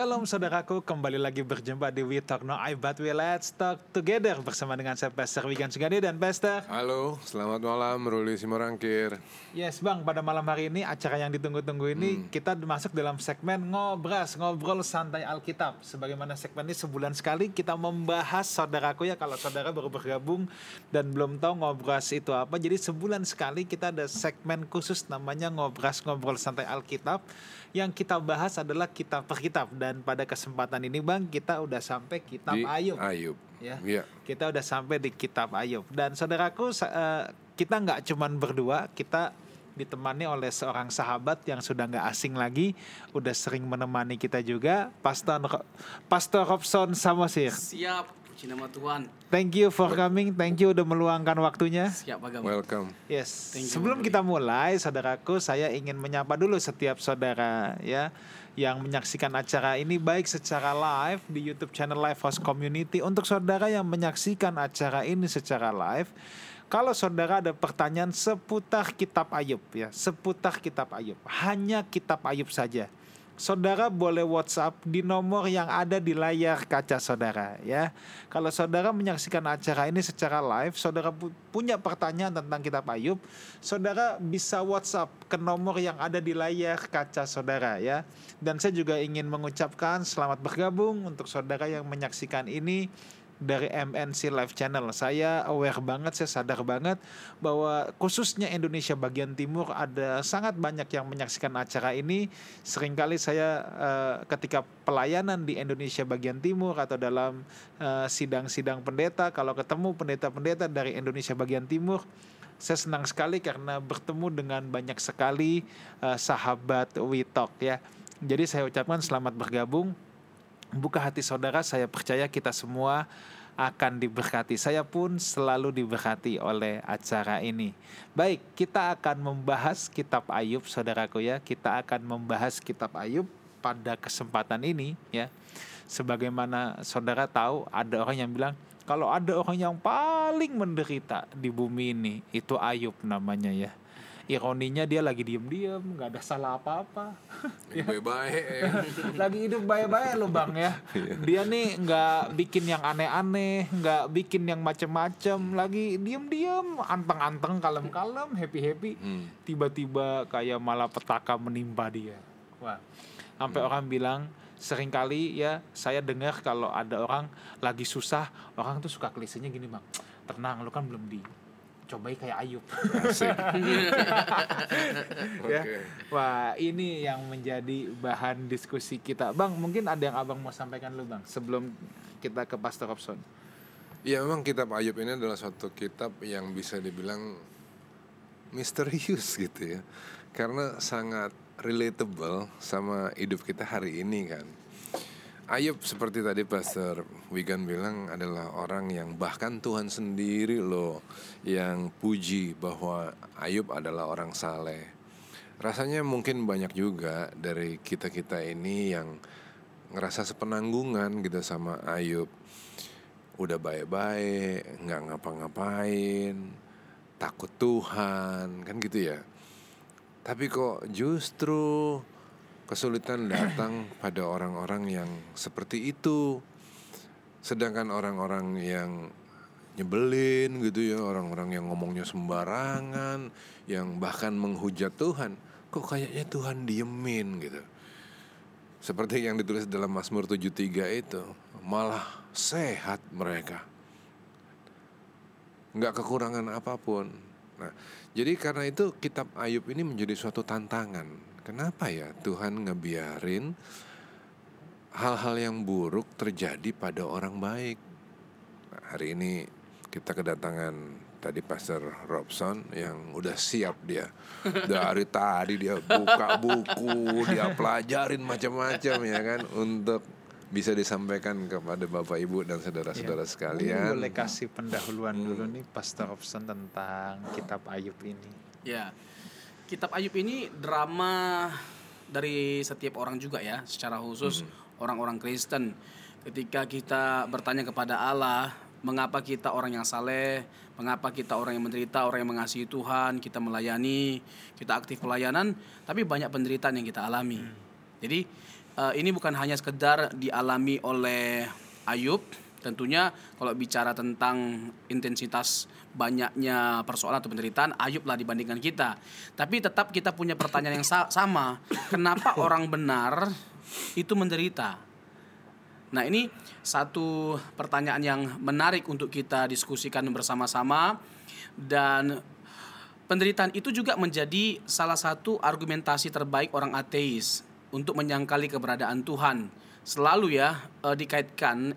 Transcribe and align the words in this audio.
Shalom 0.00 0.24
saudaraku, 0.24 0.80
kembali 0.80 1.20
lagi 1.20 1.44
berjumpa 1.44 1.92
di 1.92 2.00
We 2.00 2.24
Talk 2.24 2.40
No 2.40 2.56
I 2.56 2.72
But 2.72 2.96
We 3.04 3.12
Let's 3.12 3.52
Talk 3.52 3.84
Together 3.92 4.40
bersama 4.40 4.72
dengan 4.72 4.96
saya 4.96 5.12
Pastor 5.12 5.44
Wigan 5.44 5.68
Sugandi 5.68 6.00
dan 6.00 6.16
Pastor. 6.16 6.64
Halo, 6.72 7.20
selamat 7.20 7.60
malam 7.60 8.08
Ruli 8.08 8.32
Simorangkir. 8.40 9.20
Yes 9.52 9.76
bang, 9.84 10.00
pada 10.00 10.24
malam 10.24 10.40
hari 10.48 10.72
ini 10.72 10.88
acara 10.88 11.20
yang 11.20 11.28
ditunggu-tunggu 11.28 11.92
ini 11.92 12.24
kita 12.32 12.56
masuk 12.56 12.96
dalam 12.96 13.20
segmen 13.20 13.60
ngobras, 13.60 14.40
ngobrol 14.40 14.80
santai 14.80 15.20
Alkitab. 15.20 15.84
Sebagaimana 15.84 16.32
segmen 16.32 16.64
ini 16.64 16.80
sebulan 16.80 17.12
sekali 17.12 17.52
kita 17.52 17.76
membahas 17.76 18.48
saudaraku 18.48 19.04
ya 19.04 19.20
kalau 19.20 19.36
saudara 19.36 19.68
baru 19.68 19.92
bergabung 19.92 20.48
dan 20.88 21.12
belum 21.12 21.36
tahu 21.36 21.60
ngobras 21.60 22.08
itu 22.16 22.32
apa. 22.32 22.56
Jadi 22.56 22.80
sebulan 22.80 23.20
sekali 23.28 23.68
kita 23.68 23.92
ada 23.92 24.08
segmen 24.08 24.64
khusus 24.64 25.04
namanya 25.12 25.52
ngobras 25.52 26.00
ngobrol 26.08 26.40
santai 26.40 26.64
Alkitab. 26.64 27.20
Yang 27.70 28.02
kita 28.02 28.18
bahas 28.18 28.58
adalah 28.58 28.90
kitab 28.90 29.22
per 29.30 29.38
kitab 29.38 29.70
dan 29.78 30.02
pada 30.02 30.26
kesempatan 30.26 30.82
ini 30.82 30.98
bang 30.98 31.22
kita 31.30 31.62
udah 31.62 31.78
sampai 31.78 32.18
kitab 32.18 32.58
Di 32.58 32.66
Ayub. 32.66 32.98
Ayub. 32.98 33.36
Ya. 33.62 33.76
Iya. 33.84 34.02
Kita 34.26 34.50
udah 34.50 34.64
sampai 34.64 34.98
di 34.98 35.14
kitab 35.14 35.54
Ayub 35.54 35.86
dan 35.92 36.18
saudaraku 36.18 36.74
sa- 36.74 36.90
eh, 36.90 37.24
kita 37.54 37.78
nggak 37.78 38.08
cuman 38.10 38.40
berdua, 38.40 38.88
kita 38.90 39.30
ditemani 39.70 40.26
oleh 40.26 40.50
seorang 40.50 40.90
sahabat 40.90 41.40
yang 41.46 41.62
sudah 41.62 41.86
nggak 41.86 42.04
asing 42.10 42.34
lagi, 42.34 42.74
udah 43.14 43.32
sering 43.32 43.64
menemani 43.64 44.18
kita 44.18 44.42
juga, 44.42 44.90
Pastor 45.00 45.62
Pastor 46.10 46.44
Robson 46.44 46.92
Samosir. 46.92 47.54
Siap, 47.54 48.10
puji 48.40 48.56
nama 48.56 48.72
Tuhan. 48.72 49.04
Thank 49.28 49.52
you 49.52 49.68
for 49.68 49.92
coming, 49.92 50.32
thank 50.32 50.56
you 50.64 50.72
udah 50.72 50.80
meluangkan 50.80 51.36
waktunya. 51.44 51.92
Siap 51.92 52.24
Bagam. 52.24 52.40
Welcome. 52.40 52.88
Yes. 53.04 53.52
Thank 53.52 53.68
you, 53.68 53.72
Sebelum 53.76 54.00
kita 54.00 54.24
mulai, 54.24 54.80
saudaraku, 54.80 55.36
saya 55.44 55.68
ingin 55.68 55.92
menyapa 56.00 56.40
dulu 56.40 56.56
setiap 56.56 56.96
saudara 57.04 57.76
ya 57.84 58.08
yang 58.56 58.80
menyaksikan 58.80 59.28
acara 59.36 59.76
ini 59.76 60.00
baik 60.00 60.24
secara 60.24 60.72
live 60.72 61.20
di 61.28 61.52
YouTube 61.52 61.76
channel 61.76 62.00
Live 62.00 62.16
House 62.24 62.40
Community 62.40 63.04
untuk 63.04 63.28
saudara 63.28 63.68
yang 63.68 63.84
menyaksikan 63.84 64.56
acara 64.56 65.04
ini 65.04 65.28
secara 65.28 65.68
live. 65.68 66.08
Kalau 66.72 66.96
saudara 66.96 67.44
ada 67.44 67.52
pertanyaan 67.52 68.08
seputar 68.08 68.96
kitab 68.96 69.28
Ayub 69.36 69.60
ya, 69.76 69.92
seputar 69.92 70.56
kitab 70.64 70.88
Ayub, 70.96 71.20
hanya 71.28 71.84
kitab 71.84 72.24
Ayub 72.24 72.48
saja. 72.48 72.88
Saudara 73.40 73.88
boleh 73.88 74.20
WhatsApp 74.20 74.84
di 74.84 75.00
nomor 75.00 75.48
yang 75.48 75.64
ada 75.64 75.96
di 75.96 76.12
layar 76.12 76.60
kaca 76.68 77.00
saudara 77.00 77.56
ya. 77.64 77.88
Kalau 78.28 78.52
saudara 78.52 78.92
menyaksikan 78.92 79.40
acara 79.48 79.88
ini 79.88 80.04
secara 80.04 80.44
live, 80.44 80.76
saudara 80.76 81.08
pu- 81.08 81.32
punya 81.48 81.80
pertanyaan 81.80 82.36
tentang 82.36 82.60
kitab 82.60 82.84
Ayub, 82.92 83.16
saudara 83.64 84.20
bisa 84.20 84.60
WhatsApp 84.60 85.08
ke 85.24 85.40
nomor 85.40 85.80
yang 85.80 85.96
ada 85.96 86.20
di 86.20 86.36
layar 86.36 86.84
kaca 86.92 87.24
saudara 87.24 87.80
ya. 87.80 88.04
Dan 88.44 88.60
saya 88.60 88.76
juga 88.76 89.00
ingin 89.00 89.24
mengucapkan 89.24 90.04
selamat 90.04 90.44
bergabung 90.44 91.08
untuk 91.08 91.24
saudara 91.24 91.64
yang 91.64 91.88
menyaksikan 91.88 92.44
ini 92.44 92.92
dari 93.40 93.72
MNC 93.72 94.28
Live 94.28 94.52
Channel. 94.52 94.92
Saya 94.92 95.42
aware 95.48 95.80
banget, 95.80 96.12
saya 96.12 96.28
sadar 96.28 96.60
banget 96.60 97.00
bahwa 97.40 97.88
khususnya 97.96 98.52
Indonesia 98.52 98.92
bagian 98.92 99.32
timur 99.32 99.72
ada 99.72 100.20
sangat 100.20 100.60
banyak 100.60 100.86
yang 100.92 101.08
menyaksikan 101.08 101.56
acara 101.56 101.96
ini. 101.96 102.28
Seringkali 102.62 103.16
saya 103.16 103.64
eh, 103.64 104.16
ketika 104.28 104.60
pelayanan 104.84 105.48
di 105.48 105.56
Indonesia 105.56 106.04
bagian 106.04 106.38
timur 106.38 106.76
atau 106.76 107.00
dalam 107.00 107.40
eh, 107.80 108.06
sidang-sidang 108.06 108.84
pendeta, 108.84 109.32
kalau 109.32 109.56
ketemu 109.56 109.96
pendeta-pendeta 109.96 110.68
dari 110.68 110.94
Indonesia 111.00 111.32
bagian 111.32 111.64
timur, 111.64 112.04
saya 112.60 112.76
senang 112.76 113.08
sekali 113.08 113.40
karena 113.40 113.80
bertemu 113.80 114.28
dengan 114.28 114.62
banyak 114.68 115.00
sekali 115.00 115.64
eh, 116.04 116.18
sahabat 116.20 117.00
Witok 117.00 117.56
ya. 117.64 117.80
Jadi 118.20 118.44
saya 118.44 118.68
ucapkan 118.68 119.00
selamat 119.00 119.32
bergabung 119.32 119.96
buka 120.74 121.02
hati 121.02 121.22
saudara, 121.22 121.62
saya 121.66 121.90
percaya 121.90 122.26
kita 122.30 122.54
semua 122.54 123.06
akan 123.60 124.00
diberkati. 124.00 124.56
Saya 124.56 124.80
pun 124.80 125.20
selalu 125.20 125.84
diberkati 125.84 126.40
oleh 126.40 126.80
acara 126.88 127.44
ini. 127.44 127.76
Baik, 128.16 128.40
kita 128.56 128.96
akan 128.96 129.20
membahas 129.20 129.92
kitab 129.92 130.24
Ayub, 130.32 130.64
saudaraku 130.64 131.20
ya. 131.20 131.36
Kita 131.36 131.76
akan 131.84 132.00
membahas 132.16 132.56
kitab 132.56 132.96
Ayub 132.96 133.28
pada 133.60 134.00
kesempatan 134.00 134.64
ini 134.64 134.96
ya. 135.12 135.28
Sebagaimana 135.84 136.80
saudara 136.80 137.28
tahu 137.28 137.68
ada 137.68 138.00
orang 138.00 138.16
yang 138.24 138.30
bilang 138.32 138.54
kalau 138.88 139.12
ada 139.12 139.36
orang 139.36 139.58
yang 139.60 139.76
paling 139.76 140.56
menderita 140.56 141.28
di 141.36 141.52
bumi 141.52 141.92
ini 141.92 142.14
itu 142.32 142.56
Ayub 142.56 142.96
namanya 143.04 143.52
ya. 143.52 143.70
Ironinya 144.30 144.86
dia 144.86 145.02
lagi 145.02 145.26
diem-diem, 145.26 145.82
nggak 145.82 146.14
ada 146.14 146.22
salah 146.22 146.54
apa-apa. 146.54 147.18
Baik-baik. 147.74 148.44
lagi 149.20 149.38
hidup 149.50 149.66
baik-baik 149.66 150.14
lo 150.14 150.30
bang 150.30 150.54
ya. 150.54 150.72
Dia 151.26 151.42
nih 151.42 151.74
nggak 151.82 152.38
bikin 152.38 152.70
yang 152.70 152.78
aneh-aneh 152.78 153.66
nggak 153.74 154.06
bikin 154.14 154.46
yang 154.46 154.62
macem-macem 154.62 155.58
lagi 155.58 155.98
diem-diem 155.98 156.78
anteng-anteng 156.78 157.58
kalem-kalem 157.58 158.30
happy-happy. 158.38 158.92
Hmm. 159.02 159.26
tiba-tiba 159.42 160.30
kayak 160.30 160.62
malah 160.62 160.86
petaka 160.86 161.34
menimpa 161.34 161.90
dia. 161.90 162.14
Wah. 162.62 162.78
Sampai 163.34 163.66
orang 163.66 163.82
bilang 163.90 164.30
sering 164.62 164.94
kali 164.94 165.42
ya 165.42 165.58
saya 165.74 165.98
dengar 165.98 166.38
kalau 166.38 166.70
ada 166.70 167.02
orang 167.02 167.26
lagi 167.58 167.82
susah 167.82 168.30
orang 168.54 168.78
tuh 168.78 168.92
suka 168.92 169.10
klisenya 169.10 169.50
gini 169.50 169.66
bang. 169.66 169.82
Tenang 170.30 170.62
lu 170.62 170.70
kan 170.70 170.86
belum 170.86 171.02
dicobai 171.90 172.14
kayak 172.14 172.46
Ayub 172.46 172.62
ya. 175.50 175.62
Wah, 176.14 176.54
ini 176.54 177.02
yang 177.02 177.26
menjadi 177.26 177.90
bahan 177.98 178.46
diskusi 178.46 179.02
kita. 179.02 179.34
Bang, 179.34 179.58
mungkin 179.58 179.90
ada 179.90 179.98
yang 179.98 180.14
Abang 180.14 180.38
mau 180.38 180.54
sampaikan 180.54 180.94
lu, 180.94 181.02
Bang, 181.02 181.26
sebelum 181.26 181.74
kita 182.22 182.46
ke 182.46 182.54
Pastor 182.54 182.94
Robson. 182.94 183.18
Ya 184.06 184.22
memang 184.22 184.46
kitab 184.46 184.70
Ayub 184.70 184.94
ini 185.02 185.18
adalah 185.18 185.34
suatu 185.34 185.74
kitab 185.74 186.14
yang 186.22 186.54
bisa 186.54 186.78
dibilang 186.78 187.34
misterius 188.54 189.34
gitu 189.34 189.78
ya. 189.78 189.80
Karena 190.30 190.78
sangat 190.78 191.34
relatable 191.58 192.46
sama 192.62 193.10
hidup 193.18 193.42
kita 193.42 193.66
hari 193.66 194.06
ini 194.06 194.30
kan. 194.30 194.46
Ayub 195.50 195.82
seperti 195.82 196.22
tadi 196.22 196.46
Pastor 196.46 197.02
Wigan 197.34 197.66
bilang 197.66 198.06
adalah 198.06 198.54
orang 198.54 198.86
yang 198.86 199.18
bahkan 199.18 199.58
Tuhan 199.58 199.90
sendiri 199.90 200.62
loh 200.62 201.02
yang 201.42 201.90
puji 201.90 202.54
bahwa 202.54 203.10
Ayub 203.34 203.66
adalah 203.74 204.06
orang 204.06 204.30
saleh. 204.30 204.86
Rasanya 205.58 206.06
mungkin 206.06 206.46
banyak 206.46 206.70
juga 206.70 207.34
dari 207.34 207.82
kita-kita 207.82 208.46
ini 208.46 208.94
yang 208.94 209.18
ngerasa 209.90 210.22
sepenanggungan 210.22 211.18
gitu 211.26 211.42
sama 211.42 211.82
Ayub. 211.82 212.30
Udah 213.34 213.58
baik-baik, 213.58 214.86
nggak 214.86 215.02
ngapa-ngapain, 215.02 216.46
takut 217.18 217.50
Tuhan, 217.58 218.62
kan 218.62 218.76
gitu 218.78 219.02
ya. 219.02 219.18
Tapi 220.22 220.46
kok 220.46 220.86
justru 220.94 221.98
kesulitan 222.70 223.26
datang 223.26 223.90
pada 223.98 224.22
orang-orang 224.22 224.82
yang 224.86 225.10
seperti 225.34 225.90
itu. 225.90 226.38
Sedangkan 227.42 227.90
orang-orang 227.90 228.54
yang 228.62 228.90
nyebelin 229.74 230.62
gitu 230.62 230.94
ya, 230.94 231.02
orang-orang 231.02 231.58
yang 231.58 231.66
ngomongnya 231.66 232.06
sembarangan, 232.06 233.34
yang 233.66 233.98
bahkan 233.98 234.30
menghujat 234.38 234.94
Tuhan, 234.94 235.34
kok 235.74 235.90
kayaknya 235.90 236.24
Tuhan 236.30 236.62
diemin 236.68 237.42
gitu. 237.42 237.62
Seperti 238.78 239.26
yang 239.26 239.34
ditulis 239.34 239.66
dalam 239.66 239.90
Mazmur 239.90 240.30
73 240.30 240.94
itu, 240.94 241.22
malah 241.66 242.22
sehat 242.30 243.02
mereka 243.10 243.66
nggak 245.70 246.02
kekurangan 246.02 246.46
apa 246.50 246.74
pun. 246.74 247.06
Nah, 247.60 247.72
jadi 248.16 248.32
karena 248.34 248.66
itu 248.66 248.90
kitab 248.98 249.30
Ayub 249.38 249.68
ini 249.70 249.86
menjadi 249.86 250.16
suatu 250.16 250.42
tantangan. 250.42 251.06
Kenapa 251.40 251.88
ya 251.88 252.12
Tuhan 252.20 252.68
ngebiarin 252.68 253.56
hal-hal 254.92 255.36
yang 255.40 255.56
buruk 255.64 256.04
terjadi 256.20 256.70
pada 256.76 257.08
orang 257.08 257.40
baik? 257.40 257.78
Nah, 258.70 258.82
hari 258.92 259.16
ini 259.16 259.48
kita 259.88 260.12
kedatangan 260.12 260.74
tadi 261.20 261.40
Pastor 261.44 261.80
Robson 262.08 262.64
yang 262.72 263.12
udah 263.12 263.36
siap 263.36 263.76
dia 263.84 264.08
dari 264.72 265.04
tadi 265.04 265.60
dia 265.60 265.76
buka 265.76 266.40
buku 266.40 267.28
dia 267.28 267.52
pelajarin 267.52 268.24
macam-macam 268.24 268.98
ya 269.04 269.20
kan 269.20 269.40
untuk 269.60 270.00
bisa 270.50 270.74
disampaikan 270.74 271.46
kepada 271.46 271.86
Bapak 271.86 272.18
Ibu 272.18 272.42
dan 272.42 272.58
saudara-saudara 272.58 273.22
Mungkin 273.22 273.34
sekalian. 273.38 273.94
boleh 273.94 274.10
kasih 274.10 274.50
pendahuluan 274.50 275.14
dulu 275.14 275.46
nih 275.46 275.62
Pastor 275.62 276.10
Robson 276.10 276.42
tentang 276.42 277.22
kitab 277.38 277.62
Ayub 277.70 277.94
ini. 278.02 278.30
Ya. 278.66 278.90
Kitab 279.70 279.94
Ayub 279.94 280.10
ini 280.18 280.50
drama 280.50 281.46
dari 282.10 282.58
setiap 282.66 282.98
orang 282.98 283.22
juga 283.22 283.38
ya, 283.38 283.62
secara 283.62 284.02
khusus 284.02 284.42
orang-orang 284.82 285.22
Kristen. 285.22 285.78
Ketika 286.26 286.66
kita 286.66 287.30
bertanya 287.30 287.62
kepada 287.62 288.02
Allah, 288.02 288.50
mengapa 288.82 289.22
kita 289.22 289.54
orang 289.54 289.78
yang 289.78 289.86
saleh, 289.86 290.42
mengapa 290.74 291.14
kita 291.14 291.38
orang 291.38 291.54
yang 291.54 291.62
menderita, 291.70 292.02
orang 292.02 292.26
yang 292.26 292.34
mengasihi 292.34 292.66
Tuhan, 292.66 293.22
kita 293.22 293.38
melayani, 293.38 294.18
kita 294.58 294.74
aktif 294.74 294.98
pelayanan, 294.98 295.54
tapi 295.86 296.02
banyak 296.02 296.34
penderitaan 296.34 296.74
yang 296.74 296.86
kita 296.90 297.06
alami. 297.06 297.38
Jadi 298.02 298.26
eh, 298.74 298.92
ini 298.98 299.14
bukan 299.14 299.38
hanya 299.38 299.54
sekedar 299.54 300.10
dialami 300.18 300.82
oleh 300.82 301.46
Ayub. 301.86 302.26
Tentunya 302.60 303.08
kalau 303.40 303.56
bicara 303.56 303.96
tentang 303.96 304.68
intensitas 304.92 305.64
banyaknya 305.96 306.84
persoalan 306.84 307.18
atau 307.18 307.32
penderitaan, 307.32 307.74
Ayub 307.80 308.04
lah 308.04 308.20
dibandingkan 308.20 308.60
kita. 308.60 309.00
Tapi 309.34 309.64
tetap 309.64 309.90
kita 309.90 310.12
punya 310.12 310.36
pertanyaan 310.36 310.80
yang 310.80 310.86
sa- 310.86 311.08
sama. 311.08 311.56
Kenapa 311.88 312.36
orang 312.44 312.68
benar 312.68 313.32
itu 313.96 314.12
menderita? 314.12 314.76
Nah 315.90 316.06
ini 316.06 316.30
satu 316.62 317.34
pertanyaan 317.58 318.02
yang 318.04 318.20
menarik 318.38 318.86
untuk 318.86 319.10
kita 319.10 319.50
diskusikan 319.50 320.06
bersama-sama 320.14 321.02
dan 321.58 322.22
penderitaan 323.10 323.50
itu 323.58 323.74
juga 323.74 323.98
menjadi 323.98 324.62
salah 324.70 324.94
satu 324.94 325.42
argumentasi 325.42 326.14
terbaik 326.14 326.54
orang 326.54 326.78
ateis 326.78 327.42
untuk 327.74 327.98
menyangkali 327.98 328.46
keberadaan 328.46 329.02
Tuhan. 329.02 329.50
Selalu 329.82 330.38
ya 330.38 330.62
eh, 330.86 330.94
dikaitkan 330.94 331.74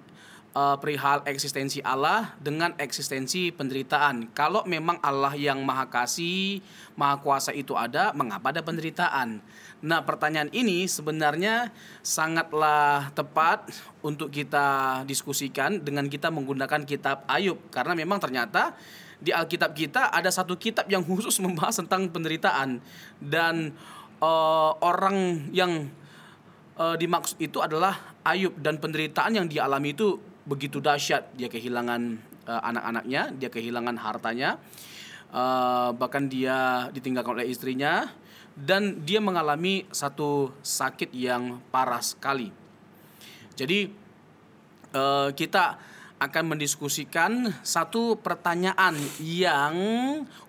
eh, 0.53 0.77
perihal 0.77 1.25
eksistensi 1.25 1.81
Allah 1.81 2.37
dengan 2.39 2.77
eksistensi 2.77 3.49
penderitaan. 3.49 4.31
Kalau 4.37 4.63
memang 4.69 5.01
Allah 5.01 5.33
yang 5.33 5.59
maha 5.65 5.89
kasih, 5.89 6.61
maha 6.95 7.19
kuasa 7.19 7.51
itu 7.51 7.73
ada, 7.73 8.13
mengapa 8.13 8.53
ada 8.53 8.61
penderitaan? 8.61 9.41
Nah, 9.83 9.99
pertanyaan 10.07 10.47
ini 10.55 10.87
sebenarnya 10.87 11.67
sangatlah 11.99 13.11
tepat 13.11 13.67
untuk 13.99 14.31
kita 14.31 15.03
diskusikan 15.03 15.83
dengan 15.83 16.07
kita 16.07 16.31
menggunakan 16.31 16.87
kitab 16.87 17.27
Ayub 17.27 17.59
karena 17.67 17.91
memang 17.91 18.23
ternyata 18.23 18.79
di 19.19 19.35
Alkitab 19.35 19.75
kita 19.75 20.07
ada 20.11 20.31
satu 20.31 20.55
kitab 20.55 20.87
yang 20.87 21.03
khusus 21.03 21.35
membahas 21.43 21.83
tentang 21.83 22.07
penderitaan 22.07 22.79
dan 23.19 23.75
eh, 24.23 24.71
orang 24.79 25.51
yang 25.51 25.91
eh, 26.79 26.95
dimaksud 26.95 27.39
itu 27.43 27.59
adalah 27.59 28.15
Ayub 28.23 28.55
dan 28.59 28.79
penderitaan 28.79 29.35
yang 29.35 29.51
dialami 29.51 29.91
itu 29.91 30.15
begitu 30.43 30.83
dahsyat 30.83 31.31
dia 31.35 31.47
kehilangan 31.47 32.19
eh, 32.47 32.61
anak-anaknya 32.67 33.31
dia 33.39 33.49
kehilangan 33.49 33.95
hartanya 33.99 34.59
eh, 35.31 35.89
bahkan 35.95 36.27
dia 36.27 36.87
ditinggalkan 36.91 37.39
oleh 37.39 37.47
istrinya 37.51 38.07
dan 38.53 39.01
dia 39.01 39.17
mengalami 39.17 39.89
satu 39.89 40.53
sakit 40.61 41.09
yang 41.09 41.57
parah 41.73 42.01
sekali. 42.05 42.53
Jadi 43.57 43.89
eh, 44.93 45.29
kita 45.33 45.93
akan 46.23 46.55
mendiskusikan 46.55 47.51
satu 47.67 48.15
pertanyaan 48.15 48.95
yang 49.19 49.75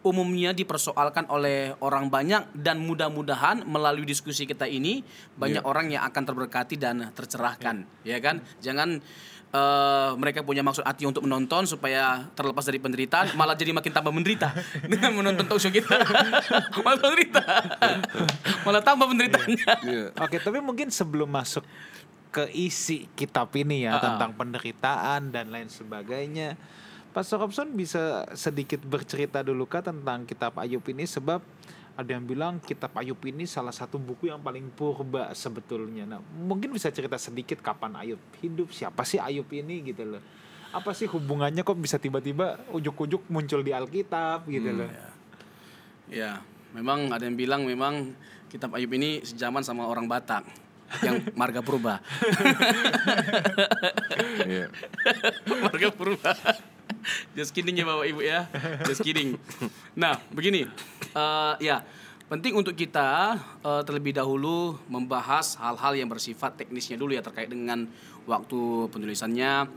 umumnya 0.06 0.54
dipersoalkan 0.54 1.26
oleh 1.26 1.74
orang 1.82 2.06
banyak 2.06 2.54
dan 2.54 2.78
mudah-mudahan 2.78 3.66
melalui 3.66 4.06
diskusi 4.06 4.46
kita 4.46 4.70
ini 4.70 5.02
banyak 5.34 5.66
orang 5.66 5.90
yang 5.90 6.06
akan 6.06 6.22
terberkati 6.30 6.78
dan 6.78 7.10
tercerahkan, 7.10 8.06
ya 8.06 8.22
kan? 8.22 8.38
Jangan 8.62 9.02
eh, 9.54 10.10
mereka 10.18 10.42
punya 10.42 10.66
maksud 10.66 10.82
hati 10.82 11.06
untuk 11.06 11.22
menonton 11.22 11.64
supaya 11.64 12.26
terlepas 12.34 12.66
dari 12.66 12.82
penderitaan 12.82 13.38
malah 13.38 13.54
jadi 13.54 13.70
makin 13.70 13.94
tambah 13.94 14.10
menderita 14.10 14.50
dengan 14.90 15.14
menonton 15.14 15.46
talk 15.46 15.62
show 15.62 15.70
kita 15.70 15.94
malah 16.84 16.98
menderita 16.98 17.42
malah 18.66 18.82
tambah 18.82 19.06
penderitaannya 19.06 19.66
Iya. 19.84 20.06
Oke, 20.16 20.40
tapi 20.40 20.58
mungkin 20.58 20.88
sebelum 20.88 21.28
masuk 21.28 21.62
ke 22.34 22.50
isi 22.50 23.06
kitab 23.14 23.52
ini 23.54 23.86
ya 23.86 23.94
Ah, 23.94 23.96
ah. 23.96 24.02
tentang 24.02 24.34
penderitaan 24.34 25.30
dan 25.30 25.54
lain 25.54 25.70
sebagainya, 25.70 26.58
Pastor 27.14 27.38
Robson 27.38 27.70
bisa 27.78 28.26
sedikit 28.34 28.82
bercerita 28.82 29.38
dulu 29.46 29.70
kah 29.70 29.86
tentang 29.86 30.26
kitab 30.26 30.58
Ayub 30.58 30.82
ini 30.90 31.06
sebab 31.06 31.38
ada 31.94 32.10
yang 32.10 32.26
bilang 32.26 32.58
kitab 32.58 32.90
Ayub 32.98 33.18
ini 33.22 33.46
salah 33.46 33.70
satu 33.70 34.02
buku 34.02 34.26
yang 34.26 34.42
paling 34.42 34.66
purba 34.74 35.30
sebetulnya. 35.30 36.02
Nah, 36.02 36.20
mungkin 36.20 36.74
bisa 36.74 36.90
cerita 36.90 37.14
sedikit 37.14 37.62
kapan 37.62 37.94
Ayub 37.94 38.20
hidup, 38.42 38.74
siapa 38.74 39.06
sih 39.06 39.22
Ayub 39.22 39.46
ini 39.54 39.94
gitu 39.94 40.02
loh. 40.02 40.22
Apa 40.74 40.90
sih 40.90 41.06
hubungannya 41.06 41.62
kok 41.62 41.78
bisa 41.78 42.02
tiba-tiba 42.02 42.58
ujuk-ujuk 42.74 43.30
muncul 43.30 43.62
di 43.62 43.70
Alkitab 43.70 44.50
gitu 44.50 44.74
loh. 44.74 44.90
Ya, 46.10 46.42
memang 46.74 47.14
ada 47.14 47.22
yang 47.22 47.38
bilang 47.38 47.62
memang 47.62 48.10
kitab 48.50 48.74
Ayub 48.74 48.90
ini 48.98 49.22
sejaman 49.22 49.62
sama 49.62 49.86
orang 49.86 50.10
Batak 50.10 50.63
yang 51.02 51.16
marga 51.34 51.60
purba. 51.64 51.98
Iya. 54.44 54.68
marga 55.64 55.88
purba. 55.94 56.32
Just 57.36 57.52
kidding 57.52 57.76
ya 57.76 57.84
Bapak 57.84 58.06
Ibu 58.08 58.20
ya. 58.24 58.48
Just 58.88 59.04
kidding. 59.04 59.36
Nah, 59.96 60.20
begini. 60.32 60.68
Eh, 61.14 61.54
ya, 61.60 61.84
penting 62.28 62.56
untuk 62.56 62.74
kita 62.76 63.38
eh, 63.62 63.82
terlebih 63.84 64.16
dahulu 64.16 64.78
membahas 64.88 65.56
hal-hal 65.60 65.92
yang 65.96 66.08
bersifat 66.08 66.56
teknisnya 66.58 66.98
dulu 66.98 67.14
ya 67.14 67.22
terkait 67.22 67.48
dengan 67.48 67.86
waktu 68.24 68.88
penulisannya. 68.92 69.68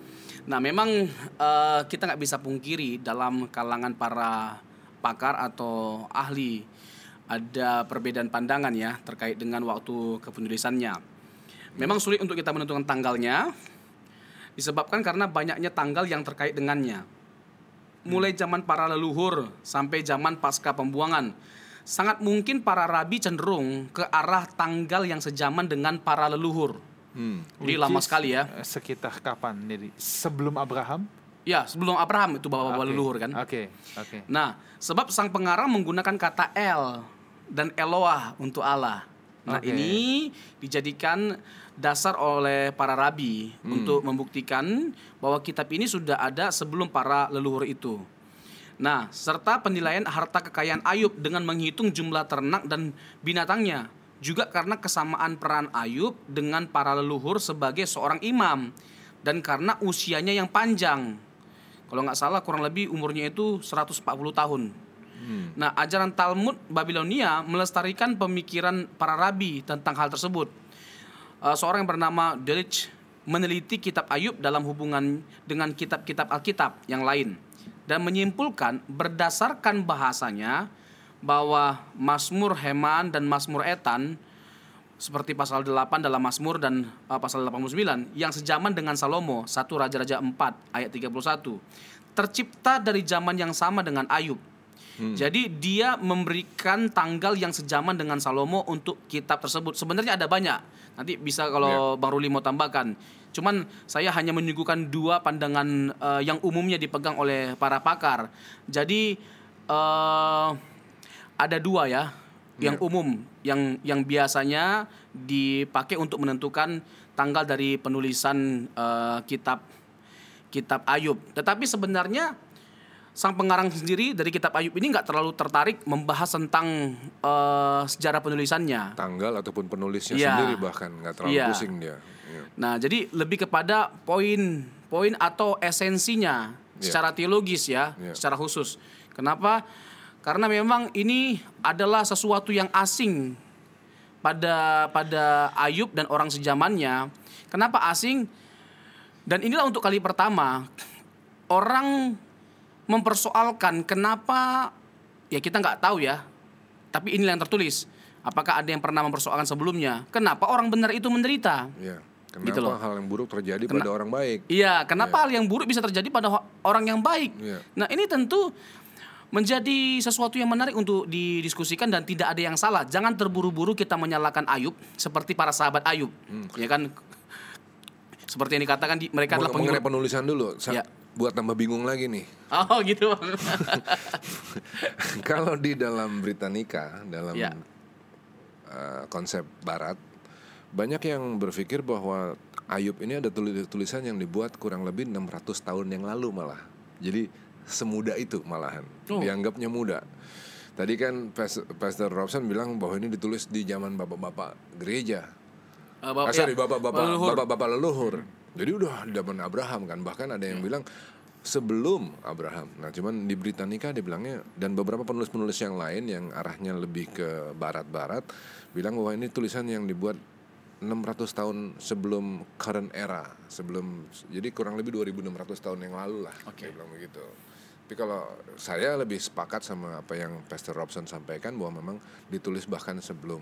Nah, 0.48 0.60
memang 0.64 0.90
eh, 1.38 1.82
kita 1.88 2.08
nggak 2.08 2.22
bisa 2.22 2.40
pungkiri 2.40 3.00
dalam 3.04 3.52
kalangan 3.52 3.94
para 3.96 4.60
pakar 5.04 5.38
atau 5.38 6.08
ahli 6.12 6.66
ada 7.28 7.84
perbedaan 7.84 8.32
pandangan 8.32 8.72
ya 8.72 8.96
terkait 9.04 9.36
dengan 9.36 9.64
waktu 9.68 10.24
kepenulisannya. 10.24 10.96
Memang 11.78 12.02
sulit 12.02 12.24
untuk 12.24 12.34
kita 12.34 12.50
menentukan 12.56 12.88
tanggalnya 12.88 13.54
disebabkan 14.58 15.06
karena 15.06 15.30
banyaknya 15.30 15.70
tanggal 15.70 16.08
yang 16.10 16.26
terkait 16.26 16.58
dengannya. 16.58 17.06
Mulai 18.08 18.34
zaman 18.34 18.64
para 18.64 18.88
leluhur 18.90 19.52
sampai 19.62 20.02
zaman 20.02 20.40
pasca 20.40 20.72
pembuangan, 20.72 21.36
sangat 21.84 22.24
mungkin 22.24 22.64
para 22.64 22.88
rabi 22.88 23.20
cenderung 23.20 23.92
ke 23.92 24.08
arah 24.08 24.48
tanggal 24.48 25.04
yang 25.04 25.20
sejaman 25.20 25.68
dengan 25.68 26.00
para 26.00 26.32
leluhur. 26.32 26.80
Hmm. 27.12 27.44
Jadi 27.60 27.76
Which 27.76 27.84
lama 27.84 28.00
sekali 28.00 28.32
ya. 28.32 28.48
eh, 28.58 28.64
Sekitar 28.64 29.20
kapan? 29.20 29.60
Jadi 29.68 29.92
sebelum 30.00 30.56
Abraham? 30.56 31.04
Ya, 31.44 31.64
sebelum 31.68 31.96
Abraham 32.00 32.40
itu 32.40 32.48
bapak-bapak 32.48 32.84
Oke. 32.84 32.90
leluhur 32.92 33.16
kan. 33.20 33.32
Oke, 33.40 33.62
oke. 33.96 34.18
Nah, 34.28 34.60
sebab 34.80 35.12
sang 35.12 35.32
pengarang 35.32 35.68
menggunakan 35.72 36.16
kata 36.16 36.52
El 36.56 37.04
dan 37.48 37.72
Eloah 37.76 38.36
untuk 38.38 38.62
Allah. 38.64 39.08
Nah, 39.48 39.64
Oke. 39.64 39.72
ini 39.72 40.28
dijadikan 40.60 41.40
dasar 41.80 42.20
oleh 42.20 42.76
para 42.76 43.00
rabi 43.00 43.56
untuk 43.64 44.04
membuktikan 44.04 44.92
bahwa 45.24 45.40
kitab 45.40 45.72
ini 45.72 45.88
sudah 45.88 46.20
ada 46.20 46.52
sebelum 46.52 46.92
para 46.92 47.32
leluhur 47.32 47.64
itu. 47.64 48.02
Nah, 48.78 49.10
serta 49.10 49.64
penilaian 49.64 50.06
harta 50.06 50.44
kekayaan 50.44 50.86
Ayub 50.86 51.16
dengan 51.18 51.42
menghitung 51.48 51.90
jumlah 51.90 52.30
ternak 52.30 52.68
dan 52.70 52.94
binatangnya. 53.26 53.90
Juga 54.22 54.50
karena 54.50 54.78
kesamaan 54.78 55.38
peran 55.38 55.70
Ayub 55.74 56.18
dengan 56.30 56.66
para 56.70 56.94
leluhur 56.98 57.42
sebagai 57.42 57.88
seorang 57.88 58.22
imam. 58.22 58.70
Dan 59.26 59.42
karena 59.42 59.80
usianya 59.82 60.34
yang 60.36 60.50
panjang. 60.50 61.18
Kalau 61.88 62.02
nggak 62.04 62.20
salah 62.20 62.44
kurang 62.44 62.62
lebih 62.62 62.92
umurnya 62.92 63.32
itu 63.32 63.64
140 63.64 64.04
tahun. 64.36 64.87
Nah, 65.58 65.74
ajaran 65.76 66.14
Talmud 66.14 66.56
Babilonia 66.70 67.42
melestarikan 67.42 68.16
pemikiran 68.16 68.86
para 68.96 69.18
rabi 69.18 69.66
tentang 69.66 69.98
hal 69.98 70.08
tersebut. 70.14 70.48
Eh, 71.44 71.56
seorang 71.58 71.84
yang 71.86 71.90
bernama 71.90 72.38
Delitzsch 72.38 72.90
meneliti 73.28 73.78
kitab 73.78 74.08
Ayub 74.08 74.40
dalam 74.40 74.64
hubungan 74.64 75.20
dengan 75.44 75.76
kitab-kitab 75.76 76.32
Alkitab 76.32 76.80
yang 76.88 77.04
lain 77.04 77.36
dan 77.86 78.00
menyimpulkan 78.02 78.80
berdasarkan 78.88 79.84
bahasanya 79.84 80.72
bahwa 81.20 81.84
Mazmur 81.98 82.56
Heman 82.56 83.12
dan 83.12 83.28
Mazmur 83.28 83.68
Etan 83.68 84.16
seperti 84.98 85.38
pasal 85.38 85.62
8 85.62 86.02
dalam 86.02 86.18
Mazmur 86.18 86.58
dan 86.58 86.90
uh, 87.06 87.22
pasal 87.22 87.46
89 87.46 88.18
yang 88.18 88.34
sejaman 88.34 88.74
dengan 88.74 88.98
Salomo 88.98 89.46
1 89.46 89.54
Raja-Raja 89.54 90.18
4 90.18 90.34
ayat 90.74 90.90
31 90.90 91.14
tercipta 92.18 92.82
dari 92.82 93.06
zaman 93.06 93.38
yang 93.38 93.54
sama 93.54 93.86
dengan 93.86 94.10
Ayub. 94.10 94.42
Jadi 94.98 95.46
dia 95.62 95.94
memberikan 95.94 96.90
tanggal 96.90 97.38
yang 97.38 97.54
sejaman 97.54 97.94
dengan 97.94 98.18
Salomo 98.18 98.66
untuk 98.66 98.98
kitab 99.06 99.38
tersebut. 99.46 99.78
Sebenarnya 99.78 100.18
ada 100.18 100.26
banyak. 100.26 100.58
Nanti 100.98 101.14
bisa 101.22 101.46
kalau 101.54 101.94
Bang 102.02 102.18
Ruli 102.18 102.34
mau 102.34 102.42
tambahkan. 102.42 102.98
Cuman 103.30 103.70
saya 103.86 104.10
hanya 104.18 104.34
menyuguhkan 104.34 104.90
dua 104.90 105.22
pandangan 105.22 105.94
eh, 105.94 106.22
yang 106.26 106.42
umumnya 106.42 106.82
dipegang 106.82 107.14
oleh 107.22 107.54
para 107.62 107.78
pakar. 107.78 108.34
Jadi 108.66 109.14
eh, 109.70 110.50
ada 111.38 111.58
dua 111.62 111.86
ya 111.86 112.04
yang 112.58 112.82
umum 112.82 113.22
yang 113.46 113.78
yang 113.86 114.02
biasanya 114.02 114.90
dipakai 115.14 115.94
untuk 115.94 116.26
menentukan 116.26 116.82
tanggal 117.14 117.46
dari 117.46 117.78
penulisan 117.78 118.66
eh, 118.74 119.20
kitab 119.30 119.62
kitab 120.50 120.82
Ayub. 120.90 121.22
Tetapi 121.38 121.70
sebenarnya 121.70 122.34
sang 123.18 123.34
pengarang 123.34 123.74
sendiri 123.74 124.14
dari 124.14 124.30
kitab 124.30 124.54
Ayub 124.54 124.78
ini 124.78 124.94
nggak 124.94 125.10
terlalu 125.10 125.34
tertarik 125.34 125.82
membahas 125.90 126.38
tentang 126.38 126.94
eh, 127.26 127.82
sejarah 127.90 128.22
penulisannya. 128.22 128.94
Tanggal 128.94 129.42
ataupun 129.42 129.66
penulisnya 129.66 130.14
Iya. 130.14 130.38
sendiri 130.38 130.54
bahkan 130.62 130.94
nggak 131.02 131.14
terlalu 131.18 131.34
Iya. 131.34 131.48
pusing 131.50 131.74
dia. 131.82 131.98
Iya. 132.30 132.42
Nah, 132.62 132.74
jadi 132.78 133.10
lebih 133.10 133.50
kepada 133.50 133.90
poin-poin 134.06 135.18
atau 135.18 135.58
esensinya 135.58 136.54
Iya. 136.78 136.84
secara 136.86 137.10
teologis 137.18 137.66
ya, 137.66 137.98
Iya. 137.98 138.14
secara 138.14 138.38
khusus. 138.38 138.78
Kenapa? 139.18 139.66
Karena 140.22 140.46
memang 140.46 140.94
ini 140.94 141.42
adalah 141.66 142.06
sesuatu 142.06 142.54
yang 142.54 142.70
asing 142.70 143.34
pada 144.22 144.86
pada 144.94 145.50
Ayub 145.58 145.90
dan 145.90 146.06
orang 146.14 146.30
sejamannya. 146.30 147.10
Kenapa 147.50 147.82
asing? 147.90 148.30
Dan 149.26 149.42
inilah 149.42 149.66
untuk 149.66 149.82
kali 149.82 149.98
pertama 149.98 150.70
orang 151.50 152.14
mempersoalkan 152.88 153.84
kenapa 153.84 154.72
ya 155.28 155.38
kita 155.38 155.60
nggak 155.60 155.80
tahu 155.80 156.00
ya. 156.00 156.24
Tapi 156.90 157.14
inilah 157.14 157.36
yang 157.36 157.44
tertulis. 157.44 157.86
Apakah 158.24 158.60
ada 158.60 158.68
yang 158.68 158.80
pernah 158.80 159.04
mempersoalkan 159.04 159.44
sebelumnya? 159.44 160.04
Kenapa 160.10 160.48
orang 160.48 160.68
benar 160.68 160.92
itu 160.92 161.08
menderita? 161.08 161.68
Ya. 161.78 162.00
Kenapa 162.28 162.44
Gitu 162.44 162.60
loh. 162.60 162.76
hal 162.76 162.94
yang 162.96 163.08
buruk 163.08 163.28
terjadi 163.30 163.64
pada 163.66 163.88
orang 163.88 164.10
baik? 164.10 164.40
Iya, 164.48 164.84
kenapa 164.84 165.24
hal 165.24 165.32
yang 165.32 165.48
buruk 165.48 165.64
bisa 165.66 165.80
terjadi 165.80 166.08
pada 166.08 166.28
orang 166.62 166.84
yang 166.86 167.00
baik? 167.00 167.32
Iya. 167.34 167.60
Nah, 167.74 167.88
ini 167.88 168.04
tentu 168.04 168.52
menjadi 169.28 170.00
sesuatu 170.00 170.36
yang 170.36 170.48
menarik 170.48 170.72
untuk 170.72 171.04
didiskusikan 171.06 171.88
dan 171.88 172.04
tidak 172.04 172.32
ada 172.32 172.42
yang 172.42 172.56
salah. 172.56 172.84
Jangan 172.84 173.16
terburu-buru 173.16 173.74
kita 173.74 173.96
menyalahkan 173.96 174.44
Ayub 174.46 174.76
seperti 174.94 175.36
para 175.36 175.52
sahabat 175.52 175.84
Ayub. 175.84 176.12
Hmm. 176.28 176.48
Ya 176.56 176.68
kan? 176.68 176.92
Seperti 178.24 178.60
yang 178.60 178.64
dikatakan 178.64 178.96
di, 178.98 179.08
mereka 179.10 179.40
adalah 179.40 179.52
pengikut. 179.52 179.80
penulisan 179.80 180.24
dulu, 180.24 180.60
sa- 180.60 180.76
Ya. 180.76 180.84
Buat 181.18 181.34
tambah 181.34 181.54
bingung 181.54 181.82
lagi 181.82 182.06
nih. 182.06 182.26
Oh, 182.50 182.80
gitu. 182.80 183.10
Bang. 183.10 183.34
Kalau 185.28 185.54
di 185.56 185.74
dalam 185.74 186.22
Britannica, 186.22 187.02
dalam 187.04 187.34
Ya. 187.34 187.52
uh, 188.68 189.04
konsep 189.08 189.42
Barat, 189.62 189.98
banyak 190.70 191.02
yang 191.02 191.36
berpikir 191.36 191.82
bahwa 191.82 192.38
Ayub 192.68 193.00
ini 193.00 193.18
ada 193.18 193.28
tuli- 193.28 193.64
tulisan 193.66 194.04
yang 194.04 194.16
dibuat 194.16 194.56
kurang 194.56 194.84
lebih 194.84 195.08
600 195.08 195.64
tahun 195.64 195.88
yang 195.90 196.04
lalu 196.04 196.36
malah. 196.36 196.60
Jadi 197.00 197.32
semuda 197.64 198.14
itu 198.16 198.44
malahan, 198.44 198.84
Oh. 199.08 199.18
dianggapnya 199.18 199.68
muda. 199.68 200.04
Tadi 200.76 200.94
kan 200.94 201.32
Pas- 201.32 201.64
Pastor 201.74 202.12
Robson 202.12 202.46
bilang 202.46 202.78
bahwa 202.78 202.94
ini 202.96 203.10
ditulis 203.10 203.48
di 203.48 203.64
zaman 203.64 203.96
bapak-bapak 203.96 204.54
gereja. 204.78 205.26
Eh, 205.98 206.12
Bapak- 206.14 206.30
Ah, 206.30 206.36
sorry, 206.36 206.54
ya, 206.54 206.60
bapak-bapak 206.60 207.02
leluhur. 207.02 207.30
bapak-bapak 207.34 207.68
leluhur. 207.74 208.16
Jadi 208.58 208.72
udah 208.74 209.06
zaman 209.06 209.38
Abraham 209.40 209.82
kan. 209.86 210.00
Bahkan 210.02 210.28
ada 210.36 210.46
yang 210.46 210.60
bilang 210.60 210.82
sebelum 211.48 212.12
Abraham. 212.28 212.68
Nah, 212.82 212.92
cuman 212.92 213.24
di 213.24 213.36
Britannica 213.40 213.96
dibilangnya 213.96 214.44
dan 214.60 214.76
beberapa 214.76 215.08
penulis-penulis 215.08 215.56
yang 215.64 215.80
lain 215.80 216.04
yang 216.10 216.26
arahnya 216.36 216.76
lebih 216.76 217.08
ke 217.14 217.56
barat-barat 217.56 218.28
bilang 218.76 219.00
bahwa 219.00 219.16
ini 219.16 219.32
tulisan 219.32 219.64
yang 219.70 219.88
dibuat 219.88 220.20
600 220.78 221.26
tahun 221.34 221.58
sebelum 221.82 222.46
current 222.60 222.94
era, 222.94 223.26
sebelum 223.50 224.06
jadi 224.30 224.54
kurang 224.54 224.78
lebih 224.78 224.94
2600 224.94 225.58
tahun 225.58 225.80
yang 225.90 225.96
lalu 225.98 226.28
lah. 226.28 226.36
Oke. 226.46 226.70
Dia 226.70 226.76
bilang 226.76 226.92
begitu. 226.94 227.24
Tapi 227.88 227.96
kalau 227.96 228.28
saya 228.60 229.00
lebih 229.00 229.16
sepakat 229.16 229.64
sama 229.64 230.04
apa 230.04 230.14
yang 230.20 230.44
Pastor 230.46 230.76
Robson 230.76 231.08
sampaikan 231.08 231.56
bahwa 231.56 231.80
memang 231.80 231.98
ditulis 232.28 232.68
bahkan 232.68 233.00
sebelum 233.00 233.40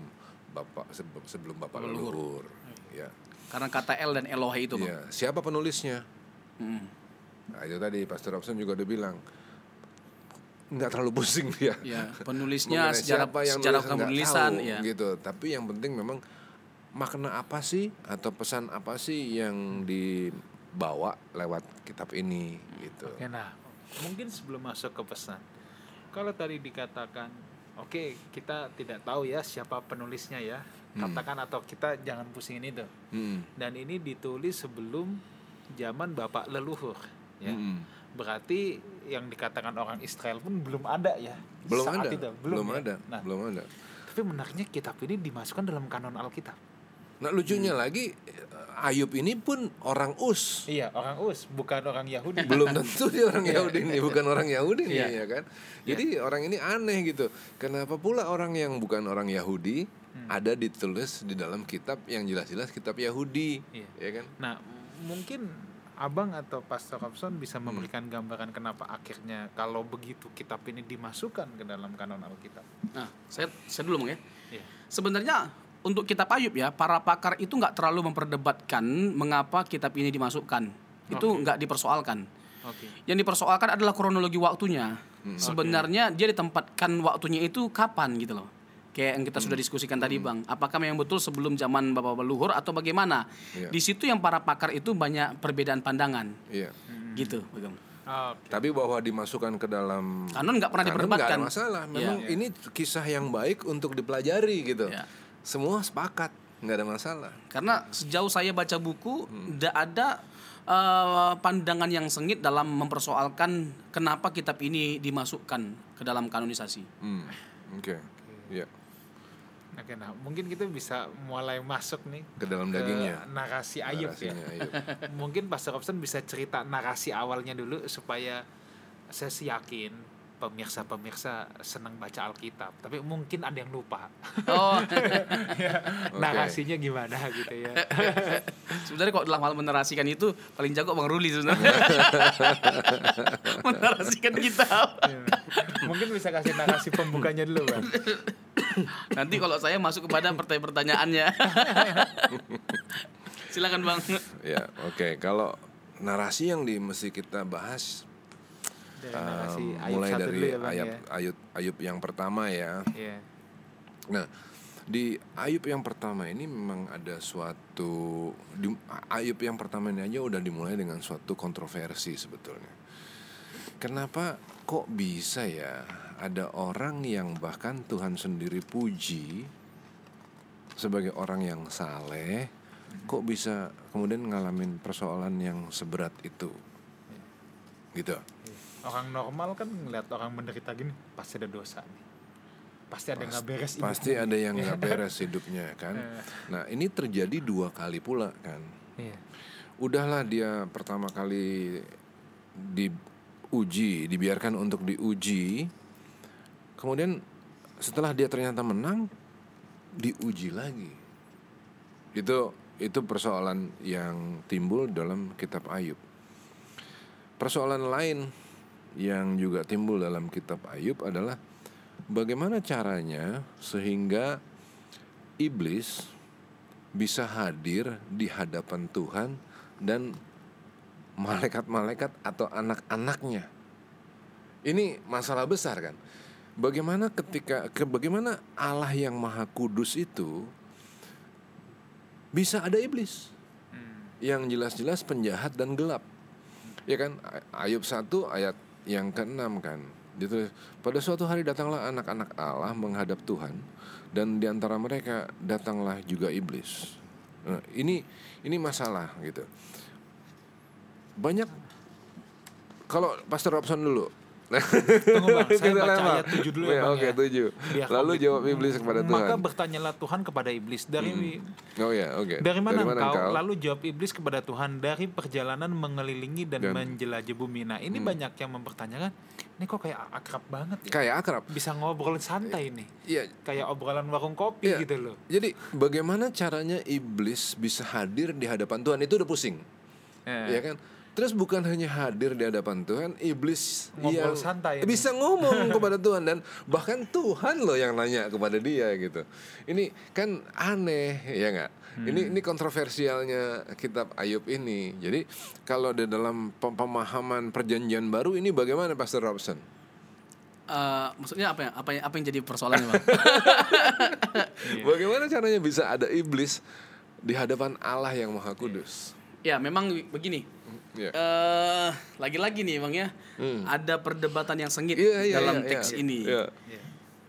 bapak 0.56 0.86
sebelum, 1.28 1.56
bapak 1.60 1.84
leluhur. 1.84 2.48
Ya. 2.96 3.12
Karena 3.52 3.68
kata 3.68 3.92
El 4.00 4.16
dan 4.16 4.26
Elohe 4.26 4.64
itu, 4.64 4.80
Bang. 4.80 4.88
Iya. 4.88 5.00
Siapa 5.12 5.44
penulisnya? 5.44 6.00
Mm. 6.56 6.84
Nah, 7.52 7.60
itu 7.62 7.76
tadi 7.76 8.00
Pastor 8.08 8.40
Robson 8.40 8.56
juga 8.56 8.74
udah 8.74 8.88
bilang 8.88 9.16
nggak 10.66 10.90
terlalu 10.90 11.12
pusing 11.14 11.46
dia. 11.54 11.78
Ya, 11.86 12.10
penulisnya 12.26 12.90
sejarah 12.90 13.30
siapa 13.30 13.38
yang 13.46 13.58
sejarah 13.62 13.82
penulisan 13.86 14.52
tahu, 14.58 14.66
ya. 14.66 14.78
gitu. 14.82 15.08
Tapi 15.22 15.54
yang 15.54 15.64
penting 15.70 15.94
memang 15.94 16.18
makna 16.96 17.38
apa 17.38 17.62
sih 17.62 17.92
atau 18.08 18.34
pesan 18.34 18.72
apa 18.72 18.98
sih 18.98 19.38
yang 19.38 19.86
dibawa 19.86 21.14
lewat 21.38 21.86
kitab 21.86 22.10
ini 22.18 22.58
gitu. 22.82 23.06
Oke, 23.14 23.30
nah 23.30 23.54
mungkin 24.02 24.26
sebelum 24.26 24.66
masuk 24.66 24.90
ke 24.90 25.02
pesan, 25.06 25.38
kalau 26.10 26.34
tadi 26.34 26.58
dikatakan, 26.58 27.30
oke 27.80 28.16
kita 28.32 28.72
tidak 28.74 29.04
tahu 29.04 29.28
ya 29.28 29.40
siapa 29.44 29.80
penulisnya 29.84 30.40
ya, 30.40 30.60
katakan 30.96 31.36
atau 31.44 31.60
kita 31.62 32.00
jangan 32.00 32.26
pusingin 32.32 32.64
itu. 32.72 32.86
Hmm. 33.12 33.44
Dan 33.52 33.76
ini 33.76 34.00
ditulis 34.00 34.56
sebelum 34.56 35.12
zaman 35.76 36.16
bapak 36.16 36.48
leluhur, 36.48 36.96
ya. 37.38 37.52
Hmm. 37.52 37.84
Berarti 38.16 38.80
yang 39.06 39.28
dikatakan 39.28 39.76
orang 39.76 40.00
Israel 40.00 40.40
pun 40.40 40.64
belum 40.64 40.88
ada 40.88 41.14
ya. 41.20 41.36
Belum 41.68 41.84
saat 41.84 42.08
ada. 42.08 42.10
itu. 42.10 42.28
belum 42.40 42.66
ya. 42.72 42.74
ada. 42.80 42.94
Nah, 43.12 43.20
Belum 43.20 43.40
ada. 43.52 43.62
tapi 44.08 44.20
menariknya 44.24 44.64
kitab 44.72 44.96
ini 45.04 45.20
dimasukkan 45.20 45.64
dalam 45.68 45.84
kanon 45.92 46.16
Alkitab. 46.16 46.56
Nah, 47.18 47.30
lucunya 47.30 47.72
Hmm. 47.72 47.80
lagi 47.80 48.12
Ayub 48.76 49.08
ini 49.16 49.32
pun 49.32 49.72
orang 49.88 50.12
Us. 50.20 50.68
Iya, 50.68 50.92
orang 50.92 51.16
Us, 51.24 51.48
bukan 51.48 51.80
orang 51.80 52.04
Yahudi. 52.04 52.44
belum 52.52 52.76
tentu 52.76 53.08
dia 53.08 53.24
orang 53.24 53.48
Yahudi 53.48 53.88
nih, 53.88 54.00
bukan 54.04 54.24
orang 54.28 54.52
Yahudi 54.52 54.84
nih 54.84 55.00
Iya. 55.00 55.08
ya 55.08 55.24
kan. 55.24 55.42
Jadi 55.82 56.04
orang 56.20 56.44
ini 56.44 56.56
aneh 56.60 56.98
gitu. 57.02 57.32
Kenapa 57.56 57.96
pula 57.96 58.28
orang 58.28 58.52
yang 58.52 58.76
bukan 58.76 59.00
orang 59.08 59.32
Yahudi 59.32 59.88
ada 60.28 60.52
ditulis 60.52 61.24
di 61.24 61.32
dalam 61.32 61.64
kitab 61.64 62.04
yang 62.04 62.28
jelas-jelas 62.28 62.68
kitab 62.68 63.00
Yahudi, 63.00 63.64
Iya. 63.72 63.88
ya 63.96 64.10
kan? 64.20 64.24
Nah, 64.36 64.54
mungkin 65.02 65.48
Abang 65.96 66.36
atau 66.36 66.60
Pastor 66.60 67.00
Robson 67.00 67.40
bisa 67.40 67.56
Hmm. 67.56 67.72
memberikan 67.72 68.04
gambaran 68.04 68.52
kenapa 68.52 68.84
akhirnya 68.84 69.48
kalau 69.56 69.80
begitu 69.80 70.28
kitab 70.36 70.60
ini 70.68 70.84
dimasukkan 70.84 71.56
ke 71.56 71.64
dalam 71.64 71.96
kanon 71.96 72.20
Alkitab. 72.20 72.92
Nah, 72.92 73.08
saya 73.32 73.48
saya 73.64 73.88
dulu 73.88 74.04
Bang 74.04 74.12
ya. 74.12 74.18
Iya. 74.52 74.64
Sebenarnya 74.92 75.48
untuk 75.86 76.02
kitab 76.02 76.26
Ayub 76.34 76.50
ya, 76.50 76.74
para 76.74 76.98
pakar 76.98 77.38
itu 77.38 77.54
nggak 77.54 77.78
terlalu 77.78 78.10
memperdebatkan 78.10 78.82
mengapa 79.14 79.62
kitab 79.62 79.94
ini 79.94 80.10
dimasukkan. 80.10 80.66
Itu 81.06 81.38
nggak 81.38 81.62
dipersoalkan. 81.62 82.26
Oke. 82.66 83.06
Yang 83.06 83.22
dipersoalkan 83.22 83.78
adalah 83.78 83.94
kronologi 83.94 84.34
waktunya. 84.36 84.98
Sebenarnya 85.38 86.10
dia 86.10 86.26
ditempatkan 86.30 86.98
waktunya 87.02 87.46
itu 87.46 87.70
kapan 87.70 88.18
gitu 88.18 88.42
loh. 88.42 88.48
Kayak 88.90 89.12
yang 89.20 89.24
kita 89.28 89.38
sudah 89.44 89.58
diskusikan 89.60 90.00
tadi 90.00 90.16
Bang, 90.16 90.40
apakah 90.48 90.80
memang 90.80 90.96
betul 90.96 91.20
sebelum 91.20 91.52
zaman 91.52 91.92
Bapak 91.92 92.16
leluhur 92.24 92.48
atau 92.48 92.72
bagaimana? 92.72 93.28
Iya. 93.52 93.68
Di 93.68 93.76
situ 93.76 94.08
yang 94.08 94.24
para 94.24 94.40
pakar 94.40 94.72
itu 94.72 94.96
banyak 94.96 95.36
perbedaan 95.36 95.84
pandangan. 95.84 96.32
Iya. 96.48 96.72
Gitu, 97.12 97.44
Bang. 97.52 97.76
Oke. 98.06 98.48
Tapi 98.48 98.70
bahwa 98.70 99.02
dimasukkan 99.02 99.58
ke 99.58 99.66
dalam 99.66 100.30
Kanon 100.30 100.62
nggak 100.62 100.70
pernah 100.70 100.86
diperdebatkan. 100.86 101.38
ada 101.42 101.46
masalah. 101.50 101.82
Memang 101.90 102.22
Iya. 102.22 102.32
ini 102.38 102.46
kisah 102.70 103.02
yang 103.02 103.34
baik 103.34 103.66
untuk 103.66 103.98
dipelajari 103.98 104.62
gitu. 104.62 104.86
Iya. 104.88 105.04
Semua 105.46 105.78
sepakat, 105.78 106.34
nggak 106.58 106.74
ada 106.74 106.86
masalah. 106.86 107.32
Karena 107.46 107.86
sejauh 107.94 108.26
saya 108.26 108.50
baca 108.50 108.74
buku, 108.82 109.30
tidak 109.54 109.74
ada 109.78 110.18
eh, 110.66 111.32
pandangan 111.38 111.86
yang 111.86 112.10
sengit 112.10 112.42
dalam 112.42 112.66
mempersoalkan 112.66 113.70
kenapa 113.94 114.34
kitab 114.34 114.58
ini 114.58 114.98
dimasukkan 114.98 115.62
ke 115.94 116.02
dalam 116.02 116.26
kanonisasi. 116.26 116.82
Hmm. 116.98 117.30
Oke. 117.78 117.94
Iya. 118.50 118.66
Oke, 119.76 119.92
nah 119.92 120.10
mungkin 120.24 120.48
kita 120.48 120.64
bisa 120.66 121.04
mulai 121.28 121.60
masuk 121.60 122.00
nih 122.08 122.24
Ke 122.40 122.48
dalam 122.48 122.72
ke 122.72 122.80
dagingnya. 122.80 123.28
narasi 123.28 123.84
Ayub 123.84 124.08
ya. 124.16 124.32
Ayub. 124.32 124.72
mungkin 125.20 125.52
Pastor 125.52 125.76
Robson 125.76 126.00
bisa 126.00 126.16
cerita 126.24 126.64
narasi 126.64 127.12
awalnya 127.12 127.52
dulu 127.52 127.84
supaya 127.84 128.40
saya 129.12 129.28
sih 129.28 129.52
yakin 129.52 130.15
pemirsa-pemirsa 130.36 131.48
senang 131.64 131.96
baca 131.96 132.28
Alkitab, 132.28 132.84
tapi 132.84 133.00
mungkin 133.00 133.40
ada 133.40 133.56
yang 133.56 133.72
lupa 133.72 134.12
Oh, 134.52 134.76
narasinya 136.22 136.76
gimana 136.76 137.16
gitu 137.32 137.54
ya. 137.56 137.72
sebenarnya 138.86 139.12
kok 139.16 139.24
dalam 139.24 139.40
hal 139.40 139.54
menarasikan 139.56 140.04
itu 140.04 140.36
paling 140.54 140.76
jago 140.76 140.92
Bang 140.92 141.08
Ruli 141.08 141.32
sebenarnya. 141.32 141.72
menarasikan 143.66 144.34
kitab. 144.36 145.00
Iya. 145.08 145.20
mungkin 145.88 146.12
bisa 146.12 146.28
kasih 146.28 146.52
narasi 146.52 146.92
pembukanya 146.92 147.48
dulu, 147.48 147.64
Bang. 147.64 147.84
Nanti 149.18 149.34
kalau 149.40 149.56
saya 149.56 149.80
masuk 149.80 150.10
kepada 150.10 150.28
pertanyaan-pertanyaannya. 150.36 151.26
Silakan 153.48 153.82
Bang. 153.88 154.00
Ya, 154.44 154.68
oke. 154.84 155.16
Kalau 155.16 155.56
narasi 155.96 156.52
yang 156.52 156.68
di 156.68 156.76
mesti 156.76 157.08
kita 157.08 157.48
bahas 157.48 158.04
um, 159.12 159.76
Ayub 159.82 159.96
mulai 159.98 160.12
dari 160.16 160.40
ya, 160.40 160.56
Bang 160.56 160.70
Ayub, 160.72 160.86
ya. 160.86 160.96
Ayub 161.12 161.36
Ayub 161.52 161.76
yang 161.80 161.98
pertama 162.00 162.42
ya. 162.48 162.72
Iya. 162.92 163.16
Nah, 164.12 164.24
di 164.86 165.18
Ayub 165.34 165.64
yang 165.66 165.82
pertama 165.82 166.30
ini 166.30 166.46
memang 166.46 166.86
ada 166.90 167.18
suatu 167.18 168.30
di, 168.54 168.70
Ayub 169.10 169.38
yang 169.42 169.58
pertama 169.58 169.90
ini 169.90 170.06
aja 170.06 170.22
udah 170.22 170.40
dimulai 170.40 170.78
dengan 170.78 171.02
suatu 171.02 171.34
kontroversi 171.34 172.14
sebetulnya. 172.14 172.72
Kenapa 173.76 174.40
kok 174.64 174.88
bisa 174.88 175.44
ya 175.44 175.84
ada 176.16 176.48
orang 176.56 177.04
yang 177.04 177.36
bahkan 177.36 177.84
Tuhan 177.84 178.16
sendiri 178.16 178.64
puji 178.64 179.44
sebagai 180.76 181.12
orang 181.16 181.44
yang 181.44 181.60
saleh 181.68 182.48
kok 183.04 183.22
bisa 183.22 183.70
kemudian 183.92 184.28
ngalamin 184.28 184.80
persoalan 184.80 185.36
yang 185.40 185.58
seberat 185.68 186.12
itu 186.24 186.48
gitu 187.96 188.16
Orang 188.86 189.10
normal 189.10 189.58
kan 189.58 189.66
ngeliat 189.66 190.06
orang 190.14 190.30
menderita 190.30 190.70
gini 190.72 190.94
pasti 191.18 191.42
ada 191.42 191.50
dosa 191.50 191.82
nih. 191.82 192.04
Pasti 192.86 193.10
ada 193.10 193.26
yang 193.26 193.32
nggak 193.34 193.46
beres 193.50 193.72
ini. 193.74 193.82
pasti 193.82 194.10
ada 194.14 194.36
yang 194.38 194.54
nggak 194.54 194.78
beres 194.86 195.14
hidupnya 195.18 195.74
kan 195.74 195.98
nah 196.46 196.62
ini 196.70 196.86
terjadi 196.86 197.42
dua 197.42 197.74
kali 197.74 197.98
pula 197.98 198.30
kan 198.46 198.62
Iya. 198.94 199.18
udahlah 199.82 200.22
dia 200.22 200.70
pertama 200.70 201.10
kali 201.10 201.82
diuji 202.54 204.06
dibiarkan 204.06 204.54
untuk 204.54 204.86
diuji 204.86 205.66
kemudian 206.78 207.18
setelah 207.82 208.14
dia 208.14 208.30
ternyata 208.30 208.64
menang 208.64 209.10
diuji 209.96 210.52
lagi. 210.52 210.92
Itu 212.12 212.52
itu 212.76 213.00
persoalan 213.00 213.72
yang 213.80 214.44
timbul 214.48 214.88
dalam 214.88 215.32
kitab 215.36 215.64
Ayub. 215.72 215.96
Persoalan 217.36 217.88
lain 217.88 218.18
yang 218.96 219.36
juga 219.36 219.60
timbul 219.62 220.00
dalam 220.00 220.32
kitab 220.32 220.64
Ayub 220.72 221.04
adalah 221.04 221.36
bagaimana 222.08 222.64
caranya 222.64 223.44
sehingga 223.60 224.40
iblis 225.36 226.08
bisa 226.96 227.28
hadir 227.28 228.00
di 228.08 228.24
hadapan 228.24 228.88
Tuhan 228.88 229.36
dan 229.76 230.16
malaikat-malaikat 231.20 232.12
atau 232.24 232.48
anak-anaknya. 232.48 233.44
Ini 234.64 235.04
masalah 235.04 235.44
besar 235.44 235.76
kan. 235.78 235.96
Bagaimana 236.56 237.12
ketika 237.12 237.68
ke 237.68 237.84
bagaimana 237.84 238.40
Allah 238.56 238.88
yang 238.96 239.12
Maha 239.12 239.44
Kudus 239.44 239.92
itu 239.92 240.48
bisa 242.32 242.64
ada 242.64 242.80
iblis 242.80 243.28
yang 244.24 244.48
jelas-jelas 244.48 245.04
penjahat 245.04 245.52
dan 245.52 245.76
gelap. 245.76 246.00
Ya 246.88 246.96
kan 246.96 247.20
Ayub 247.52 247.84
1 247.84 248.08
ayat 248.32 248.56
yang 248.86 249.12
ke-6 249.12 249.42
kan. 249.60 249.80
Gitu. 250.16 250.48
Pada 250.80 250.98
suatu 251.02 251.28
hari 251.28 251.44
datanglah 251.44 251.92
anak-anak 251.92 252.32
Allah 252.40 252.72
menghadap 252.72 253.20
Tuhan 253.28 253.52
dan 254.16 254.40
di 254.40 254.48
antara 254.48 254.80
mereka 254.80 255.28
datanglah 255.36 256.00
juga 256.08 256.32
iblis. 256.32 256.96
Nah, 257.44 257.60
ini 257.76 258.00
ini 258.46 258.56
masalah 258.56 259.12
gitu. 259.20 259.44
Banyak 261.20 261.48
kalau 262.86 263.18
Pastor 263.28 263.60
Robson 263.60 263.82
dulu. 263.82 264.25
Tunggu 264.46 265.28
bang, 265.42 265.48
saya 265.58 265.72
baca 265.74 266.02
ayat 266.22 266.26
7 266.30 266.54
dulu 266.54 266.64
ya 266.66 266.74
Ya, 266.76 266.80
bang 266.80 266.92
Oke, 266.94 267.06
ya. 267.74 267.86
Lalu 267.90 268.12
jawab 268.22 268.42
iblis 268.46 268.74
kepada 268.78 269.00
Maka 269.02 269.34
Tuhan. 269.34 269.38
bertanyalah 269.42 269.92
Tuhan 269.98 270.20
kepada 270.22 270.50
iblis 270.54 270.82
dari 270.86 271.10
Oh 271.76 271.90
ya, 271.90 272.14
oke. 272.14 272.38
dari 272.40 272.60
mana, 272.62 272.86
engkau? 272.86 273.34
Lalu 273.34 273.52
jawab 273.58 273.80
iblis 273.82 274.14
kepada 274.14 274.38
Tuhan 274.40 274.78
dari 274.78 275.10
perjalanan 275.10 275.68
mengelilingi 275.68 276.46
dan, 276.46 276.62
Dan- 276.62 276.74
menjelajah 276.74 277.34
bumi. 277.34 277.66
Nah 277.66 277.78
ini 277.78 277.98
banyak 277.98 278.32
yang 278.32 278.50
mempertanyakan, 278.52 279.10
ini 279.56 279.64
kok 279.64 279.80
kayak 279.82 279.98
akrab 280.14 280.44
banget 280.46 280.78
ya? 280.86 280.90
Kayak 280.94 281.14
akrab. 281.20 281.42
Bisa 281.50 281.74
ngobrol 281.74 282.14
santai 282.16 282.70
nih, 282.70 282.86
Iya, 283.04 283.22
kayak 283.42 283.66
obrolan 283.66 284.06
warung 284.06 284.32
kopi 284.32 284.70
Iya. 284.70 284.78
gitu 284.80 284.94
loh. 284.96 285.16
Jadi 285.26 285.58
bagaimana 285.72 286.30
caranya 286.30 286.78
iblis 286.86 287.54
bisa 287.54 287.82
hadir 287.84 288.30
di 288.30 288.46
hadapan 288.46 288.78
Tuhan 288.80 289.00
itu 289.00 289.18
udah 289.18 289.26
pusing, 289.26 289.58
Eh, 290.22 290.46
ya 290.54 290.60
kan? 290.62 290.76
Terus 291.16 291.32
bukan 291.32 291.64
hanya 291.64 291.88
hadir 291.88 292.36
di 292.36 292.44
hadapan 292.44 292.84
Tuhan, 292.84 293.16
iblis 293.16 293.88
Ngobrol 293.96 294.12
yang 294.12 294.36
santai 294.36 294.78
ini. 294.78 294.84
bisa 294.84 295.10
ngomong 295.10 295.64
kepada 295.74 295.96
Tuhan 295.96 296.22
dan 296.22 296.38
bahkan 296.66 297.02
Tuhan 297.02 297.56
loh 297.58 297.72
yang 297.72 297.96
nanya 297.96 298.28
kepada 298.28 298.60
dia 298.60 298.92
gitu. 298.94 299.24
Ini 299.64 299.88
kan 300.12 300.44
aneh 300.52 301.24
ya 301.26 301.48
nggak? 301.50 301.72
Ini 301.96 302.20
Hmm. 302.20 302.30
ini 302.30 302.40
kontroversialnya 302.40 303.42
kitab 303.72 304.12
Ayub 304.14 304.44
ini. 304.44 304.92
Jadi 304.94 305.24
kalau 305.64 305.90
di 305.90 306.04
dalam 306.04 306.52
pem- 306.52 306.76
pemahaman 306.76 307.48
perjanjian 307.48 308.04
baru 308.06 308.36
ini 308.36 308.52
bagaimana 308.52 308.92
Pastor 308.92 309.24
Robson? 309.24 309.56
Eh, 310.66 311.08
maksudnya 311.16 311.56
apa 311.56 311.60
ya? 311.62 311.70
Apa 311.72 311.90
yang 311.90 312.02
apa 312.04 312.14
yang 312.14 312.24
jadi 312.26 312.40
persoalannya, 312.42 312.86
Bang? 312.86 313.04
Iya. 314.68 314.82
Bagaimana 314.82 315.24
caranya 315.26 315.56
bisa 315.56 315.88
ada 315.88 316.04
iblis 316.06 316.60
di 317.16 317.32
hadapan 317.32 317.78
Allah 317.78 318.12
yang 318.12 318.28
Maha 318.30 318.52
Kudus? 318.52 319.16
ya, 319.40 319.56
memang 319.56 319.88
begini. 320.10 320.42
Ya. 320.96 321.10
Eh, 321.12 321.90
lagi-lagi 322.16 322.64
nih, 322.64 322.76
Bang 322.80 322.96
ya. 322.96 323.12
Ada 323.68 324.00
perdebatan 324.00 324.56
yang 324.56 324.72
sengit 324.72 324.96
Iya, 324.96 325.28
iya, 325.28 325.36
dalam 325.38 325.62
iya, 325.62 325.68
teks 325.76 325.92
iya. 325.92 325.96
ini. 326.00 326.18
Iya. 326.24 326.44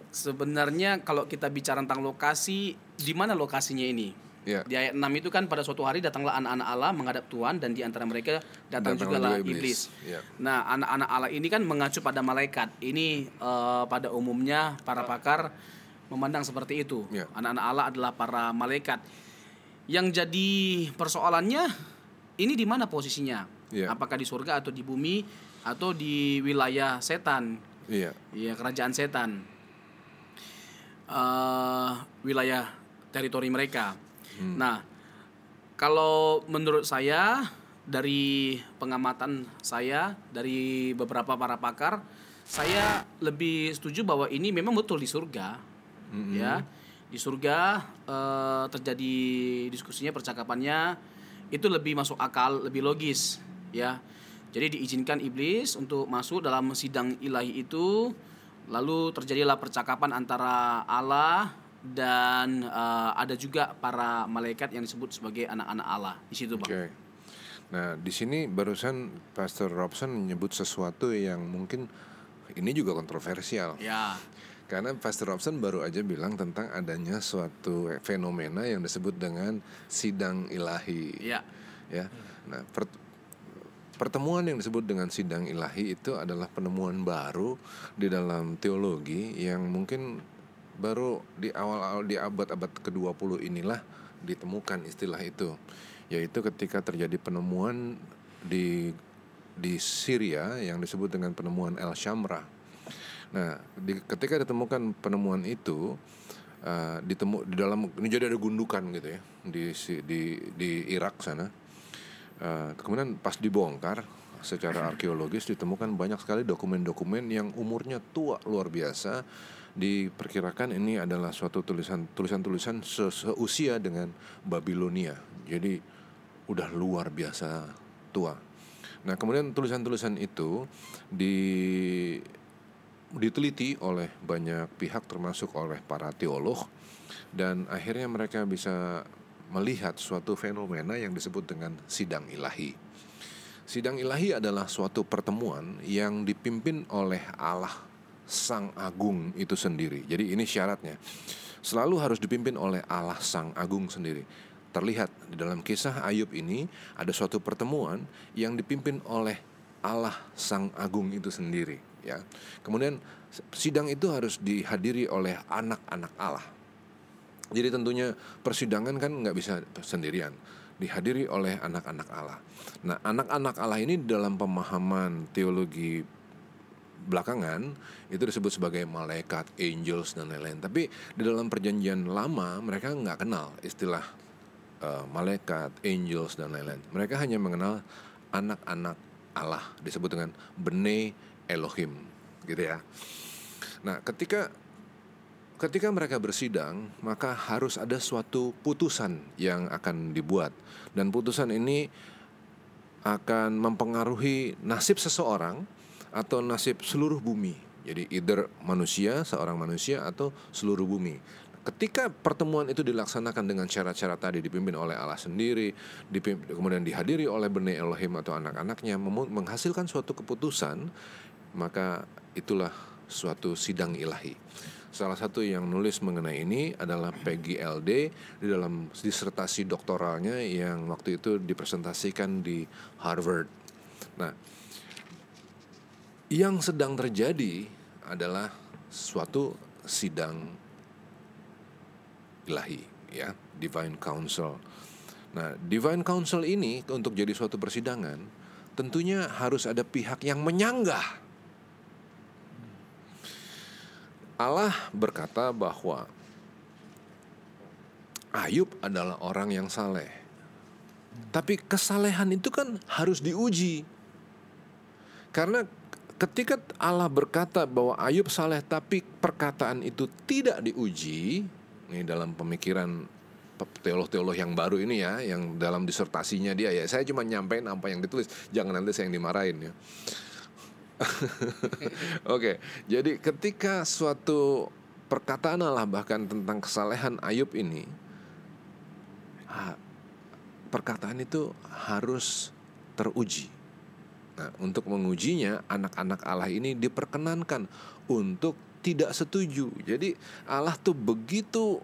Sebenarnya 0.10 1.03
kalau 1.03 1.27
kita 1.27 1.51
bicara 1.51 1.84
tentang 1.84 2.01
lokasi, 2.01 2.73
di 2.97 3.13
mana 3.13 3.36
lokasinya 3.38 3.84
ini? 3.84 4.15
Iya. 4.47 4.63
Di 4.63 4.73
ayat 4.80 4.93
6 4.95 5.19
itu 5.19 5.27
kan 5.27 5.43
pada 5.51 5.60
suatu 5.60 5.84
hari 5.84 5.99
datanglah 5.99 6.39
anak-anak 6.39 6.67
Allah 6.71 6.91
menghadap 6.95 7.27
Tuhan 7.27 7.60
dan 7.60 7.75
di 7.75 7.84
antara 7.84 8.08
mereka 8.08 8.39
datang 8.71 8.95
Datanglah 8.95 9.03
juga 9.03 9.17
lah 9.19 9.34
iblis. 9.43 9.60
iblis. 9.60 9.80
Iya. 10.08 10.19
Nah, 10.39 10.63
anak-anak 10.71 11.10
Allah 11.12 11.30
ini 11.36 11.47
kan 11.51 11.62
mengacu 11.67 11.99
pada 11.99 12.23
malaikat. 12.23 12.71
Ini 12.80 13.27
eh, 13.27 13.84
pada 13.91 14.08
umumnya 14.15 14.80
para 14.88 15.03
pakar 15.03 15.51
memandang 16.08 16.47
seperti 16.47 16.88
itu. 16.88 17.03
Iya. 17.12 17.27
Anak-anak 17.36 17.65
Allah 17.67 17.86
adalah 17.91 18.12
para 18.15 18.56
malaikat. 18.56 19.03
Yang 19.91 20.23
jadi 20.23 20.49
persoalannya 20.95 21.67
ini 22.39 22.53
di 22.56 22.63
mana 22.63 22.88
posisinya? 22.88 23.56
Iya. 23.71 23.91
Apakah 23.91 24.15
di 24.15 24.23
surga 24.23 24.63
atau 24.63 24.71
di 24.71 24.80
bumi 24.84 25.23
atau 25.67 25.91
di 25.91 26.39
wilayah 26.39 27.03
setan? 27.03 27.60
Iya. 27.88 28.15
Iya, 28.32 28.56
kerajaan 28.56 28.93
setan. 28.95 29.32
eh 31.08 31.91
wilayah 32.27 32.67
teritori 33.15 33.47
mereka. 33.47 33.95
Nah, 34.43 34.84
kalau 35.80 36.43
menurut 36.51 36.84
saya 36.84 37.47
dari 37.88 38.60
pengamatan 38.75 39.47
saya 39.63 40.19
dari 40.36 40.91
beberapa 40.91 41.39
para 41.39 41.56
pakar, 41.56 42.03
saya 42.43 43.08
lebih 43.23 43.71
setuju 43.71 44.03
bahwa 44.03 44.27
ini 44.27 44.51
memang 44.51 44.75
betul 44.75 44.99
di 44.99 45.08
surga, 45.08 45.56
ya. 46.36 46.60
Di 47.08 47.15
surga 47.15 47.80
eh, 48.03 48.65
terjadi 48.67 49.15
diskusinya, 49.71 50.12
percakapannya 50.12 50.99
itu 51.47 51.71
lebih 51.71 51.95
masuk 51.95 52.19
akal, 52.19 52.67
lebih 52.67 52.84
logis, 52.84 53.39
ya. 53.71 53.99
Jadi 54.51 54.80
diizinkan 54.80 55.19
iblis 55.19 55.75
untuk 55.75 56.08
masuk 56.08 56.41
dalam 56.41 56.71
sidang 56.73 57.19
ilahi 57.19 57.62
itu, 57.62 58.10
lalu 58.71 59.12
terjadilah 59.12 59.60
percakapan 59.60 60.15
antara 60.15 60.88
Allah 60.88 61.51
dan 61.84 62.63
eh, 62.63 63.12
ada 63.13 63.36
juga 63.38 63.75
para 63.77 64.25
malaikat 64.25 64.73
yang 64.73 64.84
disebut 64.84 65.13
sebagai 65.13 65.45
anak-anak 65.45 65.88
Allah 65.88 66.15
di 66.27 66.36
situ, 66.36 66.56
Oke. 66.58 66.67
Bang. 66.67 66.91
Nah, 67.67 67.99
di 67.99 68.12
sini 68.15 68.47
barusan 68.47 69.12
Pastor 69.36 69.67
Robson 69.67 70.08
menyebut 70.08 70.56
sesuatu 70.56 71.12
yang 71.12 71.43
mungkin 71.43 71.84
ini 72.56 72.71
juga 72.71 72.95
kontroversial. 72.95 73.75
Ya. 73.84 74.15
Karena 74.67 74.95
Pastor 74.95 75.36
Robson 75.36 75.60
baru 75.60 75.84
aja 75.84 75.99
bilang 76.03 76.39
tentang 76.39 76.71
adanya 76.71 77.19
suatu 77.19 77.91
fenomena 78.03 78.63
yang 78.63 78.84
disebut 78.84 79.15
dengan 79.19 79.60
sidang 79.88 80.47
ilahi. 80.47 81.12
Ya. 81.19 81.43
Ya. 81.91 82.08
Nah, 82.47 82.63
per- 82.71 83.06
pertemuan 83.97 84.45
yang 84.45 84.62
disebut 84.62 84.86
dengan 84.86 85.10
sidang 85.10 85.49
ilahi 85.49 85.97
itu 85.97 86.15
adalah 86.15 86.47
penemuan 86.47 87.01
baru 87.01 87.57
di 87.97 88.07
dalam 88.07 88.55
teologi 88.62 89.33
yang 89.41 89.65
mungkin 89.67 90.21
baru 90.77 91.19
di 91.33 91.49
awal-awal 91.49 92.05
di 92.05 92.15
abad-abad 92.15 92.69
ke-20 92.86 93.41
inilah 93.41 93.81
ditemukan 94.21 94.86
istilah 94.86 95.19
itu. 95.25 95.57
Yaitu 96.07 96.39
ketika 96.39 96.79
terjadi 96.79 97.17
penemuan 97.19 97.97
di 98.45 98.95
di 99.57 99.81
Syria 99.81 100.62
yang 100.62 100.77
disebut 100.77 101.10
dengan 101.10 101.33
penemuan 101.33 101.75
El 101.81 101.91
Shamra. 101.97 102.45
Nah, 103.33 103.60
di, 103.75 103.99
ketika 104.05 104.39
ditemukan 104.45 104.95
penemuan 105.01 105.43
itu 105.43 105.97
uh, 106.63 106.97
ditemu 107.03 107.43
di 107.43 107.55
dalam 107.57 107.89
ini 107.97 108.07
jadi 108.07 108.31
ada 108.31 108.39
gundukan 108.39 108.79
gitu 108.95 109.07
ya 109.17 109.19
di 109.43 109.63
di 110.05 110.21
di 110.55 110.71
Irak 110.93 111.19
sana. 111.19 111.49
Uh, 112.38 112.78
kemudian 112.78 113.17
pas 113.17 113.34
dibongkar 113.34 114.06
secara 114.45 114.93
arkeologis 114.93 115.50
ditemukan 115.50 115.97
banyak 115.97 116.21
sekali 116.21 116.45
dokumen-dokumen 116.45 117.26
yang 117.34 117.50
umurnya 117.58 117.97
tua 118.13 118.38
luar 118.45 118.69
biasa. 118.69 119.26
Diperkirakan 119.78 120.73
ini 120.73 120.97
adalah 120.97 121.30
suatu 121.30 121.62
tulisan 121.62 122.10
tulisan-tulisan 122.13 122.82
se- 122.82 123.13
seusia 123.13 123.78
dengan 123.78 124.10
Babilonia. 124.41 125.13
Jadi 125.45 125.78
udah 126.50 126.69
luar 126.73 127.13
biasa 127.13 127.69
tua. 128.10 128.34
Nah, 129.06 129.15
kemudian 129.15 129.54
tulisan-tulisan 129.54 130.17
itu 130.17 130.65
di 131.08 131.38
diteliti 133.08 133.80
oleh 133.80 134.12
banyak 134.19 134.67
pihak 134.76 135.08
termasuk 135.08 135.56
oleh 135.56 135.80
para 135.80 136.12
teolog 136.12 136.67
dan 137.32 137.63
akhirnya 137.71 138.08
mereka 138.12 138.43
bisa 138.43 139.08
melihat 139.51 139.95
suatu 139.95 140.36
fenomena 140.36 140.95
yang 140.99 141.15
disebut 141.15 141.47
dengan 141.47 141.75
sidang 141.88 142.27
ilahi. 142.27 142.75
Sidang 143.67 143.99
ilahi 143.99 144.39
adalah 144.39 144.67
suatu 144.71 145.03
pertemuan 145.03 145.79
yang 145.83 146.23
dipimpin 146.23 146.88
oleh 146.88 147.19
Allah 147.36 147.75
Sang 148.27 148.71
Agung 148.75 149.31
itu 149.39 149.55
sendiri. 149.55 150.03
Jadi 150.07 150.36
ini 150.36 150.43
syaratnya. 150.43 150.95
Selalu 151.63 151.95
harus 151.99 152.19
dipimpin 152.19 152.55
oleh 152.55 152.79
Allah 152.88 153.19
Sang 153.19 153.51
Agung 153.55 153.91
sendiri. 153.91 154.23
Terlihat 154.71 155.12
di 155.31 155.36
dalam 155.39 155.63
kisah 155.63 156.03
Ayub 156.03 156.31
ini 156.36 156.67
ada 156.95 157.12
suatu 157.12 157.39
pertemuan 157.43 158.03
yang 158.36 158.55
dipimpin 158.55 158.99
oleh 159.07 159.39
Allah 159.83 160.15
Sang 160.36 160.71
Agung 160.75 161.12
itu 161.15 161.31
sendiri, 161.31 161.79
ya. 162.03 162.19
Kemudian 162.63 162.99
sidang 163.55 163.88
itu 163.88 164.12
harus 164.12 164.39
dihadiri 164.39 165.07
oleh 165.07 165.39
anak-anak 165.47 166.12
Allah. 166.19 166.45
Jadi 167.47 167.67
tentunya 167.71 168.12
persidangan 168.43 168.99
kan 168.99 169.12
nggak 169.23 169.36
bisa 169.36 169.63
sendirian, 169.79 170.36
dihadiri 170.77 171.31
oleh 171.31 171.55
anak-anak 171.57 172.07
Allah. 172.12 172.39
Nah, 172.83 172.99
anak-anak 173.01 173.55
Allah 173.55 173.79
ini 173.79 173.95
dalam 174.03 174.36
pemahaman 174.36 175.31
teologi 175.31 176.03
belakangan 177.07 177.71
itu 178.12 178.19
disebut 178.19 178.60
sebagai 178.60 178.83
malaikat, 178.83 179.47
angels 179.55 180.19
dan 180.19 180.27
lain-lain. 180.27 180.60
Tapi 180.60 180.91
di 180.91 181.23
dalam 181.23 181.47
perjanjian 181.47 182.03
lama 182.03 182.60
mereka 182.60 182.91
nggak 182.91 183.23
kenal 183.23 183.55
istilah 183.63 184.03
uh, 184.83 185.07
malaikat, 185.07 185.71
angels 185.88 186.36
dan 186.36 186.51
lain-lain. 186.51 186.83
Mereka 186.91 187.15
hanya 187.15 187.39
mengenal 187.39 187.79
anak-anak 188.36 188.99
Allah 189.39 189.63
disebut 189.79 190.10
dengan 190.12 190.29
bene 190.60 191.15
Elohim, 191.47 191.95
gitu 192.43 192.60
ya. 192.60 192.83
Nah, 193.88 194.03
ketika 194.03 194.51
ketika 195.57 195.89
mereka 195.89 196.21
bersidang, 196.21 196.93
maka 197.01 197.33
harus 197.33 197.81
ada 197.81 197.97
suatu 197.97 198.53
putusan 198.61 199.17
yang 199.41 199.65
akan 199.73 200.13
dibuat 200.13 200.53
dan 200.93 201.09
putusan 201.09 201.49
ini 201.49 201.89
akan 203.01 203.57
mempengaruhi 203.57 204.57
nasib 204.61 205.01
seseorang 205.01 205.65
atau 206.13 206.41
nasib 206.45 206.81
seluruh 206.85 207.17
bumi. 207.17 207.57
Jadi 207.87 208.03
either 208.11 208.51
manusia, 208.67 209.23
seorang 209.23 209.55
manusia 209.55 210.03
atau 210.03 210.35
seluruh 210.51 210.83
bumi. 210.83 211.15
Ketika 211.63 212.07
pertemuan 212.07 212.67
itu 212.71 212.79
dilaksanakan 212.79 213.43
dengan 213.43 213.67
cara-cara 213.67 214.15
tadi 214.15 214.39
dipimpin 214.39 214.75
oleh 214.75 214.95
Allah 214.95 215.19
sendiri, 215.19 215.71
dipimpin, 216.07 216.55
kemudian 216.55 216.83
dihadiri 216.83 217.27
oleh 217.27 217.51
Bene 217.51 217.75
Elohim 217.75 218.15
atau 218.19 218.35
anak-anaknya 218.39 218.95
menghasilkan 219.27 219.83
suatu 219.83 220.15
keputusan, 220.15 220.87
maka 221.59 222.07
itulah 222.35 222.71
suatu 223.07 223.55
sidang 223.55 223.95
ilahi. 223.99 224.35
Salah 224.88 225.19
satu 225.19 225.43
yang 225.43 225.67
nulis 225.67 226.00
mengenai 226.00 226.47
ini 226.47 226.71
adalah 226.73 227.12
Peggy 227.12 227.60
LD 227.60 227.89
di 228.39 228.47
dalam 228.47 228.88
disertasi 228.89 229.67
doktoralnya 229.67 230.39
yang 230.41 230.88
waktu 230.88 231.19
itu 231.19 231.38
dipresentasikan 231.38 232.41
di 232.41 232.63
Harvard. 233.04 233.52
Nah, 234.17 234.32
yang 236.32 236.63
sedang 236.63 236.95
terjadi 236.95 237.67
adalah 238.08 238.52
suatu 238.88 239.54
sidang 239.84 240.56
ilahi, 242.47 242.80
ya, 243.12 243.36
divine 243.60 244.00
council. 244.00 244.56
Nah, 245.36 245.54
divine 245.60 246.02
council 246.02 246.47
ini 246.47 246.80
untuk 246.88 247.12
jadi 247.12 247.36
suatu 247.36 247.60
persidangan 247.60 248.17
tentunya 248.78 249.28
harus 249.28 249.67
ada 249.67 249.84
pihak 249.84 250.23
yang 250.23 250.39
menyanggah 250.45 251.26
Allah 254.38 254.73
berkata 254.93 255.50
bahwa 255.50 256.06
Ayub 258.30 258.69
adalah 258.86 259.17
orang 259.26 259.50
yang 259.50 259.67
saleh. 259.67 260.13
Tapi 261.34 261.58
kesalehan 261.58 262.30
itu 262.38 262.54
kan 262.54 262.78
harus 262.86 263.17
diuji. 263.17 263.82
Karena 265.34 265.65
ketika 266.21 266.62
Allah 266.78 267.10
berkata 267.10 267.65
bahwa 267.65 267.97
Ayub 267.97 268.30
saleh 268.30 268.62
tapi 268.62 269.02
perkataan 269.02 269.82
itu 269.82 270.06
tidak 270.30 270.62
diuji, 270.62 271.41
ini 271.89 272.02
dalam 272.06 272.38
pemikiran 272.38 273.10
teolog-teolog 273.82 274.38
yang 274.38 274.54
baru 274.54 274.78
ini 274.78 275.02
ya, 275.02 275.17
yang 275.17 275.58
dalam 275.58 275.82
disertasinya 275.89 276.54
dia 276.54 276.69
ya, 276.69 276.86
saya 276.86 277.02
cuma 277.02 277.26
nyampein 277.26 277.65
apa 277.65 277.89
yang 277.89 278.06
ditulis, 278.06 278.30
jangan 278.54 278.78
nanti 278.78 278.93
saya 278.93 279.10
yang 279.10 279.17
dimarahin 279.17 279.58
ya. 279.65 279.73
Oke, 282.33 282.57
jadi 282.89 283.21
ketika 283.21 283.86
suatu 283.86 284.71
perkataan 285.07 285.62
Allah 285.62 285.86
bahkan 285.86 286.25
tentang 286.25 286.57
kesalehan 286.57 287.21
Ayub 287.21 287.53
ini, 287.53 287.86
perkataan 290.67 291.23
itu 291.23 291.55
harus 291.69 292.51
teruji. 292.97 293.49
Nah, 294.38 294.53
untuk 294.62 294.86
mengujinya, 294.86 295.65
anak-anak 295.65 296.21
Allah 296.21 296.51
ini 296.51 296.77
diperkenankan 296.77 297.65
untuk 298.05 298.53
tidak 298.86 299.13
setuju. 299.15 299.73
Jadi 299.81 300.13
Allah 300.45 300.77
tuh 300.77 300.93
begitu 300.93 301.81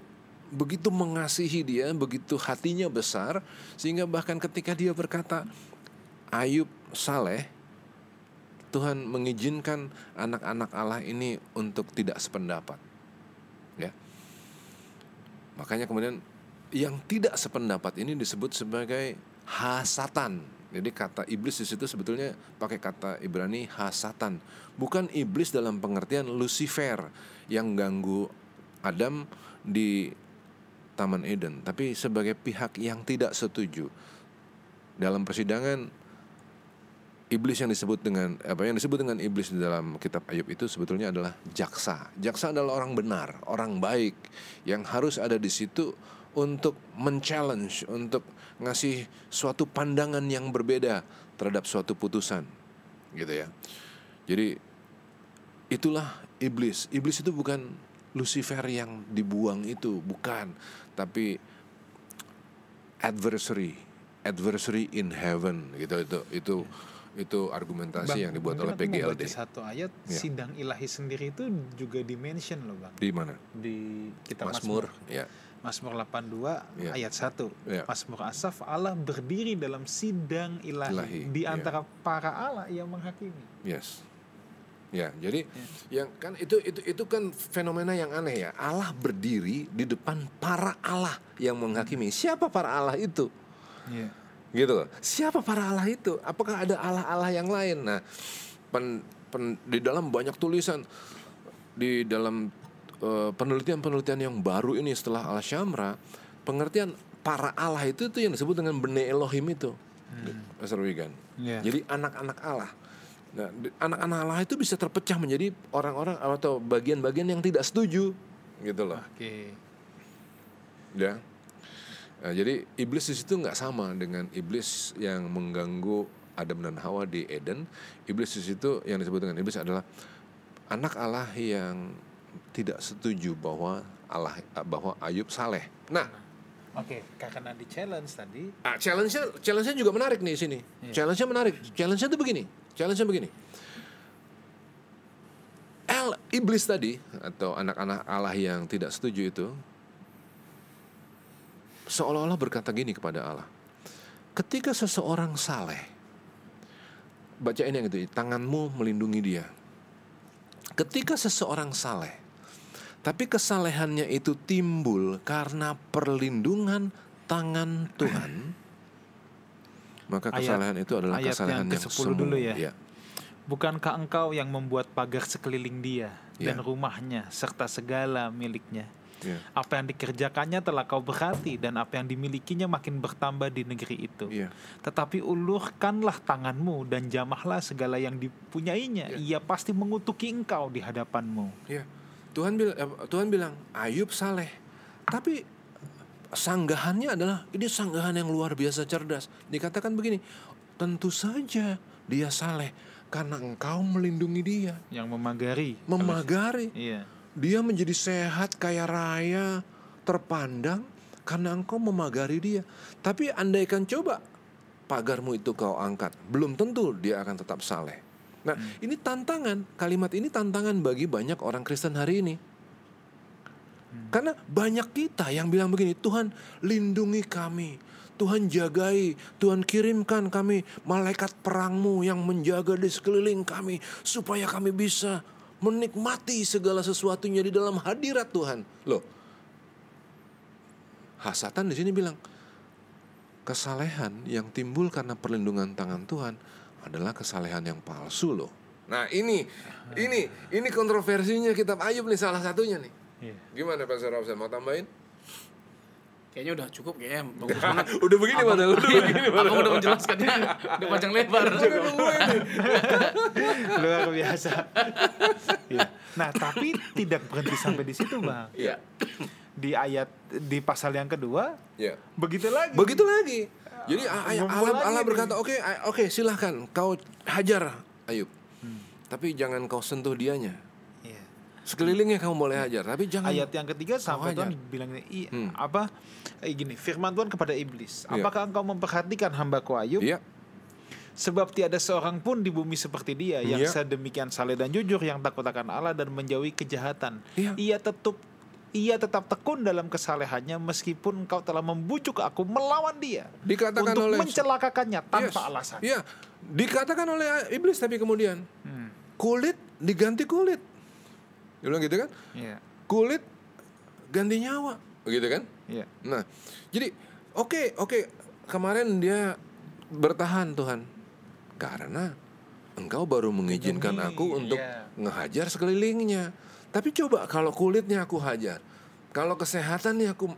begitu 0.53 0.93
mengasihi 0.93 1.65
dia, 1.65 1.89
begitu 1.97 2.37
hatinya 2.37 2.85
besar 2.85 3.41
sehingga 3.73 4.05
bahkan 4.05 4.37
ketika 4.37 4.77
dia 4.77 4.93
berkata 4.93 5.49
Ayub 6.29 6.69
saleh, 6.93 7.49
Tuhan 8.73 9.05
mengizinkan 9.05 9.93
anak-anak 10.17 10.73
Allah 10.73 10.99
ini 11.05 11.37
untuk 11.53 11.93
tidak 11.93 12.17
sependapat. 12.17 12.81
Ya. 13.77 13.93
Makanya 15.61 15.85
kemudian 15.85 16.17
yang 16.73 16.97
tidak 17.05 17.37
sependapat 17.37 18.01
ini 18.01 18.17
disebut 18.17 18.57
sebagai 18.57 19.13
hasatan. 19.45 20.41
Jadi 20.73 20.89
kata 20.89 21.21
iblis 21.29 21.61
di 21.61 21.69
situ 21.69 21.85
sebetulnya 21.85 22.33
pakai 22.57 22.81
kata 22.81 23.21
Ibrani 23.21 23.69
hasatan, 23.69 24.41
bukan 24.73 25.05
iblis 25.13 25.53
dalam 25.53 25.77
pengertian 25.77 26.25
Lucifer 26.25 27.13
yang 27.45 27.77
ganggu 27.77 28.25
Adam 28.81 29.29
di 29.61 30.09
Taman 30.97 31.29
Eden, 31.29 31.61
tapi 31.61 31.93
sebagai 31.93 32.33
pihak 32.33 32.81
yang 32.81 33.05
tidak 33.05 33.37
setuju. 33.37 33.85
Dalam 34.97 35.25
persidangan 35.25 35.89
iblis 37.33 37.57
yang 37.57 37.73
disebut 37.73 38.05
dengan 38.05 38.37
apa 38.45 38.61
yang 38.69 38.77
disebut 38.77 39.01
dengan 39.01 39.17
iblis 39.17 39.49
di 39.49 39.57
dalam 39.57 39.97
kitab 39.97 40.21
Ayub 40.29 40.45
itu 40.53 40.69
sebetulnya 40.69 41.09
adalah 41.09 41.33
jaksa. 41.49 42.13
Jaksa 42.21 42.53
adalah 42.53 42.77
orang 42.77 42.93
benar, 42.93 43.41
orang 43.49 43.81
baik 43.81 44.13
yang 44.69 44.85
harus 44.85 45.17
ada 45.17 45.41
di 45.41 45.49
situ 45.49 45.97
untuk 46.37 46.77
men-challenge, 46.93 47.89
untuk 47.89 48.21
ngasih 48.61 49.09
suatu 49.33 49.65
pandangan 49.65 50.21
yang 50.29 50.53
berbeda 50.53 51.01
terhadap 51.33 51.65
suatu 51.65 51.97
putusan. 51.97 52.45
Gitu 53.17 53.33
ya. 53.33 53.49
Jadi 54.29 54.53
itulah 55.73 56.21
iblis. 56.37 56.85
Iblis 56.93 57.25
itu 57.25 57.33
bukan 57.33 57.65
Lucifer 58.13 58.61
yang 58.69 59.01
dibuang 59.09 59.65
itu, 59.65 59.97
bukan, 60.05 60.53
tapi 60.93 61.41
adversary, 63.01 63.73
adversary 64.21 64.85
in 64.93 65.09
heaven 65.09 65.73
gitu 65.81 66.05
itu 66.05 66.19
itu 66.29 66.55
itu 67.13 67.53
argumentasi 67.53 68.09
bang, 68.09 68.21
yang 68.29 68.33
dibuat 68.33 68.57
oleh 68.57 68.73
PGLD. 68.73 69.21
Satu 69.29 69.61
ayat 69.61 69.93
ya. 70.09 70.17
sidang 70.17 70.49
ilahi 70.57 70.87
sendiri 70.89 71.29
itu 71.29 71.45
juga 71.77 72.01
dimention 72.01 72.65
loh 72.65 72.77
bang. 72.81 72.93
Di 72.97 73.09
mana? 73.13 73.33
Di 73.53 74.09
kitab 74.25 74.49
Mazmur. 74.49 74.89
Ya. 75.05 75.29
Mazmur 75.63 75.95
82 75.95 76.83
ya. 76.83 76.91
ayat 76.91 77.13
1. 77.15 77.69
Ya. 77.69 77.83
Mazmur 77.87 78.19
Asaf 78.27 78.65
Allah 78.65 78.97
berdiri 78.97 79.55
dalam 79.55 79.87
sidang 79.87 80.59
ilahi, 80.65 80.91
ilahi. 80.91 81.19
di 81.31 81.41
ya. 81.45 81.55
antara 81.55 81.85
ya. 81.85 81.89
para 82.01 82.31
Allah 82.33 82.65
yang 82.67 82.89
menghakimi. 82.89 83.63
Yes. 83.63 84.01
Ya, 84.93 85.09
jadi 85.17 85.49
ya. 85.89 86.05
yang 86.05 86.09
kan 86.21 86.37
itu 86.37 86.61
itu 86.61 86.77
itu 86.85 87.03
kan 87.09 87.33
fenomena 87.33 87.97
yang 87.97 88.13
aneh 88.13 88.45
ya. 88.45 88.51
Allah 88.57 88.93
berdiri 88.93 89.65
di 89.69 89.85
depan 89.89 90.29
para 90.37 90.77
Allah 90.85 91.17
yang 91.41 91.57
menghakimi. 91.57 92.13
Siapa 92.13 92.45
para 92.49 92.77
Allah 92.77 92.97
itu? 92.97 93.29
Ya 93.89 94.22
gitu 94.53 94.85
siapa 95.01 95.41
para 95.41 95.65
Allah 95.73 95.89
itu 95.89 96.21
apakah 96.21 96.61
ada 96.61 96.77
Allah-Allah 96.77 97.31
yang 97.33 97.49
lain 97.49 97.77
nah 97.81 97.99
pen, 98.69 99.01
pen, 99.33 99.57
di 99.65 99.81
dalam 99.81 100.13
banyak 100.13 100.37
tulisan 100.37 100.85
di 101.73 102.05
dalam 102.05 102.53
uh, 103.01 103.33
penelitian-penelitian 103.33 104.29
yang 104.29 104.35
baru 104.39 104.77
ini 104.77 104.93
setelah 104.93 105.25
al 105.25 105.41
syamra 105.41 105.97
pengertian 106.45 106.93
para 107.25 107.49
Allah 107.57 107.89
itu 107.89 108.07
itu 108.07 108.21
yang 108.21 108.37
disebut 108.37 108.61
dengan 108.61 108.77
bene 108.77 109.09
Elohim 109.09 109.49
itu 109.49 109.73
hmm. 109.73 110.61
Pastor 110.61 110.85
Wigan 110.85 111.09
yeah. 111.41 111.65
jadi 111.65 111.81
anak-anak 111.89 112.37
Allah 112.45 112.71
Nah, 113.33 113.49
anak-anak 113.81 114.17
Allah 114.21 114.39
itu 114.45 114.53
bisa 114.53 114.77
terpecah 114.77 115.17
menjadi 115.17 115.49
orang-orang 115.73 116.21
atau 116.21 116.61
bagian-bagian 116.61 117.25
yang 117.33 117.41
tidak 117.41 117.65
setuju, 117.65 118.13
gitu 118.61 118.83
loh. 118.85 119.01
Oke. 119.01 119.17
Okay. 119.17 119.43
Ya. 120.93 121.17
Nah, 122.23 122.31
jadi 122.31 122.63
iblis 122.79 123.11
di 123.11 123.15
situ 123.19 123.35
nggak 123.35 123.51
sama 123.51 123.91
dengan 123.91 124.31
iblis 124.31 124.95
yang 124.95 125.27
mengganggu 125.27 126.07
Adam 126.39 126.63
dan 126.63 126.79
Hawa 126.79 127.03
di 127.03 127.27
Eden. 127.27 127.67
Iblis 128.07 128.39
di 128.39 128.41
situ 128.47 128.79
yang 128.87 129.03
disebut 129.03 129.27
dengan 129.27 129.37
iblis 129.43 129.59
adalah 129.59 129.83
anak 130.71 130.95
Allah 130.95 131.27
yang 131.35 131.91
tidak 132.55 132.79
setuju 132.79 133.35
bahwa 133.35 133.83
Allah 134.07 134.39
bahwa 134.63 134.95
Ayub 135.03 135.27
saleh. 135.27 135.67
Nah, 135.91 136.07
Oke, 136.73 137.05
okay, 137.05 137.29
karena 137.29 137.53
di 137.53 137.69
challenge 137.69 138.09
tadi. 138.17 138.49
Ah, 138.65 138.81
challenge-nya 138.81 139.37
challenge-nya 139.45 139.77
juga 139.77 139.93
menarik 139.93 140.25
nih 140.25 140.33
sini. 140.33 140.57
Yeah. 140.81 141.05
Challenge-nya 141.05 141.27
menarik. 141.29 141.55
Challenge-nya 141.77 142.09
tuh 142.09 142.17
begini. 142.17 142.49
Challenge-nya 142.73 143.05
begini. 143.05 143.29
El 145.85 146.17
iblis 146.33 146.65
tadi 146.65 146.97
atau 147.21 147.53
anak-anak 147.53 148.09
Allah 148.09 148.33
yang 148.33 148.65
tidak 148.65 148.89
setuju 148.89 149.29
itu 149.29 149.47
seolah-olah 151.87 152.37
berkata 152.39 152.71
gini 152.71 152.95
kepada 152.95 153.19
Allah. 153.23 153.47
Ketika 154.33 154.73
seseorang 154.73 155.37
saleh, 155.37 155.81
baca 157.37 157.61
ini 157.61 157.75
yang 157.83 157.87
itu, 157.91 158.09
tanganmu 158.09 158.73
melindungi 158.81 159.21
dia. 159.21 159.45
Ketika 160.73 161.13
seseorang 161.13 161.69
saleh, 161.69 162.17
tapi 163.05 163.29
kesalehannya 163.29 164.09
itu 164.09 164.33
timbul 164.33 165.21
karena 165.21 165.77
perlindungan 165.93 166.89
tangan 167.29 167.93
Tuhan, 167.99 168.57
maka 170.09 170.33
kesalehan 170.33 170.81
itu 170.81 170.93
adalah 170.97 171.21
ayat 171.21 171.35
kesalehan 171.37 171.65
yang, 171.69 171.77
yang 171.77 171.91
semu. 171.93 172.13
dulu 172.17 172.35
ya. 172.39 172.55
ya. 172.57 172.71
Bukankah 173.43 173.99
engkau 173.99 174.31
yang 174.31 174.47
membuat 174.47 174.87
pagar 174.95 175.27
sekeliling 175.27 175.83
dia 175.83 176.15
Ya. 176.41 176.49
dan 176.49 176.65
rumahnya 176.65 177.29
serta 177.29 177.69
segala 177.69 178.33
miliknya? 178.33 178.89
Ya. 179.23 179.39
Apa 179.55 179.79
yang 179.79 179.87
dikerjakannya 179.89 180.59
telah 180.59 180.83
kau 180.83 180.99
berkati 180.99 181.55
dan 181.55 181.79
apa 181.79 181.97
yang 181.97 182.11
dimilikinya 182.11 182.67
makin 182.67 182.99
bertambah 182.99 183.49
di 183.49 183.63
negeri 183.63 184.07
itu. 184.07 184.27
Iya. 184.27 184.51
Tetapi 184.83 185.23
ulurkanlah 185.23 186.19
tanganmu 186.21 186.85
dan 186.91 187.07
jamahlah 187.07 187.63
segala 187.63 187.95
yang 187.97 188.19
dipunyainya. 188.19 189.15
Ia 189.15 189.39
pasti 189.39 189.71
mengutuki 189.71 190.29
engkau 190.29 190.67
di 190.67 190.83
hadapanmu. 190.83 191.71
Ya, 191.71 191.87
Tuhan 192.35 192.59
bilang, 192.59 192.75
Tuhan 193.07 193.27
bilang 193.31 193.53
Ayub 193.71 194.11
saleh, 194.11 194.51
tapi 195.07 195.45
sanggahannya 196.33 197.13
adalah 197.13 197.37
ini 197.53 197.69
sanggahan 197.69 198.17
yang 198.17 198.27
luar 198.29 198.57
biasa 198.57 198.89
cerdas. 198.89 199.29
Dikatakan 199.47 199.93
begini, 199.93 200.17
tentu 200.75 201.13
saja 201.13 201.77
dia 202.09 202.29
saleh 202.33 202.73
karena 203.13 203.37
engkau 203.37 203.85
melindungi 203.85 204.41
dia, 204.41 204.73
Yang 204.89 205.07
memagari. 205.13 205.71
memagari. 205.85 206.73
Iya. 206.73 207.05
Dia 207.33 207.65
menjadi 207.65 207.93
sehat, 207.93 208.61
kaya 208.61 208.85
raya, 208.85 209.65
terpandang 210.05 210.85
karena 211.23 211.55
engkau 211.55 211.81
memagari 211.81 212.37
dia. 212.37 212.61
Tapi 213.01 213.31
andaikan 213.33 213.87
coba 213.87 214.21
pagarmu 214.85 215.33
itu 215.33 215.55
kau 215.55 215.79
angkat, 215.79 216.13
belum 216.29 216.53
tentu 216.53 216.93
dia 216.93 217.23
akan 217.23 217.35
tetap 217.39 217.63
saleh. 217.65 217.97
Nah, 218.43 218.59
ini 218.83 218.99
tantangan. 218.99 219.79
Kalimat 219.79 220.11
ini 220.11 220.27
tantangan 220.27 220.75
bagi 220.83 221.07
banyak 221.07 221.39
orang 221.39 221.63
Kristen 221.63 221.95
hari 221.95 222.19
ini. 222.19 222.35
Karena 224.11 224.35
banyak 224.35 224.89
kita 224.91 225.31
yang 225.31 225.47
bilang 225.47 225.71
begini, 225.71 225.95
Tuhan 225.95 226.33
lindungi 226.65 227.23
kami. 227.23 227.79
Tuhan 228.13 228.45
jagai, 228.45 229.17
Tuhan 229.41 229.65
kirimkan 229.65 230.29
kami 230.29 230.61
malaikat 230.85 231.33
perangmu 231.41 232.05
yang 232.05 232.21
menjaga 232.21 232.77
di 232.77 232.89
sekeliling 232.91 233.41
kami. 233.41 233.81
Supaya 234.05 234.45
kami 234.45 234.69
bisa 234.69 235.25
menikmati 235.63 236.43
segala 236.43 236.83
sesuatunya 236.83 237.39
di 237.39 237.51
dalam 237.55 237.79
hadirat 237.79 238.27
Tuhan. 238.35 238.67
Loh, 238.83 238.99
Hasatan 241.23 241.71
di 241.71 241.75
sini 241.79 241.95
bilang, 241.95 242.19
kesalehan 243.47 244.27
yang 244.27 244.51
timbul 244.51 244.91
karena 244.91 245.15
perlindungan 245.15 245.71
tangan 245.71 246.03
Tuhan 246.03 246.35
adalah 246.83 247.15
kesalehan 247.15 247.63
yang 247.63 247.79
palsu 247.79 248.35
loh. 248.35 248.51
Nah 248.91 249.07
ini, 249.07 249.47
ini, 249.95 250.27
ini 250.51 250.67
kontroversinya 250.67 251.55
kitab 251.55 251.79
Ayub 251.79 252.03
nih 252.11 252.19
salah 252.19 252.43
satunya 252.43 252.75
nih. 252.75 252.91
Iya. 253.23 253.35
Gimana 253.55 253.87
Pak 253.87 254.03
Robson 254.03 254.35
mau 254.35 254.51
tambahin? 254.51 254.83
Kayaknya 256.33 256.51
udah 256.55 256.67
cukup 256.73 256.93
kayaknya 256.97 257.21
bagus 257.39 257.59
banget. 257.59 257.85
Udah 258.01 258.17
begini 258.17 258.33
Abang- 258.35 258.51
padahal, 258.51 258.71
udah 258.73 258.87
begini 258.89 259.21
Abang 259.29 259.55
udah 259.55 259.71
menjelaskannya 259.77 260.33
udah 260.57 260.87
panjang 260.89 261.11
lebar. 261.13 261.45
Luar 263.77 264.07
biasa. 264.09 264.51
Iya. 265.69 265.85
Nah, 266.13 266.29
tapi 266.29 266.67
tidak 266.93 267.21
berhenti 267.25 267.55
sampai 267.55 267.83
di 267.83 267.93
situ, 267.93 268.17
Bang. 268.17 268.49
Iya, 268.53 268.77
Di 269.53 269.73
ayat 269.73 270.09
di 270.27 270.57
pasal 270.59 270.91
yang 270.91 271.05
kedua 271.05 271.53
iya. 271.75 271.93
begitu 272.17 272.49
lagi. 272.49 272.73
Begitu 272.73 273.03
lagi. 273.05 273.39
Jadi 273.83 274.03
Allah, 274.07 274.81
Allah 274.81 275.03
berkata, 275.03 275.35
oke, 275.35 275.53
a- 275.53 275.85
oke 275.85 276.07
silahkan 276.07 276.65
kau 276.71 276.97
hajar 277.25 277.77
Ayub. 278.05 278.27
Tapi 279.05 279.37
jangan 279.37 279.69
kau 279.69 279.79
sentuh 279.79 280.17
dianya. 280.17 280.57
Iya. 281.63 281.69
Sekelilingnya 281.69 282.19
kamu 282.19 282.35
boleh 282.35 282.59
hajar, 282.59 282.83
tapi 282.83 283.07
jangan. 283.07 283.31
Ayat 283.31 283.47
yang 283.49 283.63
ketiga 283.65 283.95
sampai. 283.95 284.35
Tuhan 284.35 284.51
bilang 284.67 284.91
ini, 284.91 285.03
"I- 285.07 285.29
Hmm. 285.31 285.49
apa? 285.55 285.87
Eh, 286.43 286.51
gini, 286.51 286.75
firman 286.75 287.15
Tuhan 287.15 287.31
kepada 287.31 287.55
iblis, 287.55 288.03
Iya. 288.03 288.19
apakah 288.19 288.43
engkau 288.43 288.67
memperhatikan 288.67 289.31
hambaku 289.31 289.73
Ayub? 289.73 290.03
Iya, 290.03 290.19
Sebab 291.13 291.53
tiada 291.53 291.77
seorang 291.77 292.17
pun 292.17 292.41
di 292.41 292.49
bumi 292.49 292.73
seperti 292.73 293.13
dia 293.13 293.37
yang 293.39 293.61
Iya. 293.61 293.69
sedemikian 293.71 294.33
saleh 294.33 294.57
dan 294.57 294.73
jujur 294.73 294.97
yang 294.97 295.21
takut 295.21 295.45
akan 295.45 295.69
Allah 295.69 295.93
dan 295.93 296.09
menjauhi 296.09 296.49
kejahatan. 296.49 297.21
Iya. 297.37 297.53
Ia 297.53 297.77
tetap 297.77 298.17
ia 298.73 298.97
tetap 298.97 299.29
tekun 299.29 299.61
dalam 299.61 299.85
kesalehannya 299.85 300.57
meskipun 300.57 301.21
engkau 301.21 301.45
telah 301.45 301.61
membujuk 301.61 302.17
aku 302.17 302.41
melawan 302.41 302.97
dia 302.97 303.29
dikatakan 303.45 303.93
untuk 303.93 304.09
oleh 304.09 304.17
mencelakakannya 304.17 305.01
tanpa 305.05 305.29
Yes. 305.37 305.45
alasan. 305.45 305.79
Iya, 305.85 306.01
dikatakan 306.41 307.05
oleh 307.05 307.27
iblis 307.53 307.77
tapi 307.77 308.01
kemudian 308.01 308.41
Hmm. 308.65 308.89
kulit 309.13 309.53
diganti 309.77 310.25
kulit. 310.25 310.57
Dia 311.63 311.67
bilang 311.71 311.83
gitu 311.87 311.95
kan? 311.95 312.09
Iya. 312.35 312.55
Kulit 312.91 313.23
ganti 314.11 314.43
nyawa, 314.43 314.75
begitu 315.07 315.31
kan? 315.31 315.47
Iya. 315.71 315.87
Nah, 316.03 316.27
jadi 316.75 316.91
oke 317.39 317.79
oke 317.79 317.97
kemarin 318.51 318.99
dia 318.99 319.39
bertahan 319.87 320.51
Tuhan 320.51 320.83
karena 321.55 322.11
engkau 322.75 323.07
baru 323.07 323.31
mengizinkan 323.31 323.95
aku 324.03 324.43
untuk 324.43 324.59
iya. 324.59 324.91
ngehajar 324.99 325.47
sekelilingnya. 325.47 326.35
Tapi 326.75 326.91
coba 326.91 327.31
kalau 327.31 327.55
kulitnya 327.55 328.03
aku 328.03 328.19
hajar, 328.19 328.59
kalau 329.15 329.39
kesehatannya 329.39 330.11
aku 330.11 330.35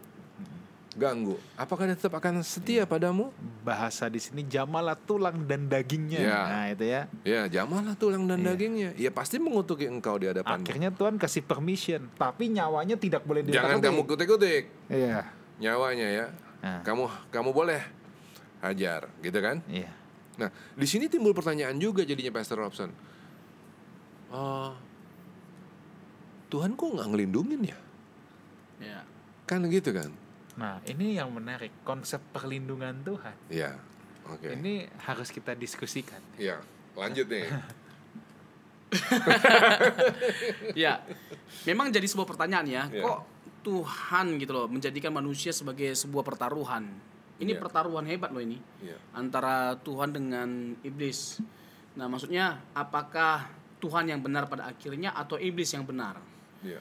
ganggu, 0.96 1.36
apakah 1.60 1.92
dia 1.92 2.00
tetap 2.00 2.16
akan 2.16 2.40
setia 2.40 2.88
padamu? 2.88 3.36
Bahasa 3.68 4.08
di 4.08 4.18
sini 4.24 4.48
jamalah 4.48 4.96
tulang 4.96 5.44
dan 5.44 5.68
dagingnya. 5.68 6.20
Iya. 6.24 6.40
Nah, 6.48 6.66
itu 6.72 6.86
ya. 6.88 7.02
Ya, 7.28 7.42
jamalah 7.52 8.00
tulang 8.00 8.24
dan 8.24 8.40
Iya. 8.40 8.48
dagingnya. 8.56 8.90
Ya 8.96 9.12
pasti 9.12 9.36
mengutuki 9.36 9.92
engkau 9.92 10.16
di 10.16 10.32
hadapanmu. 10.32 10.64
Akhirnya 10.64 10.96
Tuhan 10.96 11.20
kasih 11.20 11.44
permission, 11.44 12.08
tapi 12.16 12.48
nyawanya 12.48 12.96
tidak 12.96 13.28
boleh 13.28 13.44
Jangan 13.44 13.84
kamu 13.84 14.08
kutik-kutik 14.08 14.72
Iya. 14.88 15.28
nyawanya 15.60 16.08
ya. 16.08 16.26
Nah. 16.64 16.80
Kamu 16.88 17.12
kamu 17.30 17.52
boleh 17.52 17.84
hajar, 18.64 19.12
gitu 19.20 19.40
kan? 19.44 19.60
Iya. 19.68 19.92
Nah, 20.40 20.50
di 20.80 20.88
sini 20.88 21.12
timbul 21.12 21.36
pertanyaan 21.36 21.76
juga 21.76 22.08
jadinya 22.08 22.32
Pastor 22.32 22.64
Robson. 22.64 22.92
Oh, 24.32 24.72
Tuhan 26.48 26.76
kok 26.76 26.88
nggak 26.88 27.08
ngelindungin 27.12 27.62
ya? 27.68 27.78
Ya. 28.80 29.00
Kan 29.48 29.64
gitu 29.68 29.92
kan? 29.92 30.12
Nah, 30.56 30.80
ini 30.88 31.20
yang 31.20 31.32
menarik, 31.36 31.84
konsep 31.84 32.24
perlindungan 32.32 33.04
Tuhan. 33.04 33.36
Iya. 33.52 33.76
Oke. 34.32 34.56
Ini 34.56 34.88
harus 35.04 35.30
kita 35.30 35.52
diskusikan. 35.54 36.20
Iya. 36.40 36.60
Lanjut 36.96 37.28
nih. 37.28 37.48
Ya, 40.76 41.04
memang 41.68 41.92
jadi 41.92 42.06
sebuah 42.08 42.28
pertanyaan 42.30 42.64
ya. 42.64 42.84
Ya. 42.88 43.04
Kok 43.04 43.20
Tuhan 43.66 44.38
gitu 44.40 44.52
loh 44.56 44.68
menjadikan 44.70 45.12
manusia 45.12 45.52
sebagai 45.52 45.92
sebuah 45.92 46.24
pertaruhan? 46.24 46.88
Ini 47.36 47.52
Ya. 47.52 47.60
pertaruhan 47.60 48.08
hebat 48.08 48.32
loh 48.32 48.40
ini 48.40 48.62
Iya. 48.80 48.96
antara 49.12 49.76
Tuhan 49.84 50.16
dengan 50.16 50.80
iblis. 50.86 51.44
Nah, 52.00 52.08
maksudnya 52.08 52.64
apakah 52.72 53.52
Tuhan 53.84 54.08
yang 54.08 54.24
benar 54.24 54.48
pada 54.48 54.72
akhirnya 54.72 55.12
atau 55.12 55.36
iblis 55.36 55.68
yang 55.76 55.84
benar? 55.84 56.16
Iya. 56.64 56.80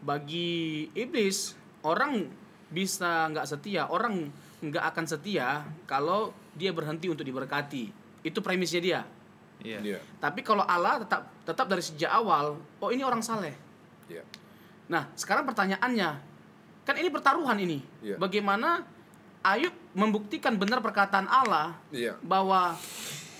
Bagi 0.00 0.88
iblis, 0.96 1.52
orang 1.84 2.32
bisa 2.72 3.28
nggak 3.28 3.46
setia, 3.46 3.86
orang 3.86 4.32
nggak 4.64 4.84
akan 4.94 5.04
setia 5.04 5.62
kalau 5.84 6.32
dia 6.56 6.72
berhenti 6.72 7.12
untuk 7.12 7.22
diberkati. 7.22 7.92
Itu 8.24 8.40
premisnya 8.40 8.80
dia. 8.80 9.00
Iya. 9.62 9.78
Iya. 9.78 9.98
Tapi 10.18 10.40
kalau 10.42 10.64
Allah 10.66 11.04
tetap 11.04 11.30
tetap 11.46 11.66
dari 11.68 11.84
sejak 11.84 12.10
awal, 12.10 12.58
oh 12.58 12.90
ini 12.90 13.04
orang 13.04 13.22
saleh. 13.22 13.54
Iya. 14.10 14.24
Nah, 14.90 15.06
sekarang 15.14 15.46
pertanyaannya, 15.46 16.10
kan 16.82 16.94
ini 16.98 17.08
pertaruhan 17.12 17.58
ini. 17.60 17.78
Iya. 18.02 18.16
Bagaimana 18.18 18.82
Ayub 19.42 19.74
membuktikan 19.92 20.54
benar 20.54 20.78
perkataan 20.78 21.26
Allah 21.26 21.74
Iya. 21.90 22.14
bahwa 22.22 22.78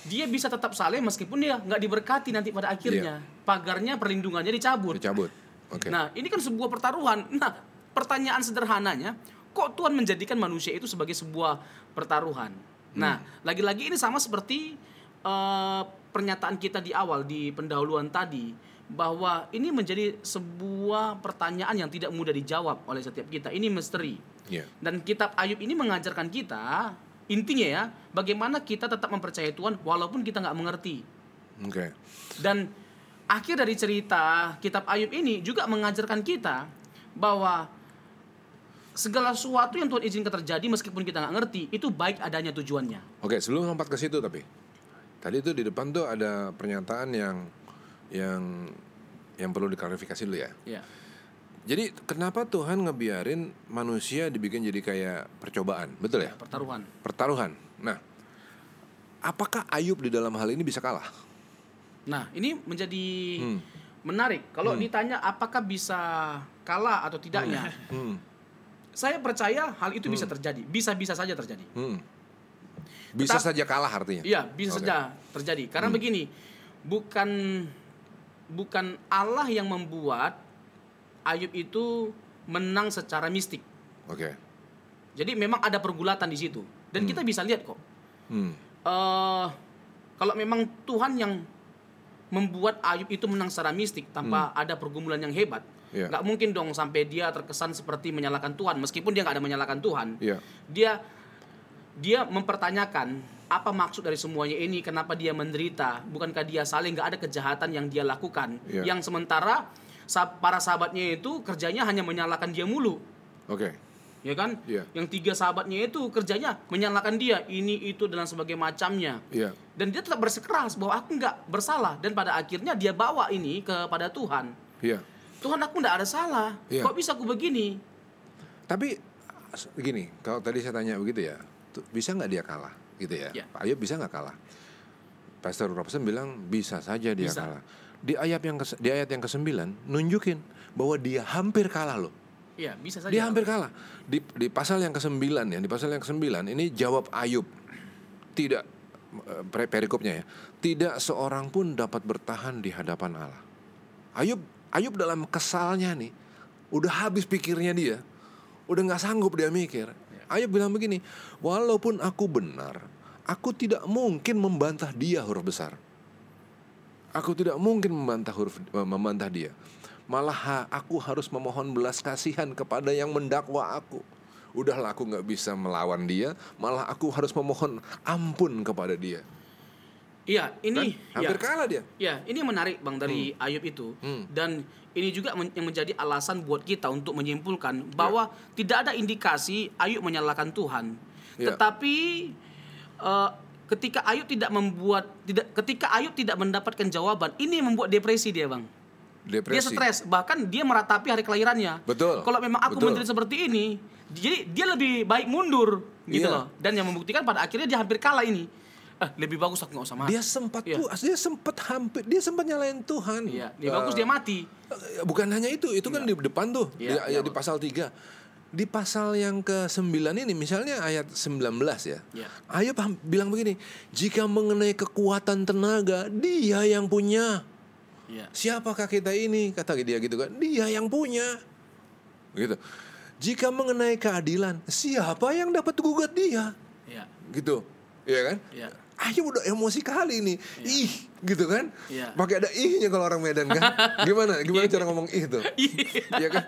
dia 0.03 0.27
bisa 0.27 0.51
tetap 0.51 0.75
saleh 0.75 0.99
meskipun 0.99 1.39
dia 1.39 1.55
nggak 1.55 1.79
diberkati 1.79 2.29
nanti 2.35 2.51
pada 2.51 2.75
akhirnya. 2.75 3.23
Pagarnya 3.47 3.95
perlindungannya 3.95 4.51
dicabut. 4.51 4.99
Dicabut. 4.99 5.31
Oke. 5.71 5.87
Nah, 5.87 6.11
ini 6.13 6.27
kan 6.27 6.43
sebuah 6.43 6.67
pertaruhan. 6.67 7.23
Nah, 7.33 7.55
pertanyaan 7.93 8.41
sederhananya, 8.41 9.15
kok 9.53 9.77
Tuhan 9.77 9.93
menjadikan 9.93 10.37
manusia 10.37 10.73
itu 10.73 10.89
sebagai 10.89 11.13
sebuah 11.13 11.61
pertaruhan? 11.93 12.53
Nah, 12.93 13.21
lagi-lagi 13.41 13.89
ini 13.89 13.97
sama 13.97 14.21
seperti 14.21 14.77
eh, 15.25 15.81
pernyataan 16.13 16.61
kita 16.61 16.77
di 16.77 16.93
awal 16.93 17.25
di 17.25 17.49
pendahuluan 17.49 18.09
tadi 18.13 18.53
bahwa 18.93 19.49
ini 19.49 19.73
menjadi 19.73 20.21
sebuah 20.21 21.17
pertanyaan 21.23 21.73
yang 21.73 21.89
tidak 21.89 22.13
mudah 22.13 22.35
dijawab 22.35 22.85
oleh 22.85 23.01
setiap 23.01 23.25
kita. 23.31 23.49
Ini 23.49 23.71
misteri. 23.73 24.19
Iya. 24.51 24.69
Dan 24.77 25.01
kitab 25.01 25.33
Ayub 25.39 25.57
ini 25.63 25.73
mengajarkan 25.73 26.29
kita 26.29 26.93
intinya 27.31 27.67
ya, 27.67 27.83
bagaimana 28.11 28.59
kita 28.59 28.91
tetap 28.91 29.07
mempercayai 29.07 29.55
Tuhan 29.55 29.79
walaupun 29.81 30.21
kita 30.21 30.43
nggak 30.43 30.57
mengerti. 30.59 31.01
Oke. 31.63 31.95
Dan 32.43 32.67
akhir 33.25 33.63
dari 33.63 33.73
cerita 33.79 34.55
kitab 34.59 34.83
Ayub 34.85 35.09
ini 35.15 35.39
juga 35.39 35.63
mengajarkan 35.65 36.19
kita 36.21 36.67
bahwa 37.15 37.71
segala 38.93 39.33
sesuatu 39.33 39.75
yang 39.75 39.89
Tuhan 39.89 40.05
izinkan 40.05 40.33
terjadi 40.41 40.65
meskipun 40.69 41.01
kita 41.01 41.17
nggak 41.25 41.33
ngerti 41.33 41.61
itu 41.73 41.89
baik 41.89 42.21
adanya 42.21 42.53
tujuannya. 42.53 43.25
Oke, 43.25 43.41
sebelum 43.41 43.65
lompat 43.65 43.89
ke 43.89 43.97
situ 43.97 44.21
tapi 44.21 44.45
tadi 45.17 45.41
itu 45.41 45.51
di 45.51 45.65
depan 45.65 45.89
tuh 45.89 46.05
ada 46.05 46.53
pernyataan 46.53 47.09
yang 47.11 47.35
yang 48.13 48.69
yang 49.41 49.49
perlu 49.49 49.65
diklarifikasi 49.73 50.29
dulu 50.29 50.37
ya. 50.37 50.51
Ya. 50.63 50.81
Jadi 51.63 51.95
kenapa 52.03 52.43
Tuhan 52.43 52.83
ngebiarin 52.85 53.71
manusia 53.71 54.27
dibikin 54.27 54.67
jadi 54.67 54.83
kayak 54.83 55.21
percobaan, 55.39 55.95
betul 55.95 56.27
ya? 56.27 56.35
Pertaruhan. 56.35 56.83
Pertaruhan. 56.99 57.51
Nah, 57.79 57.97
apakah 59.23 59.63
Ayub 59.71 59.95
di 60.03 60.11
dalam 60.11 60.35
hal 60.35 60.51
ini 60.51 60.59
bisa 60.61 60.83
kalah? 60.83 61.07
Nah, 62.03 62.27
ini 62.35 62.59
menjadi 62.67 63.05
Hmm. 63.39 63.59
menarik. 64.03 64.51
Kalau 64.51 64.75
ditanya 64.75 65.23
apakah 65.23 65.63
bisa 65.63 65.99
kalah 66.67 67.07
atau 67.07 67.15
tidaknya, 67.15 67.71
Hmm. 67.87 68.19
Saya 68.93 69.17
percaya 69.17 69.73
hal 69.73 69.91
itu 69.91 70.07
bisa 70.07 70.23
terjadi. 70.23 70.61
Bisa-bisa 70.63 71.17
saja 71.17 71.33
terjadi. 71.33 71.65
Hmm. 71.73 71.97
Bisa 73.13 73.37
Tetap- 73.37 73.53
saja 73.53 73.63
kalah 73.65 73.89
artinya. 73.89 74.21
Iya, 74.25 74.49
bisa 74.49 74.77
Oke. 74.77 74.85
saja 74.85 75.13
terjadi. 75.33 75.69
Karena 75.69 75.89
Hmm. 75.89 75.97
begini, 75.97 76.21
bukan 76.81 77.29
bukan 78.49 78.85
Allah 79.09 79.49
yang 79.49 79.65
membuat 79.65 80.37
Ayub 81.23 81.49
itu 81.55 82.11
menang 82.45 82.91
secara 82.91 83.31
mistik. 83.31 83.63
Oke. 84.05 84.35
Jadi 85.15 85.31
memang 85.33 85.63
ada 85.63 85.79
pergulatan 85.79 86.27
di 86.27 86.37
situ. 86.37 86.61
Dan 86.91 87.07
kita 87.07 87.23
bisa 87.23 87.41
lihat 87.41 87.65
kok. 87.65 87.77
Hmm. 88.29 88.53
eh 88.83 89.47
kalau 90.19 90.35
memang 90.35 90.67
Tuhan 90.83 91.15
yang 91.15 91.39
membuat 92.27 92.83
Ayub 92.83 93.07
itu 93.07 93.23
menang 93.31 93.47
secara 93.47 93.71
mistik 93.71 94.11
tanpa 94.11 94.51
ada 94.51 94.75
pergumulan 94.75 95.21
yang 95.21 95.31
hebat, 95.31 95.63
Iya. 95.93 96.09
nggak 96.09 96.23
mungkin 96.25 96.49
dong 96.51 96.73
sampai 96.73 97.05
dia 97.05 97.29
terkesan 97.29 97.71
seperti 97.77 98.09
menyalahkan 98.09 98.57
Tuhan, 98.57 98.81
meskipun 98.81 99.13
dia 99.13 99.21
nggak 99.21 99.37
ada 99.37 99.43
menyalahkan 99.45 99.79
Tuhan. 99.79 100.07
Iya. 100.17 100.41
Dia 100.67 100.91
dia 101.93 102.25
mempertanyakan 102.25 103.21
apa 103.45 103.69
maksud 103.69 104.01
dari 104.01 104.17
semuanya 104.17 104.57
ini, 104.57 104.81
kenapa 104.81 105.13
dia 105.13 105.29
menderita, 105.29 106.01
bukankah 106.09 106.41
dia 106.41 106.65
saling 106.65 106.97
nggak 106.97 107.07
ada 107.13 107.17
kejahatan 107.21 107.69
yang 107.69 107.85
dia 107.85 108.01
lakukan, 108.01 108.57
Iya. 108.65 108.89
yang 108.89 108.99
sementara 109.05 109.69
para 110.41 110.57
sahabatnya 110.57 111.21
itu 111.21 111.45
kerjanya 111.45 111.85
hanya 111.85 112.01
menyalahkan 112.01 112.49
dia 112.49 112.65
mulu 112.65 112.97
Oke. 113.45 113.77
ya 114.25 114.33
kan? 114.33 114.57
Iya. 114.65 114.89
Yang 114.97 115.05
tiga 115.13 115.31
sahabatnya 115.37 115.85
itu 115.85 116.09
kerjanya 116.09 116.57
menyalahkan 116.73 117.15
dia, 117.21 117.45
ini 117.45 117.77
itu 117.85 118.09
dan 118.09 118.25
sebagainya 118.25 118.73
macamnya. 118.73 119.13
Iya. 119.29 119.53
Dan 119.77 119.93
dia 119.93 120.01
tetap 120.01 120.17
bersikeras 120.17 120.73
bahwa 120.73 120.97
aku 120.97 121.17
nggak 121.21 121.45
bersalah 121.45 122.01
dan 122.01 122.17
pada 122.17 122.33
akhirnya 122.33 122.73
dia 122.73 122.89
bawa 122.89 123.29
ini 123.29 123.61
kepada 123.61 124.09
Tuhan. 124.09 124.49
Iya. 124.81 124.97
Tuhan 125.43 125.59
aku 125.59 125.75
nggak 125.83 125.95
ada 125.99 126.07
salah. 126.07 126.49
Iya. 126.71 126.87
Kok 126.87 126.95
bisa 126.95 127.11
aku 127.11 127.27
begini? 127.27 127.75
Tapi 128.63 128.95
gini, 129.75 130.07
kalau 130.23 130.39
tadi 130.39 130.63
saya 130.63 130.73
tanya 130.73 130.95
begitu 130.95 131.27
ya, 131.27 131.37
tuh, 131.75 131.83
bisa 131.91 132.15
nggak 132.15 132.31
dia 132.31 132.41
kalah, 132.41 132.73
gitu 132.95 133.13
ya? 133.13 133.29
Ya. 133.35 133.45
Pak 133.51 133.67
Ayub 133.67 133.77
bisa 133.77 133.99
nggak 133.99 134.13
kalah? 134.13 134.35
Pastor 135.43 135.67
Robson 135.75 136.07
bilang 136.07 136.39
bisa 136.47 136.79
saja 136.79 137.11
dia 137.11 137.27
Bisa. 137.27 137.43
kalah. 137.43 137.61
Di 137.99 138.15
ayat 138.15 138.39
yang 138.39 138.55
ke, 138.55 138.65
di 138.79 138.89
ayat 138.89 139.11
yang 139.11 139.19
ke 139.19 139.27
nunjukin 139.91 140.39
bahwa 140.71 140.95
dia 140.95 141.27
hampir 141.27 141.67
kalah 141.67 141.99
loh. 141.99 142.15
Iya, 142.55 142.79
bisa 142.79 143.03
saja. 143.03 143.11
Dia 143.11 143.27
hampir 143.27 143.43
kalah. 143.43 143.69
Di, 144.07 144.23
di 144.23 144.47
pasal 144.47 144.79
yang 144.79 144.93
ke-9 144.95 145.19
ya, 145.25 145.59
di 145.59 145.69
pasal 145.69 145.89
yang 145.91 146.03
ke-9 146.03 146.23
ini 146.53 146.71
jawab 146.71 147.09
Ayub. 147.11 147.43
Tidak 148.33 148.63
eh, 149.25 149.43
per- 149.49 149.67
perikopnya 149.67 150.21
ya. 150.21 150.23
Tidak 150.63 150.95
seorang 151.01 151.51
pun 151.51 151.75
dapat 151.75 152.05
bertahan 152.05 152.61
di 152.63 152.71
hadapan 152.71 153.11
Allah. 153.19 153.41
Ayub 154.13 154.39
Ayub 154.73 154.97
dalam 154.97 155.29
kesalnya 155.29 155.93
nih, 155.93 156.09
udah 156.73 157.05
habis 157.05 157.29
pikirnya 157.29 157.77
dia. 157.77 157.97
Udah 158.65 158.81
nggak 158.81 159.05
sanggup 159.05 159.37
dia 159.37 159.53
mikir. 159.53 159.93
Ayub 160.25 160.49
bilang 160.49 160.73
begini, 160.73 160.97
walaupun 161.45 162.01
aku 162.01 162.25
benar, 162.25 162.81
aku 163.29 163.53
tidak 163.53 163.85
mungkin 163.85 164.41
membantah 164.41 164.89
dia 164.89 165.21
huruf 165.21 165.45
besar. 165.45 165.77
Aku 167.13 167.37
tidak 167.37 167.61
mungkin 167.61 167.93
membantah 167.93 168.33
huruf 168.33 168.57
membantah 168.73 169.29
dia. 169.29 169.53
Malah 170.09 170.33
ha- 170.33 170.67
aku 170.73 170.97
harus 170.97 171.29
memohon 171.29 171.69
belas 171.69 172.01
kasihan 172.01 172.49
kepada 172.57 172.89
yang 172.89 173.13
mendakwa 173.13 173.77
aku. 173.77 174.01
Udahlah 174.57 174.97
aku 174.97 175.05
nggak 175.05 175.25
bisa 175.25 175.53
melawan 175.53 176.09
dia, 176.09 176.33
malah 176.57 176.89
aku 176.89 177.13
harus 177.13 177.29
memohon 177.29 177.77
ampun 178.01 178.65
kepada 178.65 178.97
dia. 178.97 179.21
Iya, 180.23 180.55
ini 180.61 180.95
Kan? 181.11 181.19
Hampir 181.19 181.35
ya, 181.35 181.41
kalah 181.41 181.67
dia. 181.67 181.81
ya, 181.99 182.13
ini 182.23 182.39
menarik 182.41 182.79
Bang 182.79 182.95
dari 182.95 183.35
Ayub 183.35 183.59
itu. 183.59 183.91
Hmm. 183.99 184.23
Dan 184.31 184.63
ini 184.93 185.11
juga 185.11 185.35
men- 185.35 185.51
yang 185.51 185.67
menjadi 185.67 185.91
alasan 185.93 186.41
buat 186.41 186.63
kita 186.63 186.87
untuk 186.87 187.11
menyimpulkan 187.13 187.91
bahwa 187.91 188.31
tidak 188.53 188.87
ada 188.87 188.91
indikasi 188.93 189.67
Ayub 189.75 189.99
menyalahkan 189.99 190.47
Tuhan. 190.49 190.95
Ya. 191.35 191.51
Tetapi 191.51 191.95
eh, 192.99 193.29
ketika 193.67 193.99
Ayub 194.05 194.23
tidak 194.23 194.47
membuat 194.47 195.11
tidak 195.25 195.51
ketika 195.55 195.91
Ayub 195.91 196.15
tidak 196.15 196.39
mendapatkan 196.39 196.87
jawaban, 196.87 197.35
ini 197.35 197.59
yang 197.59 197.75
membuat 197.75 197.91
depresi 197.91 198.31
dia, 198.31 198.47
Bang. 198.47 198.63
Dia 199.23 199.39
Depresi. 199.39 199.71
stres, 199.71 200.03
bahkan 200.03 200.35
dia 200.47 200.63
meratapi 200.63 201.07
hari 201.07 201.23
kelahirannya. 201.23 201.83
Betul. 201.83 202.23
Kalau 202.23 202.39
memang 202.39 202.59
aku 202.59 202.75
Betul. 202.75 202.87
menderita 202.91 203.11
seperti 203.11 203.47
ini, 203.47 203.79
jadi 204.07 204.43
dia 204.45 204.65
lebih 204.67 205.03
baik 205.03 205.27
mundur 205.27 205.83
gitu 206.03 206.27
Iya. 206.27 206.31
loh. 206.31 206.45
Dan 206.59 206.75
yang 206.75 206.87
membuktikan 206.87 207.23
pada 207.23 207.39
akhirnya 207.39 207.67
dia 207.67 207.79
hampir 207.79 207.99
kalah 207.99 208.23
ini. 208.23 208.47
Lebih 209.15 209.37
bagus 209.37 209.59
aku 209.59 209.71
nggak 209.71 209.85
usah 209.85 209.97
mati. 209.97 210.09
Dia 210.11 210.21
sempat 210.21 210.61
Iya. 210.63 210.77
puas, 210.77 210.99
dia 210.99 211.17
sempat 211.17 211.55
hampir, 211.67 212.03
dia 212.03 212.21
sempat 212.21 212.43
nyalain 212.43 212.79
Tuhan. 212.79 213.23
Iya, 213.25 213.47
lebih 213.55 213.69
Eh, 213.69 213.73
bagus 213.73 213.93
dia 213.93 214.07
mati. 214.07 214.37
eh, 214.43 215.03
Bukan 215.03 215.27
hanya 215.29 215.47
itu, 215.47 215.69
itu 215.71 215.87
kan 215.87 216.01
di 216.01 216.13
depan 216.13 216.49
tuh, 216.49 216.67
Iya, 216.75 216.89
di, 216.89 216.95
iya, 217.11 217.17
ya, 217.17 217.19
di 217.19 217.31
pasal 217.31 217.57
3. 217.57 217.91
Di 218.53 218.69
pasal 218.69 219.17
yang 219.17 219.41
ke-9 219.41 220.13
ini 220.13 220.33
misalnya 220.37 220.77
ayat 220.79 221.09
19 221.09 221.81
ya. 221.83 221.99
Iya. 222.13 222.27
Ayub 222.45 222.77
bilang 223.01 223.33
begini, 223.33 223.57
jika 223.89 224.29
mengenai 224.29 224.77
kekuatan 224.77 225.41
tenaga, 225.41 226.05
dia 226.07 226.61
yang 226.61 226.85
punya. 226.85 227.41
Iya. 228.05 228.29
Siapakah 228.29 228.85
kita 228.85 229.09
ini? 229.09 229.49
Kata 229.57 229.73
dia 229.81 229.97
gitu 229.97 230.21
kan. 230.21 230.29
Dia 230.37 230.69
yang 230.69 230.85
punya. 230.85 231.41
Gitu. 232.37 232.53
Jika 233.17 233.49
mengenai 233.49 233.97
keadilan, 233.97 234.61
siapa 234.67 235.33
yang 235.33 235.49
dapat 235.49 235.73
gugat 235.79 236.13
dia? 236.13 236.53
Iya. 236.85 237.09
Gitu. 237.33 237.65
Iya 238.05 238.21
kan? 238.21 238.37
Iya. 238.53 238.69
Ayub 238.93 239.33
udah 239.33 239.43
emosi 239.45 239.81
kali 239.81 240.21
nih. 240.21 240.37
Ih, 240.61 240.91
gitu 241.25 241.49
kan? 241.49 241.73
Iya. 241.89 242.13
Pakai 242.13 242.39
ada 242.39 242.49
ihnya 242.53 242.87
kalau 242.87 243.09
orang 243.09 243.19
Medan 243.19 243.49
kan? 243.49 243.61
Gimana? 244.07 244.39
Gimana 244.45 244.65
cara 244.69 244.83
ngomong 244.85 245.07
ih 245.09 245.25
tuh? 245.25 245.43
Iya 246.21 246.27
kan? 246.29 246.43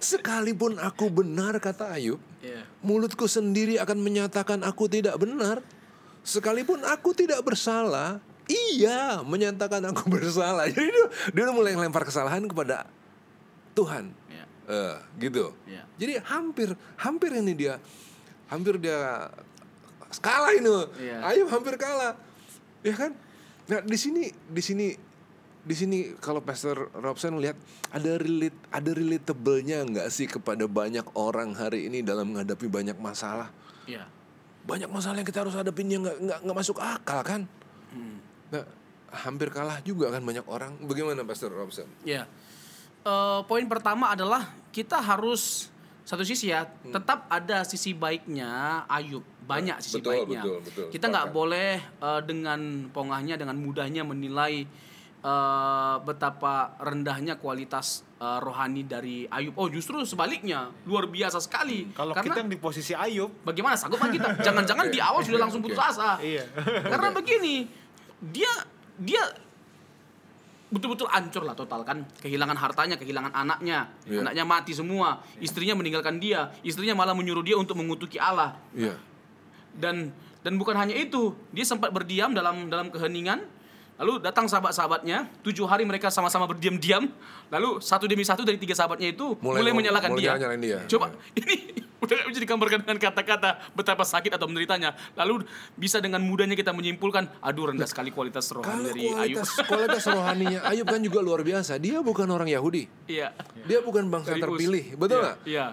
Sekalipun 0.00 0.76
aku 0.76 1.08
benar 1.08 1.56
kata 1.60 1.92
Ayub, 1.92 2.20
Iya. 2.40 2.64
mulutku 2.80 3.24
sendiri 3.24 3.80
akan 3.80 4.00
menyatakan 4.00 4.60
aku 4.64 4.88
tidak 4.88 5.16
benar. 5.16 5.60
Sekalipun 6.24 6.80
aku 6.88 7.12
tidak 7.12 7.44
bersalah, 7.44 8.16
iya 8.48 9.20
menyatakan 9.20 9.84
aku 9.92 10.08
bersalah. 10.16 10.64
Jadi 10.68 10.88
dia, 10.88 11.06
dia 11.36 11.42
udah 11.48 11.54
mulai 11.56 11.76
lempar 11.76 12.04
kesalahan 12.04 12.44
kepada 12.48 12.88
Tuhan. 13.72 14.12
Iya. 14.32 14.44
Eh, 14.64 14.96
gitu. 15.20 15.52
Iya. 15.68 15.84
Jadi 16.00 16.12
hampir 16.24 16.72
hampir 16.96 17.30
ini 17.36 17.52
dia 17.52 17.76
hampir 18.48 18.76
dia 18.80 19.28
kalah 20.20 20.52
ini. 20.52 20.78
Iya. 21.00 21.18
Ayub 21.24 21.48
hampir 21.50 21.74
kalah. 21.74 22.18
Ya 22.84 22.94
kan? 22.94 23.16
Nah, 23.64 23.80
di 23.80 23.96
sini 23.96 24.28
di 24.28 24.62
sini 24.62 24.86
di 25.64 25.72
sini 25.72 26.12
kalau 26.20 26.44
Pastor 26.44 26.92
Robson 26.92 27.40
lihat 27.40 27.56
ada 27.88 28.20
relate 28.20 28.58
ada 28.68 28.90
relatable-nya 28.92 29.80
nggak 29.88 30.08
sih 30.12 30.28
kepada 30.28 30.68
banyak 30.68 31.08
orang 31.16 31.56
hari 31.56 31.88
ini 31.88 32.04
dalam 32.04 32.36
menghadapi 32.36 32.68
banyak 32.68 33.00
masalah? 33.00 33.48
Iya. 33.88 34.04
Banyak 34.68 34.92
masalah 34.92 35.20
yang 35.20 35.28
kita 35.28 35.40
harus 35.40 35.56
hadapin 35.56 35.88
yang 35.88 36.04
nggak 36.04 36.18
nggak 36.20 36.38
nggak 36.44 36.56
masuk 36.60 36.76
akal 36.76 37.20
kan? 37.24 37.48
Hmm. 37.88 38.20
Nah, 38.52 38.64
hampir 39.24 39.48
kalah 39.48 39.80
juga 39.80 40.12
kan 40.12 40.20
banyak 40.20 40.44
orang. 40.44 40.76
Bagaimana 40.84 41.24
Pastor 41.24 41.48
Robson? 41.56 41.88
Iya. 42.04 42.28
Eh, 43.04 43.40
poin 43.44 43.64
pertama 43.68 44.12
adalah 44.12 44.48
kita 44.72 44.96
harus 45.00 45.68
satu 46.04 46.20
sisi 46.24 46.52
ya, 46.52 46.68
Hmm. 46.68 46.92
tetap 46.92 47.24
ada 47.32 47.64
sisi 47.64 47.96
baiknya 47.96 48.84
Ayub, 48.88 49.24
banyak 49.44 49.76
sisi 49.78 50.00
Betul, 50.00 50.24
baiknya. 50.24 50.42
betul, 50.42 50.56
betul. 50.64 50.86
Kita 50.88 51.06
nggak 51.08 51.26
boleh 51.30 51.70
eh, 51.78 52.20
dengan 52.24 52.60
pongahnya, 52.88 53.36
dengan 53.36 53.56
mudahnya 53.56 54.02
menilai 54.02 54.64
eh, 55.20 55.96
betapa 56.00 56.74
rendahnya 56.80 57.36
kualitas 57.36 58.02
eh, 58.16 58.38
rohani 58.40 58.84
dari 58.84 59.28
Ayub. 59.28 59.52
Oh, 59.54 59.68
justru 59.68 60.00
sebaliknya, 60.02 60.72
luar 60.84 61.06
biasa 61.06 61.38
sekali. 61.38 61.92
Kalau 61.92 62.16
Karena 62.16 62.24
kita 62.24 62.38
yang 62.40 62.50
di 62.50 62.58
posisi 62.58 62.92
Ayub, 62.92 63.44
bagaimana 63.44 63.76
sanggup 63.76 64.00
kan 64.00 64.08
kita? 64.08 64.32
Jangan-jangan 64.46 64.88
di 64.88 64.98
awal 64.98 65.20
sudah 65.20 65.40
langsung 65.44 65.60
putus 65.60 65.76
asa. 65.76 66.16
Iya. 66.18 66.48
Karena 66.92 67.12
begini, 67.12 67.68
dia 68.20 68.50
dia 68.96 69.20
betul-betul 70.70 71.06
hancur 71.06 71.46
lah 71.46 71.54
total 71.54 71.86
kan 71.86 72.02
kehilangan 72.18 72.58
hartanya 72.58 72.98
kehilangan 72.98 73.30
anaknya 73.30 73.94
Iya. 74.10 74.26
anaknya 74.26 74.42
mati 74.42 74.74
semua 74.74 75.22
istrinya 75.38 75.78
meninggalkan 75.78 76.18
dia 76.18 76.50
istrinya 76.66 76.98
malah 76.98 77.14
menyuruh 77.14 77.46
dia 77.46 77.54
untuk 77.54 77.78
mengutuki 77.78 78.18
Allah 78.18 78.58
Iya. 78.74 78.98
Dan 79.74 80.10
dan 80.40 80.54
bukan 80.54 80.74
hanya 80.74 80.92
itu 80.92 81.32
dia 81.50 81.64
sempat 81.64 81.90
berdiam 81.90 82.30
dalam 82.30 82.68
dalam 82.68 82.88
keheningan 82.88 83.42
lalu 83.94 84.18
datang 84.18 84.44
sahabat-sahabatnya 84.44 85.30
tujuh 85.40 85.64
hari 85.64 85.86
mereka 85.86 86.10
sama-sama 86.10 86.44
berdiam-diam 86.44 87.06
lalu 87.46 87.78
satu 87.78 88.04
demi 88.04 88.22
satu 88.22 88.42
dari 88.42 88.58
tiga 88.58 88.74
sahabatnya 88.74 89.08
itu 89.08 89.38
mulai, 89.38 89.62
Mulai- 89.62 89.76
menyalahkan 89.76 90.10
mulai 90.10 90.22
dia. 90.24 90.34
dia. 90.58 90.78
coba 90.90 91.14
ini 91.38 91.54
udah 92.02 92.20
gak 92.20 92.28
bisa 92.28 92.40
digambarkan 92.42 92.78
dengan 92.82 92.98
kata-kata 93.00 93.50
betapa 93.72 94.04
sakit 94.04 94.34
atau 94.34 94.44
menderitanya 94.44 94.92
lalu 95.14 95.46
bisa 95.72 96.02
dengan 96.02 96.20
mudahnya 96.20 96.52
kita 96.52 96.74
menyimpulkan 96.74 97.30
aduh 97.38 97.70
rendah 97.70 97.86
sekali 97.86 98.10
kualitas 98.10 98.50
rohani 98.50 98.68
Kalau 98.68 98.84
dari 98.84 99.00
Ayub 99.06 99.14
kualitas 99.40 99.48
kualitas 99.70 100.04
rohaninya 100.04 100.60
Ayub 100.66 100.84
kan 100.84 101.00
juga 101.00 101.18
luar 101.22 101.40
biasa. 101.40 101.78
Dia 101.78 102.02
bukan 102.02 102.26
orang 102.28 102.50
Yahudi. 102.50 102.84
iya 103.06 103.32
Dia 103.62 103.78
bukan 103.80 104.10
bangsa 104.10 104.34
Dari 104.34 104.42
terpilih, 104.42 104.84
betul 104.98 105.16
Iya, 105.16 105.24
nggak? 105.24 105.36
iya 105.46 105.66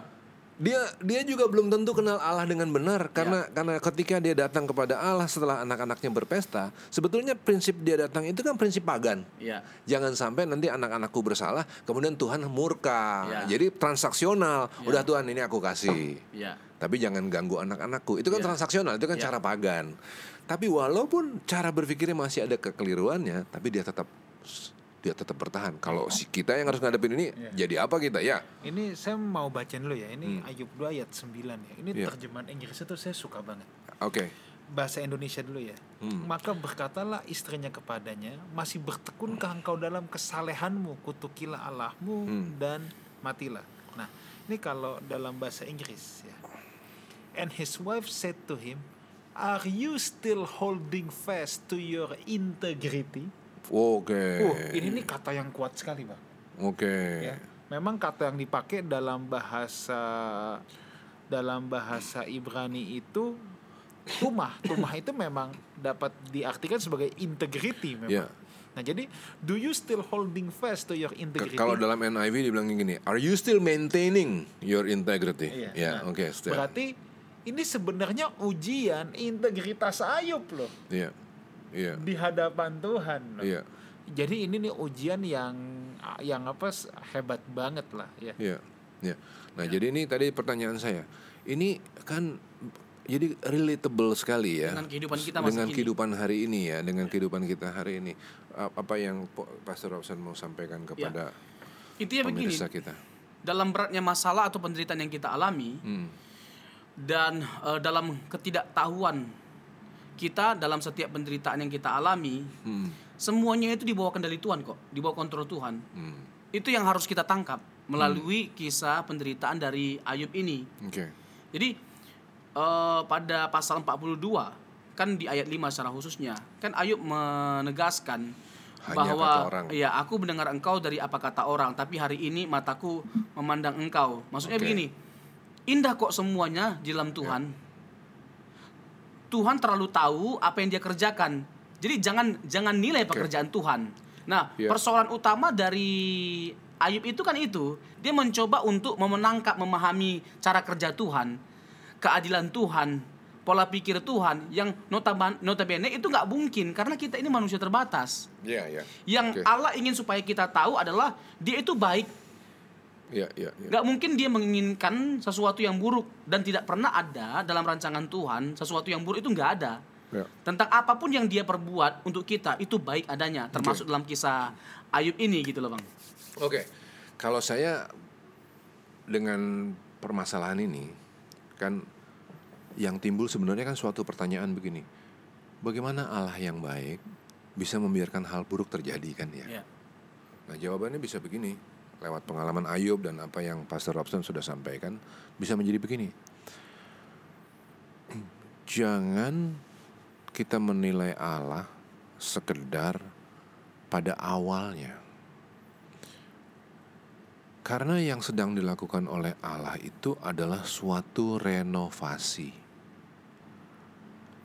dia 0.60 0.78
dia 1.02 1.22
juga 1.24 1.47
belum 1.47 1.72
tentu 1.72 1.95
kenal 1.95 2.20
Allah 2.20 2.45
dengan 2.45 2.70
benar 2.70 3.10
karena 3.10 3.47
karena 3.49 3.80
ketika 3.80 4.20
dia 4.22 4.36
datang 4.36 4.68
kepada 4.68 4.99
Allah 4.99 5.26
setelah 5.26 5.64
anak-anaknya 5.64 6.12
berpesta, 6.12 6.70
sebetulnya 6.91 7.34
prinsip 7.34 7.80
dia 7.82 8.06
datang 8.06 8.28
itu 8.28 8.41
kan 8.43 8.60
prinsip 8.60 8.86
pagan. 8.86 9.24
Iya. 9.41 9.64
Jangan 9.88 10.14
sampai 10.14 10.45
nanti 10.45 10.68
anak-anakku 10.70 11.20
bersalah, 11.24 11.66
kemudian 11.88 12.14
Tuhan 12.14 12.45
murka. 12.45 13.26
Ya. 13.45 13.58
Jadi 13.58 13.74
transaksional. 13.74 14.70
Udah 14.84 15.02
Tuhan 15.02 15.26
ini 15.30 15.41
aku 15.41 15.58
kasih. 15.58 16.18
Iya. 16.36 16.58
Tapi 16.82 16.97
jangan 16.97 17.30
ganggu 17.30 17.62
anak-anakku. 17.62 18.18
Itu 18.18 18.34
kan 18.34 18.41
Ya. 18.41 18.45
transaksional, 18.49 18.97
itu 18.97 19.06
kan 19.06 19.18
Ya. 19.18 19.30
cara 19.30 19.38
pagan. 19.38 19.93
Tapi 20.49 20.66
walaupun 20.66 21.45
cara 21.45 21.70
berpikirnya 21.70 22.18
masih 22.18 22.49
ada 22.49 22.58
kekeliruannya, 22.58 23.45
tapi 23.54 23.70
dia 23.70 23.86
tetap 23.86 24.10
dia 25.02 25.18
tetap 25.18 25.34
bertahan. 25.34 25.82
Kalau 25.82 26.08
si 26.14 26.30
kita 26.30 26.54
yang 26.54 26.70
harus 26.70 26.78
ngadepin 26.78 27.18
ini, 27.18 27.28
jadi 27.58 27.84
apa 27.84 27.97
kita 27.97 28.22
ya? 28.22 28.45
Ini 28.62 28.93
saya 28.93 29.18
mau 29.18 29.49
bacain 29.49 29.82
dulu 29.82 29.97
ya. 29.97 30.14
Ini 30.14 30.45
Ayub 30.45 30.70
2 30.78 30.93
ayat 30.93 31.10
9 31.10 31.58
ya. 31.58 31.74
Ini 31.82 31.89
Iya. 31.97 32.06
terjemahan 32.14 32.47
Inggris 32.54 32.78
itu 32.78 32.93
saya 32.93 33.18
suka 33.18 33.41
banget. 33.41 33.66
Oke. 33.97 34.30
Bahasa 34.72 35.02
Indonesia 35.02 35.41
dulu 35.41 35.60
ya. 35.60 35.76
Maka 36.06 36.54
berkatalah 36.54 37.26
istrinya 37.26 37.68
kepadanya, 37.68 38.38
masih 38.54 38.80
bertekunkah 38.80 39.58
engkau 39.58 39.76
dalam 39.76 40.06
kesalehanmu, 40.08 41.02
kutukilah 41.04 41.66
Allahmu 41.66 42.30
dan 42.56 42.86
matilah. 43.26 43.66
Nah, 43.97 44.08
ini 44.47 44.56
kalau 44.62 45.02
dalam 45.04 45.36
bahasa 45.36 45.66
Inggris 45.66 46.24
ya. 46.24 46.36
And 47.36 47.49
his 47.52 47.82
wife 47.82 48.06
said 48.06 48.38
to 48.47 48.56
him, 48.56 48.80
Are 49.32 49.64
you 49.64 49.95
still 49.95 50.43
holding 50.43 51.08
fast 51.08 51.64
to 51.72 51.80
your 51.80 52.14
integrity? 52.28 53.32
Oke. 53.72 54.24
Uh, 54.43 54.76
ini 54.76 54.99
nih 54.99 55.05
kata 55.07 55.32
yang 55.32 55.47
kuat 55.55 55.80
sekali, 55.80 56.03
Bang. 56.03 56.19
Oke. 56.59 57.24
ya. 57.24 57.39
Memang 57.72 57.95
kata 57.95 58.28
yang 58.28 58.38
dipakai 58.38 58.84
dalam 58.84 59.32
bahasa 59.32 60.03
dalam 61.32 61.72
bahasa 61.72 62.28
Ibrani 62.28 62.99
itu 62.99 63.39
tumah. 64.19 64.59
Tumah 64.59 64.91
itu 64.99 65.15
memang 65.15 65.55
dapat 65.80 66.11
diartikan 66.36 66.84
sebagai 66.84 67.15
integrity 67.15 67.95
memang. 67.95 68.11
Ya. 68.11 68.28
Nah, 68.72 68.84
jadi 68.84 69.07
do 69.39 69.55
you 69.55 69.72
still 69.76 70.03
holding 70.03 70.51
fast 70.51 70.91
to 70.91 70.95
your 70.95 71.11
integrity? 71.15 71.59
Kalau 71.59 71.80
dalam 71.80 71.99
NIV 71.99 72.36
dibilang 72.51 72.67
gini, 72.72 72.99
are 73.07 73.19
you 73.19 73.36
still 73.39 73.63
maintaining 73.63 74.47
your 74.59 74.88
integrity? 74.88 75.51
Iya. 75.51 75.72
Ya, 75.76 75.91
Nah, 76.03 76.11
oke, 76.11 76.28
still. 76.32 76.55
Berarti 76.55 76.95
ini 77.47 77.63
sebenarnya 77.63 78.32
ujian 78.43 79.11
integritas 79.17 79.99
Ayub 80.03 80.45
loh 80.53 80.69
Iya. 80.93 81.09
Iya. 81.72 81.95
di 81.97 82.13
hadapan 82.13 82.78
Tuhan. 82.78 83.22
Loh. 83.39 83.43
Iya. 83.43 83.61
Jadi 84.11 84.43
ini 84.43 84.55
nih 84.59 84.74
ujian 84.74 85.22
yang 85.24 85.55
yang 86.19 86.43
apa 86.43 86.67
hebat 87.11 87.39
banget 87.47 87.88
lah 87.91 88.09
ya. 88.19 88.34
Iya. 88.36 88.57
Iya. 89.01 89.15
Nah, 89.55 89.65
jadi 89.65 89.89
ini 89.89 90.05
tadi 90.05 90.30
pertanyaan 90.30 90.78
saya. 90.78 91.03
Ini 91.41 91.80
kan 92.03 92.38
jadi 93.01 93.34
relatable 93.41 94.13
sekali 94.13 94.61
ya 94.61 94.78
Dengan 94.78 94.88
kehidupan 94.88 95.17
kita 95.17 95.38
masa 95.41 95.49
dengan 95.49 95.67
kini. 95.67 95.76
kehidupan 95.76 96.09
hari 96.13 96.38
ini 96.45 96.59
ya 96.69 96.80
dengan 96.80 97.05
kehidupan 97.09 97.43
kita 97.43 97.74
hari 97.74 97.97
ini 97.97 98.13
apa 98.53 98.93
yang 98.95 99.26
Pastor 99.65 99.97
Robson 99.97 100.22
mau 100.22 100.38
sampaikan 100.38 100.86
kepada 100.86 101.34
Intinya 101.97 102.30
begini, 102.30 102.53
pemirsa 102.53 102.69
kita 102.69 102.93
dalam 103.41 103.74
beratnya 103.74 103.99
masalah 103.99 104.53
atau 104.53 104.61
penderitaan 104.61 105.01
yang 105.01 105.09
kita 105.09 105.34
alami 105.34 105.82
Hmm. 105.82 106.07
dan 106.93 107.41
eh, 107.41 107.80
dalam 107.82 108.22
ketidaktahuan 108.30 109.26
kita 110.22 110.53
dalam 110.53 110.78
setiap 110.78 111.09
penderitaan 111.09 111.57
yang 111.57 111.72
kita 111.72 111.89
alami, 111.91 112.45
Hmm. 112.61 112.93
semuanya 113.17 113.74
itu 113.74 113.82
di 113.82 113.91
bawah 113.91 114.13
kendali 114.13 114.38
Tuhan 114.38 114.61
kok, 114.61 114.78
di 114.93 115.01
bawah 115.01 115.17
kontrol 115.17 115.43
Tuhan. 115.43 115.82
Hmm. 115.82 116.17
Itu 116.53 116.69
yang 116.69 116.86
harus 116.86 117.09
kita 117.09 117.26
tangkap 117.26 117.57
melalui 117.89 118.53
kisah 118.53 119.01
penderitaan 119.01 119.57
dari 119.57 119.97
Ayub 120.01 120.30
ini. 120.32 120.61
oke 120.80 121.05
Jadi 121.51 121.69
eh, 122.53 123.01
pada 123.03 123.49
pasal 123.49 123.82
42 123.82 124.53
kan 124.93 125.15
di 125.15 125.26
ayat 125.26 125.47
5 125.47 125.67
secara 125.67 125.89
khususnya 125.89 126.36
kan 126.59 126.72
Ayub 126.74 126.99
menegaskan 126.99 128.32
Hanya 128.82 128.95
bahwa 128.95 129.30
orang. 129.47 129.65
ya 129.72 129.89
aku 129.93 130.19
mendengar 130.19 130.47
engkau 130.47 130.78
dari 130.78 130.97
apa 130.97 131.15
kata 131.15 131.45
orang 131.45 131.72
tapi 131.72 131.95
hari 131.95 132.19
ini 132.22 132.45
mataku 132.45 133.01
memandang 133.34 133.78
engkau. 133.78 134.22
Maksudnya 134.30 134.57
Oke. 134.57 134.63
begini. 134.65 134.86
Indah 135.63 135.93
kok 135.93 136.11
semuanya 136.11 136.80
di 136.80 136.89
dalam 136.89 137.11
Tuhan. 137.11 137.70
Tuhan 139.32 139.55
terlalu 139.57 139.88
tahu 139.88 140.36
apa 140.43 140.59
yang 140.59 140.69
dia 140.75 140.84
kerjakan. 140.84 141.47
Jadi 141.79 141.95
jangan 141.97 142.36
jangan 142.43 142.75
nilai 142.75 143.07
pekerjaan 143.07 143.47
Tuhan. 143.47 143.88
Nah, 144.27 144.53
Ya. 144.59 144.69
persoalan 144.69 145.09
utama 145.09 145.49
dari 145.49 146.51
Ayub 146.77 147.05
itu 147.05 147.21
kan 147.21 147.38
itu, 147.38 147.77
dia 148.01 148.09
mencoba 148.09 148.65
untuk 148.65 148.97
memenangkap, 148.97 149.53
memahami 149.53 150.21
cara 150.41 150.65
kerja 150.65 150.89
Tuhan, 150.89 151.38
keadilan 152.01 152.49
Tuhan, 152.49 153.01
pola 153.41 153.69
pikir 153.69 154.01
Tuhan 154.01 154.49
yang 154.53 154.73
notaban- 154.89 155.38
notabene 155.41 155.89
itu 155.89 156.05
nggak 156.05 156.25
mungkin 156.25 156.73
karena 156.73 156.97
kita 156.97 157.17
ini 157.17 157.29
manusia 157.29 157.57
terbatas. 157.57 158.29
Iya, 158.41 158.65
iya. 158.69 158.82
Yang 159.05 159.41
Oke. 159.41 159.45
Allah 159.45 159.71
ingin 159.77 159.93
supaya 159.93 160.21
kita 160.21 160.49
tahu 160.49 160.77
adalah 160.77 161.13
dia 161.38 161.61
itu 161.61 161.73
baik. 161.73 162.05
Iya, 163.12 163.28
iya, 163.36 163.51
iya. 163.51 163.70
Nggak 163.70 163.84
mungkin 163.84 164.12
dia 164.16 164.32
menginginkan 164.32 165.20
sesuatu 165.20 165.59
yang 165.59 165.76
buruk 165.78 166.07
dan 166.24 166.41
tidak 166.41 166.64
pernah 166.64 166.95
ada 166.95 167.43
dalam 167.43 167.62
rancangan 167.68 168.07
Tuhan 168.07 168.55
sesuatu 168.55 168.88
yang 168.88 169.03
buruk 169.03 169.20
itu 169.20 169.30
nggak 169.30 169.49
ada. 169.59 169.84
Ya. 170.12 170.28
Tentang 170.43 170.68
apa 170.68 170.95
pun 170.99 171.12
yang 171.12 171.28
dia 171.28 171.47
perbuat 171.47 172.03
untuk 172.07 172.28
kita 172.28 172.59
itu 172.59 172.76
baik 172.80 173.07
adanya, 173.07 173.47
termasuk 173.47 173.88
dalam 173.88 174.03
kisah 174.03 174.51
Ayub 174.91 175.16
ini 175.20 175.39
gitu 175.43 175.64
loh 175.64 175.72
bang. 175.72 175.84
Oke, 176.43 176.68
kalau 177.16 177.39
saya 177.39 177.88
dengan 179.07 179.72
permasalahan 180.03 180.59
ini 180.64 180.91
kan 181.55 181.80
yang 182.76 182.99
timbul 182.99 183.28
sebenarnya 183.28 183.72
kan 183.72 183.80
suatu 183.80 184.03
pertanyaan 184.03 184.51
begini, 184.51 184.84
bagaimana 185.64 186.12
Allah 186.12 186.36
yang 186.39 186.59
baik 186.59 186.99
bisa 187.55 187.80
membiarkan 187.80 188.28
hal 188.28 188.43
buruk 188.43 188.68
terjadi 188.68 189.12
kan 189.16 189.32
ya? 189.32 189.59
Ya. 189.59 189.64
Nah 190.51 190.55
jawabannya 190.59 190.99
bisa 190.99 191.24
begini, 191.24 191.55
lewat 192.02 192.26
pengalaman 192.26 192.66
Ayub 192.66 193.06
dan 193.06 193.22
apa 193.22 193.45
yang 193.45 193.64
Pastor 193.70 193.93
Robson 193.93 194.26
sudah 194.26 194.41
sampaikan 194.41 194.97
bisa 195.38 195.54
menjadi 195.54 195.78
begini. 195.78 196.10
Jangan 198.74 199.54
kita 200.34 200.58
menilai 200.58 201.14
Allah 201.16 201.70
sekedar 202.18 202.97
pada 203.91 204.18
awalnya. 204.18 204.97
Karena 207.62 208.02
yang 208.02 208.26
sedang 208.26 208.58
dilakukan 208.58 209.06
oleh 209.06 209.38
Allah 209.45 209.78
itu 209.78 210.18
adalah 210.26 210.66
suatu 210.66 211.38
renovasi. 211.38 212.49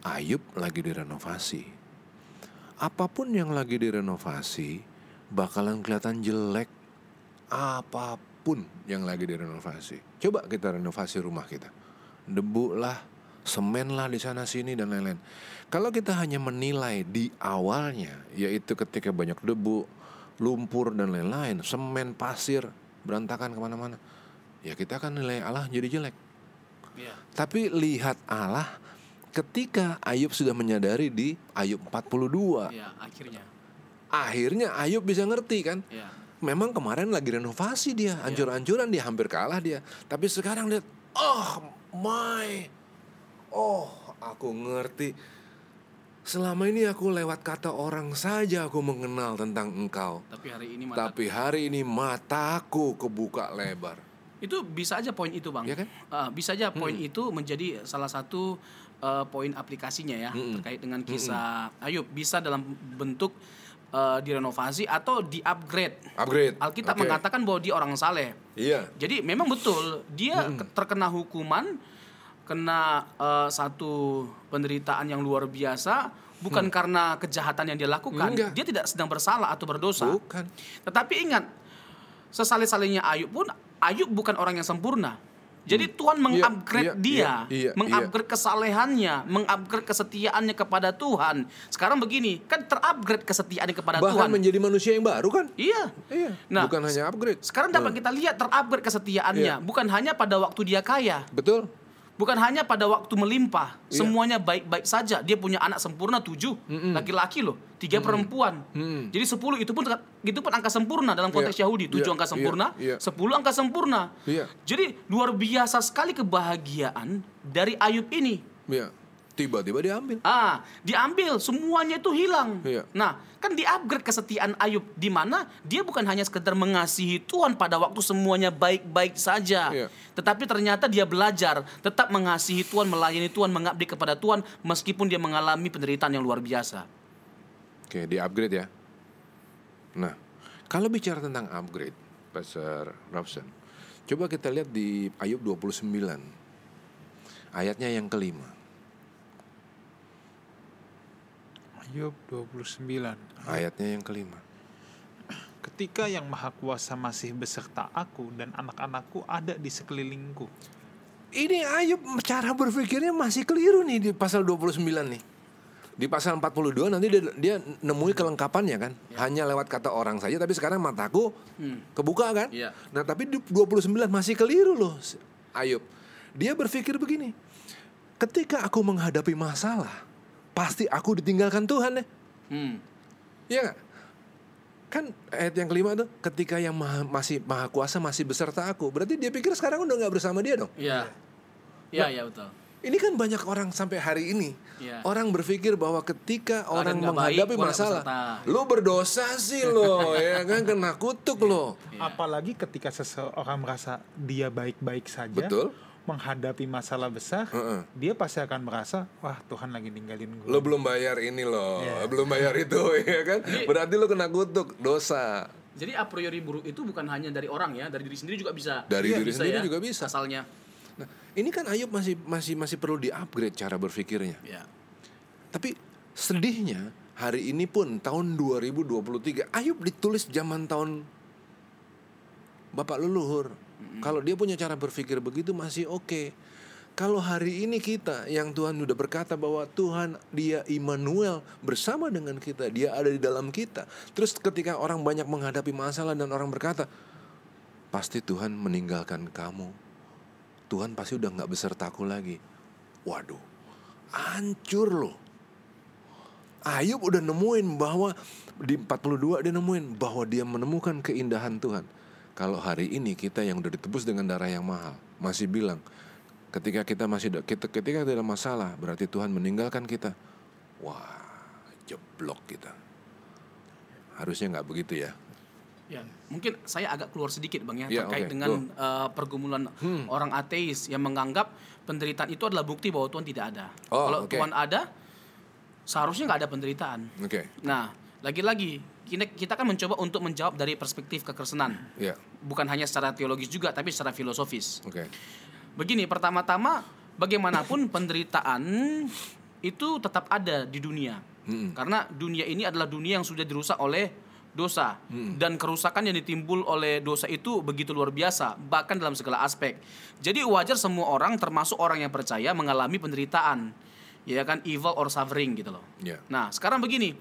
Ayub 0.05 0.43
lagi 0.55 0.85
direnovasi. 0.85 1.63
Apa 2.77 3.09
pun 3.09 3.33
yang 3.33 3.57
lagi 3.57 3.81
direnovasi 3.81 4.85
bakalan 5.33 5.81
kelihatan 5.81 6.21
jelek. 6.21 6.69
Apa 7.51 8.19
pun 8.47 8.63
yang 8.87 9.03
lagi 9.03 9.27
direnovasi. 9.27 10.23
Coba 10.23 10.47
kita 10.47 10.79
renovasi 10.79 11.19
rumah 11.19 11.47
kita. 11.51 11.67
Debu 12.27 12.79
lah, 12.79 13.03
semen 13.43 13.95
lah 13.95 14.07
di 14.07 14.19
sana 14.23 14.47
sini 14.47 14.79
dan 14.79 14.91
lain-lain. 14.95 15.19
Kalau 15.67 15.91
kita 15.91 16.15
hanya 16.15 16.39
menilai 16.39 17.03
di 17.03 17.31
awalnya, 17.43 18.23
yaitu 18.39 18.79
ketika 18.79 19.11
banyak 19.11 19.39
debu, 19.43 19.87
lumpur 20.39 20.95
dan 20.95 21.11
lain-lain, 21.11 21.63
semen, 21.67 22.15
pasir, 22.15 22.71
berantakan 23.03 23.55
ke 23.55 23.59
mana-mana, 23.59 23.97
ya 24.63 24.79
kita 24.79 25.03
akan 25.03 25.23
nilai 25.23 25.43
Allah 25.43 25.67
jadi 25.67 25.87
jelek. 25.87 26.15
Ya. 26.95 27.15
Tapi 27.35 27.69
lihat 27.71 28.17
Allah 28.31 28.79
ketika 29.35 30.01
Ayub 30.01 30.33
sudah 30.33 30.57
menyadari 30.57 31.13
di 31.13 31.37
Ayub 31.53 31.83
42. 31.93 32.73
Ya, 32.73 32.95
akhirnya. 32.97 33.43
Akhirnya 34.09 34.69
Ayub 34.81 35.05
bisa 35.05 35.29
ngerti 35.29 35.59
kan. 35.61 35.79
Ya. 35.93 36.09
Memang 36.47 36.71
kemarin 36.71 37.11
lagi 37.11 37.35
renovasi 37.35 37.91
dia, 37.91 38.23
hancur-hancuran 38.23 38.87
dia, 38.87 39.03
hampir 39.03 39.27
kalah 39.27 39.59
dia. 39.59 39.83
Tapi 40.07 40.31
sekarang 40.31 40.71
lihat, 40.71 40.87
oh 41.19 41.59
my, 41.91 42.71
oh 43.51 43.91
aku 44.23 44.55
ngerti. 44.55 45.11
Selama 46.23 46.67
ini 46.67 46.87
aku 46.87 47.11
lewat 47.11 47.43
kata 47.43 47.71
orang 47.71 48.15
saja 48.15 48.67
aku 48.67 48.79
mengenal 48.79 49.35
tentang 49.35 49.71
engkau. 49.75 50.23
Tapi 50.27 50.47
hari 50.51 50.69
ini 50.75 50.83
mata 50.87 50.99
Tapi 51.07 51.25
hari 51.27 51.61
ini 51.67 51.81
mataku 51.83 52.95
kebuka 52.95 53.51
lebar. 53.51 53.99
itu 54.37 54.61
bisa 54.61 55.01
aja 55.01 55.17
poin 55.17 55.33
itu 55.33 55.49
bang. 55.49 55.65
Ya 55.65 55.77
kan? 55.81 55.89
Ah, 56.13 56.29
bisa 56.29 56.53
aja 56.53 56.69
poin 56.69 56.93
itu 56.93 57.33
menjadi 57.33 57.81
salah 57.89 58.07
satu 58.11 58.61
eh, 59.01 59.25
poin 59.33 59.49
aplikasinya 59.57 60.13
ya 60.13 60.31
Mm-mm. 60.31 60.61
terkait 60.61 60.77
dengan 60.77 61.01
kisah 61.01 61.73
Ayub 61.81 62.05
bisa 62.13 62.37
dalam 62.45 62.61
bentuk 63.01 63.33
eh, 63.93 64.19
direnovasi 64.23 64.87
atau 64.87 65.23
di 65.23 65.39
upgrade. 65.41 66.17
Upgrade. 66.17 66.57
Alkitab 66.59 66.95
Oke. 66.97 67.03
mengatakan 67.07 67.41
bahwa 67.47 67.59
dia 67.63 67.73
orang 67.75 67.93
saleh. 67.95 68.35
Iya. 68.57 68.89
Jadi 68.97 69.21
memang 69.21 69.47
betul 69.47 70.03
dia 70.13 70.49
ke- 70.55 70.67
terkena 70.73 71.07
hukuman, 71.07 71.77
kena 72.47 73.05
eh, 73.19 73.49
satu 73.51 74.25
penderitaan 74.49 75.11
yang 75.11 75.21
luar 75.21 75.47
biasa, 75.47 76.11
bukan 76.41 76.69
karena 76.69 77.17
kejahatan 77.17 77.75
yang 77.75 77.79
dia 77.79 77.91
lakukan. 77.91 78.33
Enggak. 78.33 78.51
Dia 78.53 78.65
tidak 78.65 78.85
sedang 78.87 79.09
bersalah 79.09 79.51
atau 79.53 79.65
berdosa. 79.67 80.07
Bukan. 80.09 80.45
Tetapi 80.85 81.15
ingat, 81.27 81.45
sesaleh-salehnya 82.31 83.03
Ayub 83.03 83.31
pun 83.33 83.47
Ayub 83.81 84.09
bukan 84.09 84.37
orang 84.37 84.57
yang 84.57 84.67
sempurna. 84.67 85.21
Jadi 85.67 85.85
Tuhan 85.99 86.17
mengupgrade 86.23 86.87
iya, 86.87 86.93
dia, 86.95 87.19
iya, 87.19 87.35
iya, 87.51 87.71
mengupgrade 87.75 88.31
kesalehannya, 88.31 89.27
mengupgrade 89.27 89.83
kesetiaannya 89.83 90.55
kepada 90.55 90.95
Tuhan. 90.95 91.51
Sekarang 91.69 91.99
begini, 91.99 92.39
kan 92.47 92.63
terupgrade 92.63 93.27
kesetiaannya 93.27 93.75
kepada 93.75 93.99
Bahkan 93.99 94.15
Tuhan. 94.15 94.31
menjadi 94.31 94.59
manusia 94.63 94.95
yang 94.95 95.03
baru 95.03 95.29
kan? 95.29 95.47
Iya. 95.59 95.91
Iya. 96.07 96.31
Nah, 96.47 96.71
Bukan 96.71 96.87
hanya 96.87 97.03
upgrade. 97.11 97.43
Sekarang 97.43 97.75
dapat 97.75 97.99
kita 97.99 98.15
lihat 98.15 98.39
terupgrade 98.39 98.85
kesetiaannya, 98.87 99.55
Iya. 99.59 99.63
bukan 99.63 99.91
hanya 99.91 100.15
pada 100.15 100.39
waktu 100.39 100.63
dia 100.63 100.81
kaya, 100.87 101.27
Betul. 101.35 101.67
Bukan 102.17 102.37
hanya 102.41 102.65
pada 102.65 102.89
waktu 102.89 103.13
melimpah, 103.13 103.77
Iya. 103.89 104.01
semuanya 104.03 104.37
baik-baik 104.41 104.85
saja. 104.85 105.21
Dia 105.21 105.37
punya 105.37 105.61
anak 105.61 105.79
sempurna 105.79 106.19
tujuh, 106.19 106.57
laki-laki 106.93 107.45
loh, 107.45 107.57
tiga 107.77 108.01
perempuan. 108.01 108.65
Jadi 109.13 109.25
sepuluh 109.25 109.57
itu 109.57 109.71
pun 109.71 109.85
itu 110.21 110.41
pun 110.41 110.51
angka 110.51 110.73
sempurna 110.73 111.13
dalam 111.13 111.31
konteks 111.31 111.57
Iya. 111.57 111.69
Yahudi, 111.69 111.87
tujuh 111.87 112.09
Iya. 112.09 112.17
angka 112.17 112.27
Iya. 112.27 112.33
sempurna, 112.35 112.67
Iya. 112.77 112.97
sepuluh 112.99 113.33
angka 113.37 113.53
sempurna. 113.53 114.01
Iya. 114.25 114.45
Jadi 114.65 114.97
luar 115.07 115.31
biasa 115.31 115.79
sekali 115.79 116.11
kebahagiaan 116.11 117.21
dari 117.41 117.77
Ayub 117.79 118.09
ini. 118.11 118.41
Iya. 118.67 118.91
Tiba-tiba 119.37 119.85
diambil. 119.85 120.17
Ah, 120.25 120.65
diambil 120.81 121.37
semuanya 121.37 122.01
itu 122.01 122.09
hilang. 122.09 122.65
Iya. 122.65 122.89
Nah, 122.97 123.21
kan 123.47 123.55
di-upgrade 123.55 124.03
kesetiaan 124.03 124.59
Ayub 124.59 124.83
di 124.99 125.07
mana 125.07 125.47
dia 125.63 125.87
bukan 125.87 126.03
hanya 126.03 126.27
sekedar 126.27 126.59
mengasihi 126.59 127.23
Tuhan 127.23 127.55
pada 127.55 127.79
waktu 127.79 128.03
semuanya 128.03 128.51
baik-baik 128.51 129.15
saja. 129.15 129.71
Iya. 129.71 129.87
Tetapi 130.19 130.51
ternyata 130.51 130.91
dia 130.91 131.07
belajar 131.07 131.63
tetap 131.79 132.11
mengasihi 132.11 132.67
Tuhan, 132.67 132.91
melayani 132.91 133.31
Tuhan, 133.31 133.55
mengabdi 133.55 133.87
kepada 133.87 134.19
Tuhan 134.19 134.43
meskipun 134.67 135.07
dia 135.07 135.23
mengalami 135.23 135.71
penderitaan 135.71 136.11
yang 136.11 136.27
luar 136.27 136.43
biasa. 136.43 136.83
Oke, 137.87 138.11
di-upgrade 138.11 138.55
ya. 138.59 138.67
Nah, 139.95 140.19
kalau 140.67 140.91
bicara 140.91 141.23
tentang 141.23 141.47
upgrade, 141.55 141.95
Pastor 142.35 142.99
Robson, 143.15 143.47
coba 144.11 144.27
kita 144.27 144.51
lihat 144.51 144.75
di 144.75 145.07
Ayub 145.23 145.39
29. 145.39 145.87
Ayatnya 147.55 147.95
yang 147.95 148.11
kelima. 148.11 148.56
Ayub 151.87 152.15
29. 152.27 152.83
Ayatnya 153.47 153.87
yang 153.95 154.03
kelima. 154.03 154.39
Ketika 155.63 156.11
yang 156.11 156.27
maha 156.27 156.51
kuasa 156.51 156.99
masih 156.99 157.35
beserta 157.35 157.91
aku 157.95 158.31
dan 158.35 158.51
anak-anakku 158.55 159.23
ada 159.27 159.55
di 159.55 159.71
sekelilingku. 159.71 160.51
Ini 161.35 161.63
Ayub 161.67 162.03
cara 162.23 162.55
berpikirnya 162.55 163.11
masih 163.11 163.43
keliru 163.47 163.83
nih 163.87 163.99
di 163.99 164.11
pasal 164.15 164.43
29 164.43 164.83
nih. 164.83 165.23
Di 165.97 166.07
pasal 166.07 166.37
42 166.39 166.93
nanti 166.93 167.09
dia, 167.09 167.23
dia 167.35 167.55
nemui 167.83 168.15
kelengkapannya 168.15 168.77
kan. 168.79 168.93
Hanya 169.19 169.47
lewat 169.49 169.67
kata 169.67 169.91
orang 169.91 170.23
saja 170.23 170.39
tapi 170.39 170.55
sekarang 170.55 170.79
mataku 170.79 171.35
kebuka 171.95 172.31
kan. 172.35 172.49
Iya. 172.55 172.71
Nah, 172.95 173.03
tapi 173.03 173.27
di 173.27 173.39
29 173.43 173.91
masih 174.07 174.35
keliru 174.39 174.79
loh 174.79 174.95
Ayub. 175.55 175.83
Dia 176.37 176.55
berpikir 176.55 176.95
begini. 177.01 177.35
Ketika 178.17 178.65
aku 178.65 178.81
menghadapi 178.81 179.37
masalah, 179.37 180.06
pasti 180.57 180.89
aku 180.89 181.21
ditinggalkan 181.21 181.69
Tuhan 181.69 182.01
ya. 182.01 182.05
Hmm. 182.49 182.81
Iya 183.53 183.61
nggak? 183.69 183.77
Kan 184.89 185.05
ayat 185.29 185.53
yang 185.53 185.69
kelima 185.69 185.93
tuh 185.93 186.09
ketika 186.25 186.57
yang 186.57 186.73
maha, 186.73 187.05
masih 187.05 187.45
maha 187.45 187.69
kuasa 187.69 188.01
masih 188.01 188.25
beserta 188.25 188.65
aku. 188.65 188.89
Berarti 188.89 189.21
dia 189.21 189.29
pikir 189.29 189.53
sekarang 189.53 189.85
udah 189.85 189.93
nggak 190.01 190.13
bersama 190.17 190.41
dia 190.41 190.57
dong. 190.57 190.73
Iya. 190.81 191.13
Iya, 191.93 192.07
iya 192.09 192.23
betul. 192.25 192.49
Ini 192.87 192.97
kan 193.03 193.13
banyak 193.19 193.43
orang 193.45 193.69
sampai 193.75 193.99
hari 193.99 194.31
ini 194.31 194.55
Iya. 194.79 195.01
orang 195.03 195.33
berpikir 195.33 195.75
bahwa 195.75 195.99
ketika 196.05 196.69
orang 196.69 197.01
baik, 197.01 197.09
menghadapi 197.09 197.55
nggak 197.57 197.67
masalah, 197.73 198.03
lu 198.45 198.63
berdosa 198.69 199.25
sih 199.41 199.65
lo, 199.65 200.13
ya 200.21 200.45
kan 200.45 200.63
kena 200.63 200.95
kutuk 200.95 201.41
lo. 201.43 201.81
Apalagi 201.97 202.53
ketika 202.55 202.93
seseorang 202.93 203.59
merasa 203.59 204.05
dia 204.15 204.53
baik-baik 204.53 205.09
saja. 205.09 205.33
Betul. 205.33 205.73
Menghadapi 206.07 206.71
masalah 206.71 207.11
besar, 207.11 207.51
Heeh. 207.51 207.83
dia 207.99 208.15
pasti 208.15 208.39
akan 208.39 208.63
merasa, 208.63 209.11
wah 209.19 209.43
Tuhan 209.51 209.75
lagi 209.75 209.91
ninggalin 209.91 210.31
gue. 210.39 210.47
Lo 210.47 210.63
belum 210.63 210.79
bayar 210.81 211.19
ini 211.19 211.43
lo, 211.43 211.83
Iya. 211.83 212.07
belum 212.15 212.31
bayar 212.31 212.55
itu, 212.55 212.79
ya 213.03 213.23
kan? 213.27 213.41
Berarti 213.67 213.95
lo 213.99 214.07
kena 214.07 214.31
kutuk, 214.31 214.79
dosa. 214.79 215.51
Jadi 215.77 215.93
a 215.93 216.07
priori 216.07 216.39
buruk 216.41 216.65
itu 216.65 216.81
bukan 216.81 217.05
hanya 217.11 217.29
dari 217.29 217.51
orang 217.51 217.75
ya, 217.75 217.91
dari 217.91 218.07
diri 218.07 218.17
sendiri 218.17 218.39
juga 218.39 218.55
bisa. 218.55 218.87
Dari 218.87 219.13
Iya, 219.13 219.19
diri 219.21 219.33
sendiri 219.35 219.59
ya, 219.61 219.65
juga 219.67 219.79
bisa. 219.83 220.07
Asalnya. 220.09 220.47
Nah, 220.97 221.05
ini 221.37 221.51
kan 221.53 221.69
Ayub 221.69 221.93
masih 221.93 222.17
masih 222.25 222.55
masih 222.57 222.81
perlu 222.81 222.97
di-upgrade 222.97 223.53
cara 223.53 223.77
berpikirnya. 223.77 224.41
Ya. 224.41 224.65
Tapi 225.53 225.77
sedihnya 226.17 226.89
hari 227.13 227.53
ini 227.53 227.69
pun 227.69 228.01
tahun 228.01 228.41
2023 228.41 229.53
Ayub 229.53 229.77
ditulis 229.85 230.25
zaman 230.25 230.65
tahun 230.65 231.05
Bapak 232.73 233.01
leluhur. 233.01 233.53
Kalau 234.01 234.21
dia 234.21 234.37
punya 234.37 234.57
cara 234.57 234.77
berpikir 234.77 235.21
begitu 235.21 235.53
masih 235.57 235.89
oke. 235.89 236.33
Kalau 236.97 237.21
hari 237.21 237.69
ini 237.69 237.77
kita 237.77 238.25
yang 238.25 238.57
Tuhan 238.57 238.73
sudah 238.81 238.97
berkata 238.97 239.37
bahwa 239.37 239.69
Tuhan 239.69 240.17
dia 240.33 240.65
Immanuel 240.65 241.45
bersama 241.61 242.09
dengan 242.09 242.41
kita, 242.41 242.73
dia 242.73 242.97
ada 242.97 243.13
di 243.13 243.21
dalam 243.21 243.53
kita. 243.53 243.85
Terus 244.17 244.33
ketika 244.33 244.81
orang 244.81 245.05
banyak 245.05 245.29
menghadapi 245.29 245.77
masalah 245.77 246.17
dan 246.17 246.33
orang 246.33 246.49
berkata, 246.49 246.89
pasti 247.93 248.25
Tuhan 248.25 248.57
meninggalkan 248.57 249.29
kamu. 249.29 249.69
Tuhan 250.73 250.97
pasti 250.97 251.21
udah 251.21 251.37
nggak 251.37 251.51
besertaku 251.53 252.09
lagi. 252.09 252.41
Waduh, 253.05 253.41
hancur 254.17 254.89
loh. 254.89 255.17
Ayub 256.67 256.99
udah 256.99 257.23
nemuin 257.23 257.79
bahwa 257.79 258.17
di 258.59 258.75
42 258.75 259.45
dia 259.45 259.53
nemuin 259.53 259.85
bahwa 260.01 260.25
dia 260.25 260.43
menemukan 260.43 260.99
keindahan 261.05 261.61
Tuhan. 261.61 261.85
Kalau 262.37 262.61
hari 262.61 262.93
ini 262.93 263.17
kita 263.17 263.41
yang 263.41 263.65
udah 263.65 263.73
ditebus 263.73 264.05
dengan 264.05 264.29
darah 264.29 264.53
yang 264.53 264.61
mahal 264.61 264.93
masih 265.17 265.49
bilang 265.49 265.81
ketika 266.53 266.85
kita 266.85 267.09
masih 267.09 267.33
kita 267.41 267.65
ketika 267.73 268.05
ada 268.05 268.21
masalah 268.21 268.77
berarti 268.77 269.09
Tuhan 269.09 269.33
meninggalkan 269.33 269.89
kita. 269.89 270.13
Wah, 270.85 271.17
jeblok 271.89 272.45
kita. 272.45 272.77
Harusnya 274.21 274.61
nggak 274.61 274.69
begitu 274.69 275.01
ya. 275.01 275.17
Ya, 275.87 276.03
mungkin 276.29 276.59
saya 276.67 276.91
agak 276.91 277.15
keluar 277.15 277.31
sedikit 277.31 277.63
bang 277.63 277.87
ya 277.87 277.89
Ya, 277.89 278.01
terkait 278.05 278.27
oke, 278.27 278.33
dengan 278.35 278.51
go. 278.51 278.57
Hmm. 278.59 278.75
uh, 278.75 279.09
pergumulan 279.15 279.63
orang 280.11 280.35
ateis 280.35 280.91
yang 280.91 280.99
menganggap 280.99 281.55
penderitaan 281.87 282.27
itu 282.27 282.43
adalah 282.43 282.67
bukti 282.67 282.91
bahwa 282.91 283.07
Tuhan 283.07 283.23
tidak 283.23 283.45
ada. 283.55 283.67
Oh, 283.95 284.11
Kalau 284.11 284.19
oke. 284.27 284.35
Tuhan 284.35 284.51
ada, 284.51 284.91
seharusnya 285.87 286.27
nggak 286.27 286.41
ada 286.43 286.51
penderitaan. 286.51 287.01
Oke. 287.23 287.49
Nah, 287.63 287.95
lagi-lagi 288.21 288.83
kita, 289.07 289.25
kita 289.31 289.55
kan 289.55 289.65
mencoba 289.65 289.95
untuk 290.03 290.21
menjawab 290.21 290.59
dari 290.59 290.75
perspektif 290.75 291.23
kekristenan, 291.23 291.79
Ya. 291.97 292.19
bukan 292.43 292.67
hanya 292.67 292.85
secara 292.85 293.15
teologis 293.15 293.47
juga, 293.47 293.71
tapi 293.71 293.95
secara 293.95 294.11
filosofis. 294.11 294.83
Oke. 294.83 295.07
Begini, 295.79 296.05
pertama-tama 296.11 296.83
bagaimanapun 297.15 297.87
penderitaan 297.95 298.63
itu 299.63 299.89
tetap 300.03 300.27
ada 300.29 300.67
di 300.67 300.83
dunia. 300.83 301.23
Karena 301.47 302.03
dunia 302.11 302.43
ini 302.43 302.67
adalah 302.67 302.91
dunia 302.91 303.23
yang 303.23 303.27
sudah 303.27 303.47
dirusak 303.47 303.79
oleh 303.79 304.11
dosa 304.51 304.99
dan 305.39 305.55
kerusakan 305.55 306.11
yang 306.11 306.17
ditimbul 306.19 306.67
oleh 306.67 306.99
dosa 306.99 307.31
itu 307.31 307.63
begitu 307.63 307.95
luar 307.95 308.11
biasa 308.11 308.59
bahkan 308.59 308.99
dalam 308.99 309.15
segala 309.15 309.47
aspek. 309.47 309.79
Jadi 310.19 310.43
wajar 310.43 310.75
semua 310.75 311.07
orang 311.07 311.39
termasuk 311.39 311.79
orang 311.79 312.03
yang 312.03 312.11
percaya 312.11 312.51
mengalami 312.51 312.99
penderitaan. 312.99 313.71
Ya 314.27 314.43
kan 314.43 314.59
evil 314.67 314.91
or 314.99 315.07
suffering 315.07 315.55
gitu 315.55 315.71
loh. 315.71 315.87
Ya. 316.03 316.19
Nah, 316.27 316.51
sekarang 316.51 316.83
begini. 316.83 317.15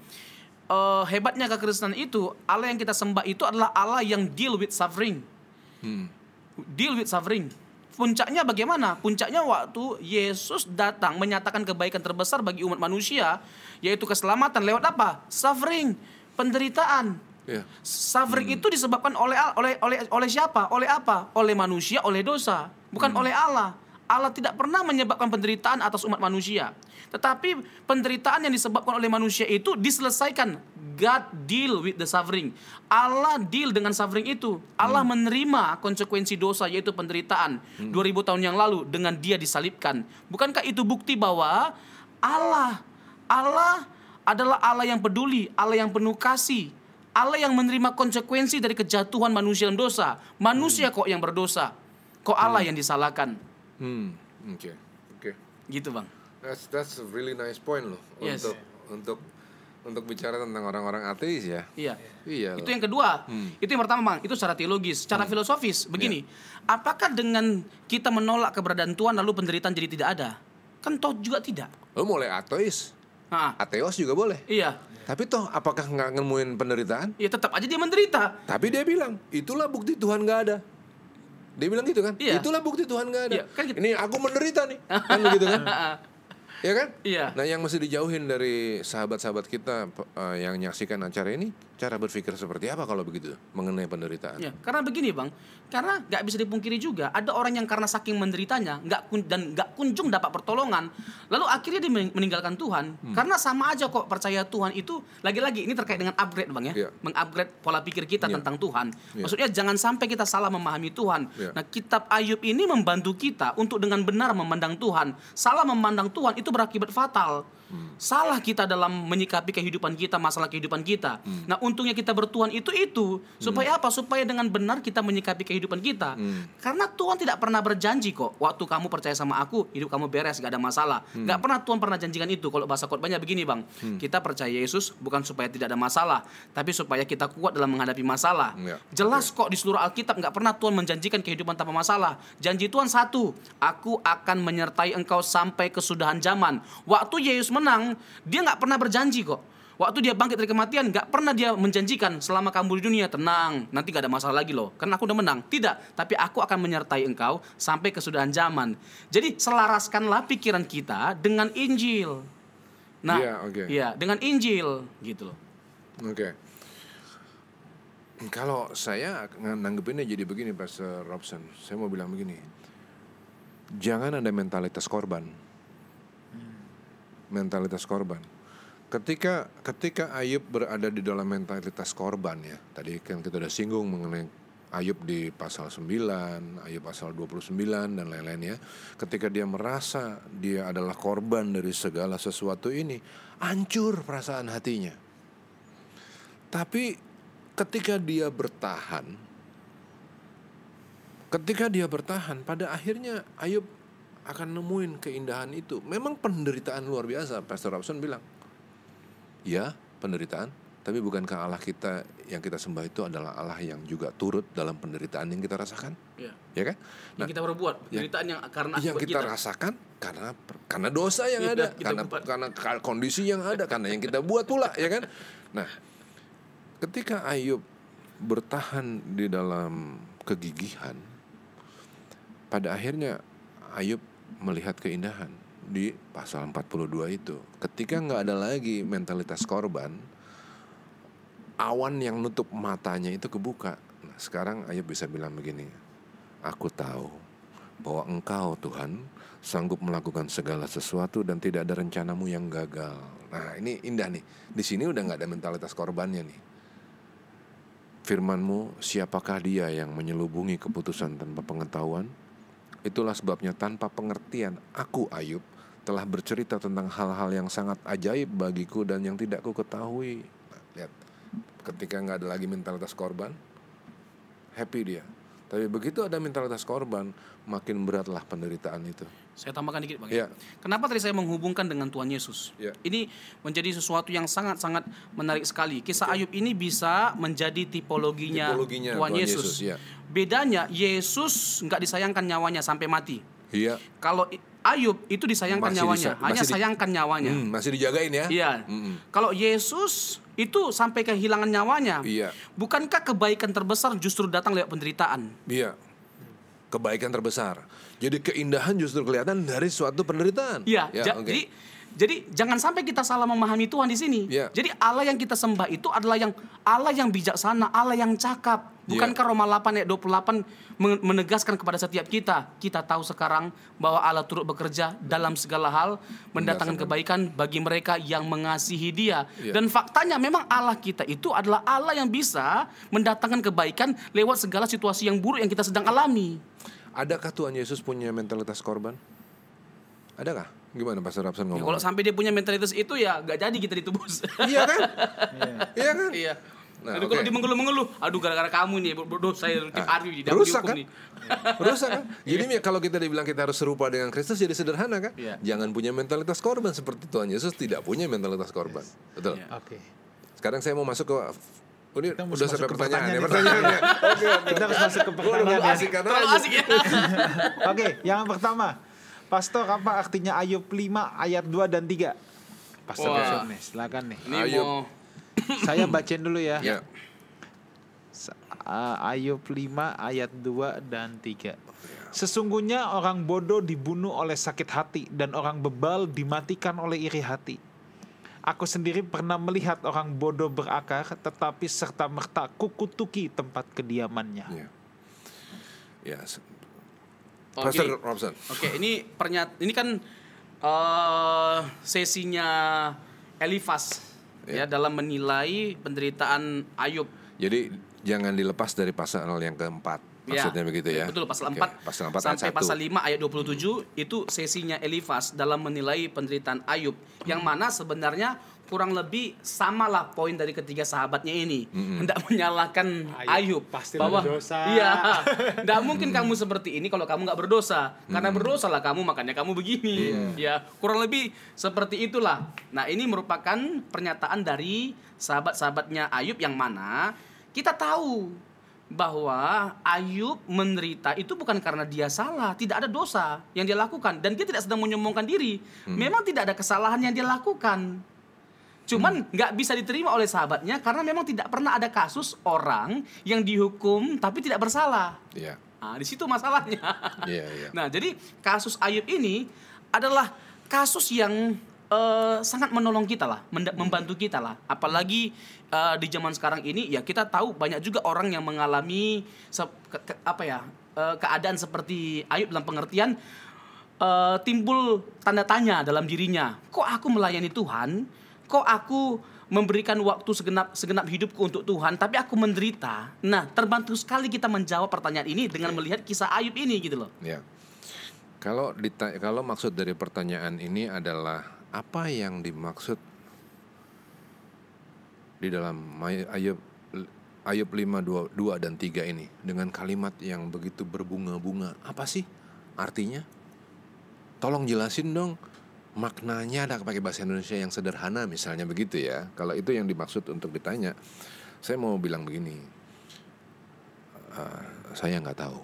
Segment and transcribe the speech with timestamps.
[0.70, 5.22] Eh, hebatnya kekristenan itu Allah yang kita sembah itu adalah Allah yang deal with suffering
[6.76, 7.52] deal with suffering.
[7.96, 9.00] Puncaknya bagaimana?
[9.00, 13.40] Puncaknya waktu Yesus datang menyatakan kebaikan terbesar bagi umat manusia,
[13.80, 15.24] yaitu keselamatan lewat apa?
[15.32, 15.96] Suffering,
[16.36, 17.16] penderitaan.
[17.48, 17.64] Ya.
[17.80, 20.68] Suffering itu disebabkan oleh oleh oleh oleh siapa?
[20.68, 21.32] Oleh apa?
[21.32, 23.72] Oleh manusia, oleh dosa, bukan oleh Allah.
[24.06, 26.76] Allah tidak pernah menyebabkan penderitaan atas umat manusia.
[27.16, 30.60] Tetapi penderitaan yang disebabkan oleh manusia itu diselesaikan.
[30.96, 32.52] God deal with the suffering.
[32.88, 34.60] Allah deal dengan suffering itu.
[34.76, 37.60] Allah menerima konsekuensi dosa yaitu penderitaan
[37.92, 40.04] 2000 tahun yang lalu dengan dia disalibkan.
[40.28, 41.72] Bukankah itu bukti bahwa
[42.20, 42.80] Allah
[43.28, 43.84] Allah
[44.24, 46.72] adalah Allah yang peduli, Allah yang penuh kasih.
[47.16, 50.20] Allah yang menerima konsekuensi dari kejatuhan manusia dalam dosa.
[50.36, 51.72] Manusia kok yang berdosa.
[52.20, 53.40] Kok Allah yang disalahkan?
[53.80, 54.12] Hmm.
[54.52, 54.76] Oke.
[55.16, 55.30] Oke.
[55.72, 56.04] Gitu, Bang.
[56.46, 58.46] That's that's a really nice point loh Yes.
[58.46, 59.18] untuk untuk
[59.82, 61.62] untuk bicara tentang orang-orang ateis ya.
[61.74, 61.94] Iya.
[62.22, 62.58] Iya.
[62.58, 63.22] Itu yang kedua.
[63.58, 64.18] Itu yang pertama, Bang.
[64.22, 65.86] Itu secara teologis, secara filosofis.
[65.86, 66.26] Begini,
[66.64, 70.28] apakah dengan kita menolak keberadaan Tuhan lalu penderitaan jadi tidak ada?
[70.82, 71.70] Kan toh juga tidak.
[71.94, 72.90] Lo mulai ateis,
[73.26, 74.42] Nah, ateos juga boleh.
[74.46, 74.74] iya.
[75.06, 77.08] Tapi toh apakah nggak nemuin penderitaan?
[77.14, 78.42] Ya tetap aja dia menderita.
[78.42, 80.56] Tapi dia bilang, itulah bukti Tuhan nggak ada.
[81.54, 82.18] Dia bilang gitu kan?
[82.18, 82.42] Iya.
[82.42, 83.34] Itulah bukti Tuhan nggak ada.
[83.38, 83.78] Iya, kan gitu.
[83.78, 84.78] Ini aku menderita nih.
[84.82, 85.62] Kan begitu kan?
[86.64, 86.88] Ya kan?
[87.04, 87.36] Iya.
[87.36, 92.72] Nah yang mesti dijauhin dari sahabat-sahabat kita eh, yang menyaksikan acara ini, cara berpikir seperti
[92.72, 94.40] apa kalau begitu mengenai penderitaan?
[94.40, 95.28] Ya, karena begini bang,
[95.68, 99.76] karena nggak bisa dipungkiri juga ada orang yang karena saking menderitanya nggak kun- dan nggak
[99.76, 100.88] kunjung dapat pertolongan,
[101.28, 102.96] lalu akhirnya dia men- meninggalkan Tuhan.
[102.96, 103.12] Hmm.
[103.12, 106.88] Karena sama aja kok percaya Tuhan itu lagi-lagi ini terkait dengan upgrade bang ya, Iya.
[107.04, 108.40] mengupgrade pola pikir kita Iya.
[108.40, 108.86] tentang Tuhan.
[109.12, 109.22] Iya.
[109.28, 111.28] Maksudnya jangan sampai kita salah memahami Tuhan.
[111.36, 111.52] Iya.
[111.52, 115.12] Nah kitab Ayub ini membantu kita untuk dengan benar memandang Tuhan.
[115.36, 117.44] Salah memandang Tuhan itu berakibat fatal.
[117.96, 121.18] Salah kita dalam menyikapi kehidupan kita, masalah kehidupan kita.
[121.48, 123.90] Nah, untungnya kita bertuhan itu itu supaya apa?
[123.90, 126.14] Supaya dengan benar kita menyikapi kehidupan kita.
[126.62, 130.52] Karena Tuhan tidak pernah berjanji kok, waktu kamu percaya sama aku, hidup kamu beres, gak
[130.52, 131.02] ada masalah.
[131.12, 132.48] Gak pernah Tuhan pernah janjikan itu.
[132.52, 133.66] Kalau bahasa khotbahnya begini, Bang.
[133.96, 136.22] Kita percaya Yesus bukan supaya tidak ada masalah,
[136.54, 138.54] tapi supaya kita kuat dalam menghadapi masalah.
[138.60, 138.76] Ya.
[138.92, 142.20] Jelas kok di seluruh Alkitab nggak pernah Tuhan menjanjikan kehidupan tanpa masalah.
[142.38, 146.60] Janji Tuhan satu, aku akan menyertai engkau sampai kesudahan zaman.
[146.84, 149.56] Waktu Yesus menang, dia nggak pernah berjanji kok.
[149.76, 153.92] Waktu dia bangkit dari kematian, nggak pernah dia menjanjikan selama kamu di dunia tenang, nanti
[153.92, 155.44] gak ada masalah lagi loh, karena aku udah menang.
[155.44, 158.72] Tidak, tapi aku akan menyertai engkau sampai kesudahan zaman.
[159.12, 162.24] Jadi selaraskanlah pikiran kita dengan Injil.
[163.04, 163.62] Nah, Iya, oke.
[163.68, 165.36] iya, dengan Injil gitu loh.
[166.08, 166.32] Oke.
[168.32, 172.40] Kalau saya ng- nanggepinnya jadi begini Pastor Robson, saya mau bilang begini.
[173.76, 175.28] Jangan ada mentalitas korban.
[177.32, 178.22] Mentalitas korban.
[178.86, 182.54] Ketika ketika Ayub berada di dalam mentalitas korban ya.
[182.70, 188.54] Tadi kan kita udah singgung mengenai Ayub di pasal 9, Ayub pasal 29 dan lain-lain
[188.54, 188.56] ya.
[188.98, 192.98] Ketika dia merasa dia adalah korban dari segala sesuatu ini,
[193.42, 194.94] hancur perasaan hatinya.
[196.50, 196.98] Tapi
[197.56, 199.06] ketika dia bertahan,
[201.30, 203.66] ketika dia bertahan, pada akhirnya Ayub
[204.26, 205.78] akan nemuin keindahan itu.
[205.86, 208.20] Memang penderitaan luar biasa, Pastor Robson bilang.
[209.46, 209.72] Ya,
[210.02, 210.50] penderitaan.
[210.82, 215.26] Tapi bukankah Allah kita yang kita sembah itu adalah Allah yang juga turut dalam penderitaan
[215.34, 215.98] yang kita rasakan?
[216.14, 216.30] Iya.
[216.54, 216.76] Ya kan?
[217.18, 220.30] Yang kita perbuat, penderitaan yang karena yang akibat kita, rasakan karena
[220.70, 222.22] karena dosa yang Iya, ada, kita karena buat.
[222.22, 225.10] karena ka- kondisi yang ada, karena yang kita buat pula, ya kan?
[225.58, 225.66] Nah,
[226.86, 227.66] ketika Ayub
[228.22, 230.94] bertahan di dalam kegigihan,
[232.46, 233.18] pada akhirnya
[233.74, 233.98] Ayub
[234.40, 235.32] melihat keindahan
[235.66, 237.36] di pasal 42 itu.
[237.58, 239.94] Ketika nggak ada lagi mentalitas korban,
[241.58, 243.76] awan yang nutup matanya itu kebuka.
[244.06, 245.66] Nah, sekarang Ayub bisa bilang begini,
[246.46, 247.10] Aku tahu
[247.82, 249.02] bahwa Engkau Tuhan
[249.42, 252.98] sanggup melakukan segala sesuatu dan tidak ada rencanamu yang gagal.
[253.30, 254.22] Nah ini indah nih.
[254.54, 256.40] Di sini udah nggak ada mentalitas korbannya nih.
[258.06, 262.06] Firmanmu, siapakah dia yang menyelubungi keputusan tanpa pengetahuan?
[262.86, 265.42] Itulah sebabnya tanpa pengertian, aku Ayub
[265.82, 270.22] telah bercerita tentang hal-hal yang sangat ajaib bagiku dan yang tidak ku ketahui.
[270.22, 270.92] Nah, lihat,
[271.66, 273.34] ketika nggak ada lagi mentalitas korban,
[274.54, 275.02] happy dia.
[275.50, 277.10] Tapi begitu ada mentalitas korban,
[277.46, 279.06] makin beratlah penderitaan itu.
[279.32, 280.10] Saya tambahkan dikit bang.
[280.10, 280.26] Iya.
[280.58, 282.50] Kenapa tadi saya menghubungkan dengan Tuhan Yesus?
[282.56, 282.72] Iya.
[282.80, 283.06] Ini
[283.40, 284.82] menjadi sesuatu yang sangat-sangat
[285.12, 285.80] menarik sekali.
[285.80, 289.44] Kisah Ayub ini bisa menjadi tipologinya, Tipologinya Tuhan, Tuhan Yesus.
[289.46, 289.76] Yesus, iya.
[290.06, 293.20] Bedanya Yesus nggak disayangkan nyawanya sampai mati.
[293.46, 294.26] Iya, Kalau
[294.66, 297.30] Ayub itu disayangkan Masih nyawanya, disa- hanya di- sayangkan nyawanya.
[297.30, 298.26] Hmm, masih dijagain ya?
[298.26, 298.50] Iya.
[298.66, 298.98] Mm-mm.
[299.08, 302.02] Kalau Yesus itu sampai kehilangan nyawanya.
[302.02, 302.34] Iya.
[302.58, 305.30] Bukankah kebaikan terbesar justru datang lewat penderitaan?
[305.46, 305.78] Iya.
[306.66, 307.62] Kebaikan terbesar.
[307.96, 310.66] Jadi keindahan justru kelihatan dari suatu penderitaan.
[310.66, 311.24] Iya, Ya, ja- oke.
[311.24, 311.42] jadi
[311.96, 314.20] jadi jangan sampai kita salah memahami Tuhan di sini.
[314.28, 314.52] Iya.
[314.52, 316.28] Jadi Allah yang kita sembah itu adalah yang
[316.60, 318.68] Allah yang bijaksana, Allah yang cakap.
[318.86, 320.44] Bukankah Roma 8 ayat 28
[320.76, 323.50] men- menegaskan kepada setiap kita, kita tahu sekarang
[323.80, 325.98] bahwa Allah turut bekerja dalam segala hal
[326.30, 329.24] mendatangkan kebaikan bagi mereka yang mengasihi Dia.
[329.40, 329.56] Iya.
[329.56, 335.08] Dan faktanya memang Allah kita itu adalah Allah yang bisa mendatangkan kebaikan lewat segala situasi
[335.08, 336.38] yang buruk yang kita sedang alami.
[336.96, 338.96] Adakah Tuhan Yesus punya mentalitas korban?
[340.16, 340.48] Adakah?
[340.72, 341.68] Gimana Pastor Rapson Ya, ngomong?
[341.68, 344.24] kalau sampai dia punya mentalitas itu ya gak jadi kita ditebus.
[344.50, 344.80] Iya kan?
[345.72, 346.10] Iya kan?
[346.12, 346.34] Iya.
[346.76, 350.22] Nah, Aduh, kalau dia mengeluh-mengeluh, aduh gara-gara kamu nih ber- berdosa ya tiap hari di
[350.22, 350.76] dalam rusak kan?
[350.76, 350.86] nih.
[351.66, 352.02] Rusak kan?
[352.22, 355.12] Jadi ya, kalau kita dibilang kita harus serupa dengan Kristus jadi sederhana kan?
[355.16, 355.40] Iya.
[355.42, 358.84] Jangan punya mentalitas korban seperti Tuhan Yesus tidak punya mentalitas korban.
[359.12, 359.40] Betul.
[359.40, 359.48] Iya.
[359.52, 359.80] Oke.
[360.36, 361.16] Sekarang saya mau masuk ke
[361.96, 363.80] ini Kita udah sampai pertanyaan ya pertanyaan pertanyaannya.
[363.80, 364.48] Oke, oke.
[364.52, 365.72] Kita harus masuk ke udah pertanyaan ya.
[365.72, 366.64] asik karena Terlalu asik ya.
[367.72, 368.68] Oke, yang pertama.
[369.26, 370.78] Pastor apa artinya Ayub 5
[371.18, 372.14] ayat 2 dan 3?
[372.86, 373.18] Pastor Wah.
[373.18, 374.18] Yusuf nih, silakan nih.
[374.22, 374.64] Ini Ayub.
[374.64, 374.80] mau
[375.66, 376.58] Saya bacain dulu ya.
[376.62, 376.78] Ya.
[378.62, 379.58] Uh, Ayub 5
[379.98, 381.58] ayat 2 dan 3.
[382.14, 387.60] Sesungguhnya orang bodoh dibunuh oleh sakit hati dan orang bebal dimatikan oleh iri hati.
[388.46, 394.46] Aku sendiri pernah melihat orang bodoh berakar tetapi serta merta kukutuki tempat kediamannya.
[394.54, 394.66] Ya.
[396.06, 396.18] Ya.
[396.22, 396.38] se-
[397.58, 397.72] Oke.
[397.74, 398.32] Pastor Robson.
[398.52, 399.98] Oke, ini pernyat ini kan
[400.62, 402.48] eh sesinya
[403.42, 403.98] Elifas
[404.46, 404.64] ya.
[404.64, 407.08] dalam menilai penderitaan Ayub.
[407.36, 407.74] Jadi
[408.06, 409.98] jangan dilepas dari pasal yang keempat.
[410.26, 411.06] Maksudnya begitu ya.
[411.06, 412.58] Betul, pasal Oke, 4 Pasal 4 ayat sampai 1.
[412.58, 418.34] pasal 5 ayat 27 itu sesinya Elifas dalam menilai penderitaan Ayub yang mana sebenarnya
[418.66, 421.70] kurang lebih samalah poin dari ketiga sahabatnya ini.
[421.70, 424.58] Hendak menyalahkan Ayub, Ayub, pasti bahwa berdosa.
[424.74, 425.22] iya.
[425.62, 427.94] Tidak mungkin kamu seperti ini kalau kamu nggak berdosa.
[428.10, 430.10] Karena berdosa lah kamu makanya kamu begini.
[430.34, 432.50] Ya kurang lebih seperti itulah.
[432.74, 433.56] Nah ini merupakan
[433.94, 437.14] pernyataan dari sahabat-sahabatnya Ayub yang mana
[437.54, 438.34] kita tahu
[438.86, 444.38] bahwa Ayub menderita itu bukan karena dia salah, tidak ada dosa yang dia lakukan dan
[444.38, 445.58] dia tidak sedang menyombongkan diri.
[445.90, 447.98] Memang tidak ada kesalahan yang dia lakukan.
[448.86, 454.14] Cuman nggak bisa diterima oleh sahabatnya karena memang tidak pernah ada kasus orang yang dihukum
[454.22, 455.18] tapi tidak bersalah.
[455.34, 455.58] Iya.
[455.82, 456.82] Nah, di situ masalahnya.
[457.26, 457.68] Iya, iya.
[457.74, 459.50] Nah, jadi kasus Ayub ini
[459.90, 460.30] adalah
[460.70, 461.58] kasus yang
[461.90, 464.54] eh, sangat menolong kita lah, membantu kita lah.
[464.66, 465.30] Apalagi
[465.70, 470.02] eh, di zaman sekarang ini, ya kita tahu banyak juga orang yang mengalami se- ke-
[470.02, 470.58] ke- apa ya
[470.98, 473.14] eh, keadaan seperti Ayub dalam pengertian
[474.02, 476.58] eh, timbul tanda tanya dalam dirinya.
[476.70, 478.06] Kok aku melayani Tuhan?
[478.46, 479.00] Kok aku
[479.46, 483.14] memberikan waktu segenap segenap hidupku untuk Tuhan, tapi aku menderita.
[483.22, 487.10] Nah, terbantu sekali kita menjawab pertanyaan ini dengan melihat kisah Ayub ini gitu loh.
[487.22, 487.38] Ya.
[488.42, 488.74] Kalau
[489.18, 492.96] kalau maksud dari pertanyaan ini adalah apa yang dimaksud
[495.36, 496.56] di dalam Ayub
[497.46, 501.78] Ayub 5 2, 2 dan 3 ini dengan kalimat yang begitu berbunga-bunga.
[501.86, 502.26] Apa sih
[502.74, 503.22] artinya?
[504.42, 505.38] Tolong jelasin dong
[505.96, 509.30] maknanya ada pakai bahasa Indonesia yang sederhana misalnya begitu ya.
[509.38, 510.98] Kalau itu yang dimaksud untuk ditanya,
[511.62, 512.58] saya mau bilang begini.
[514.34, 515.60] "Ah, saya nggak tahu.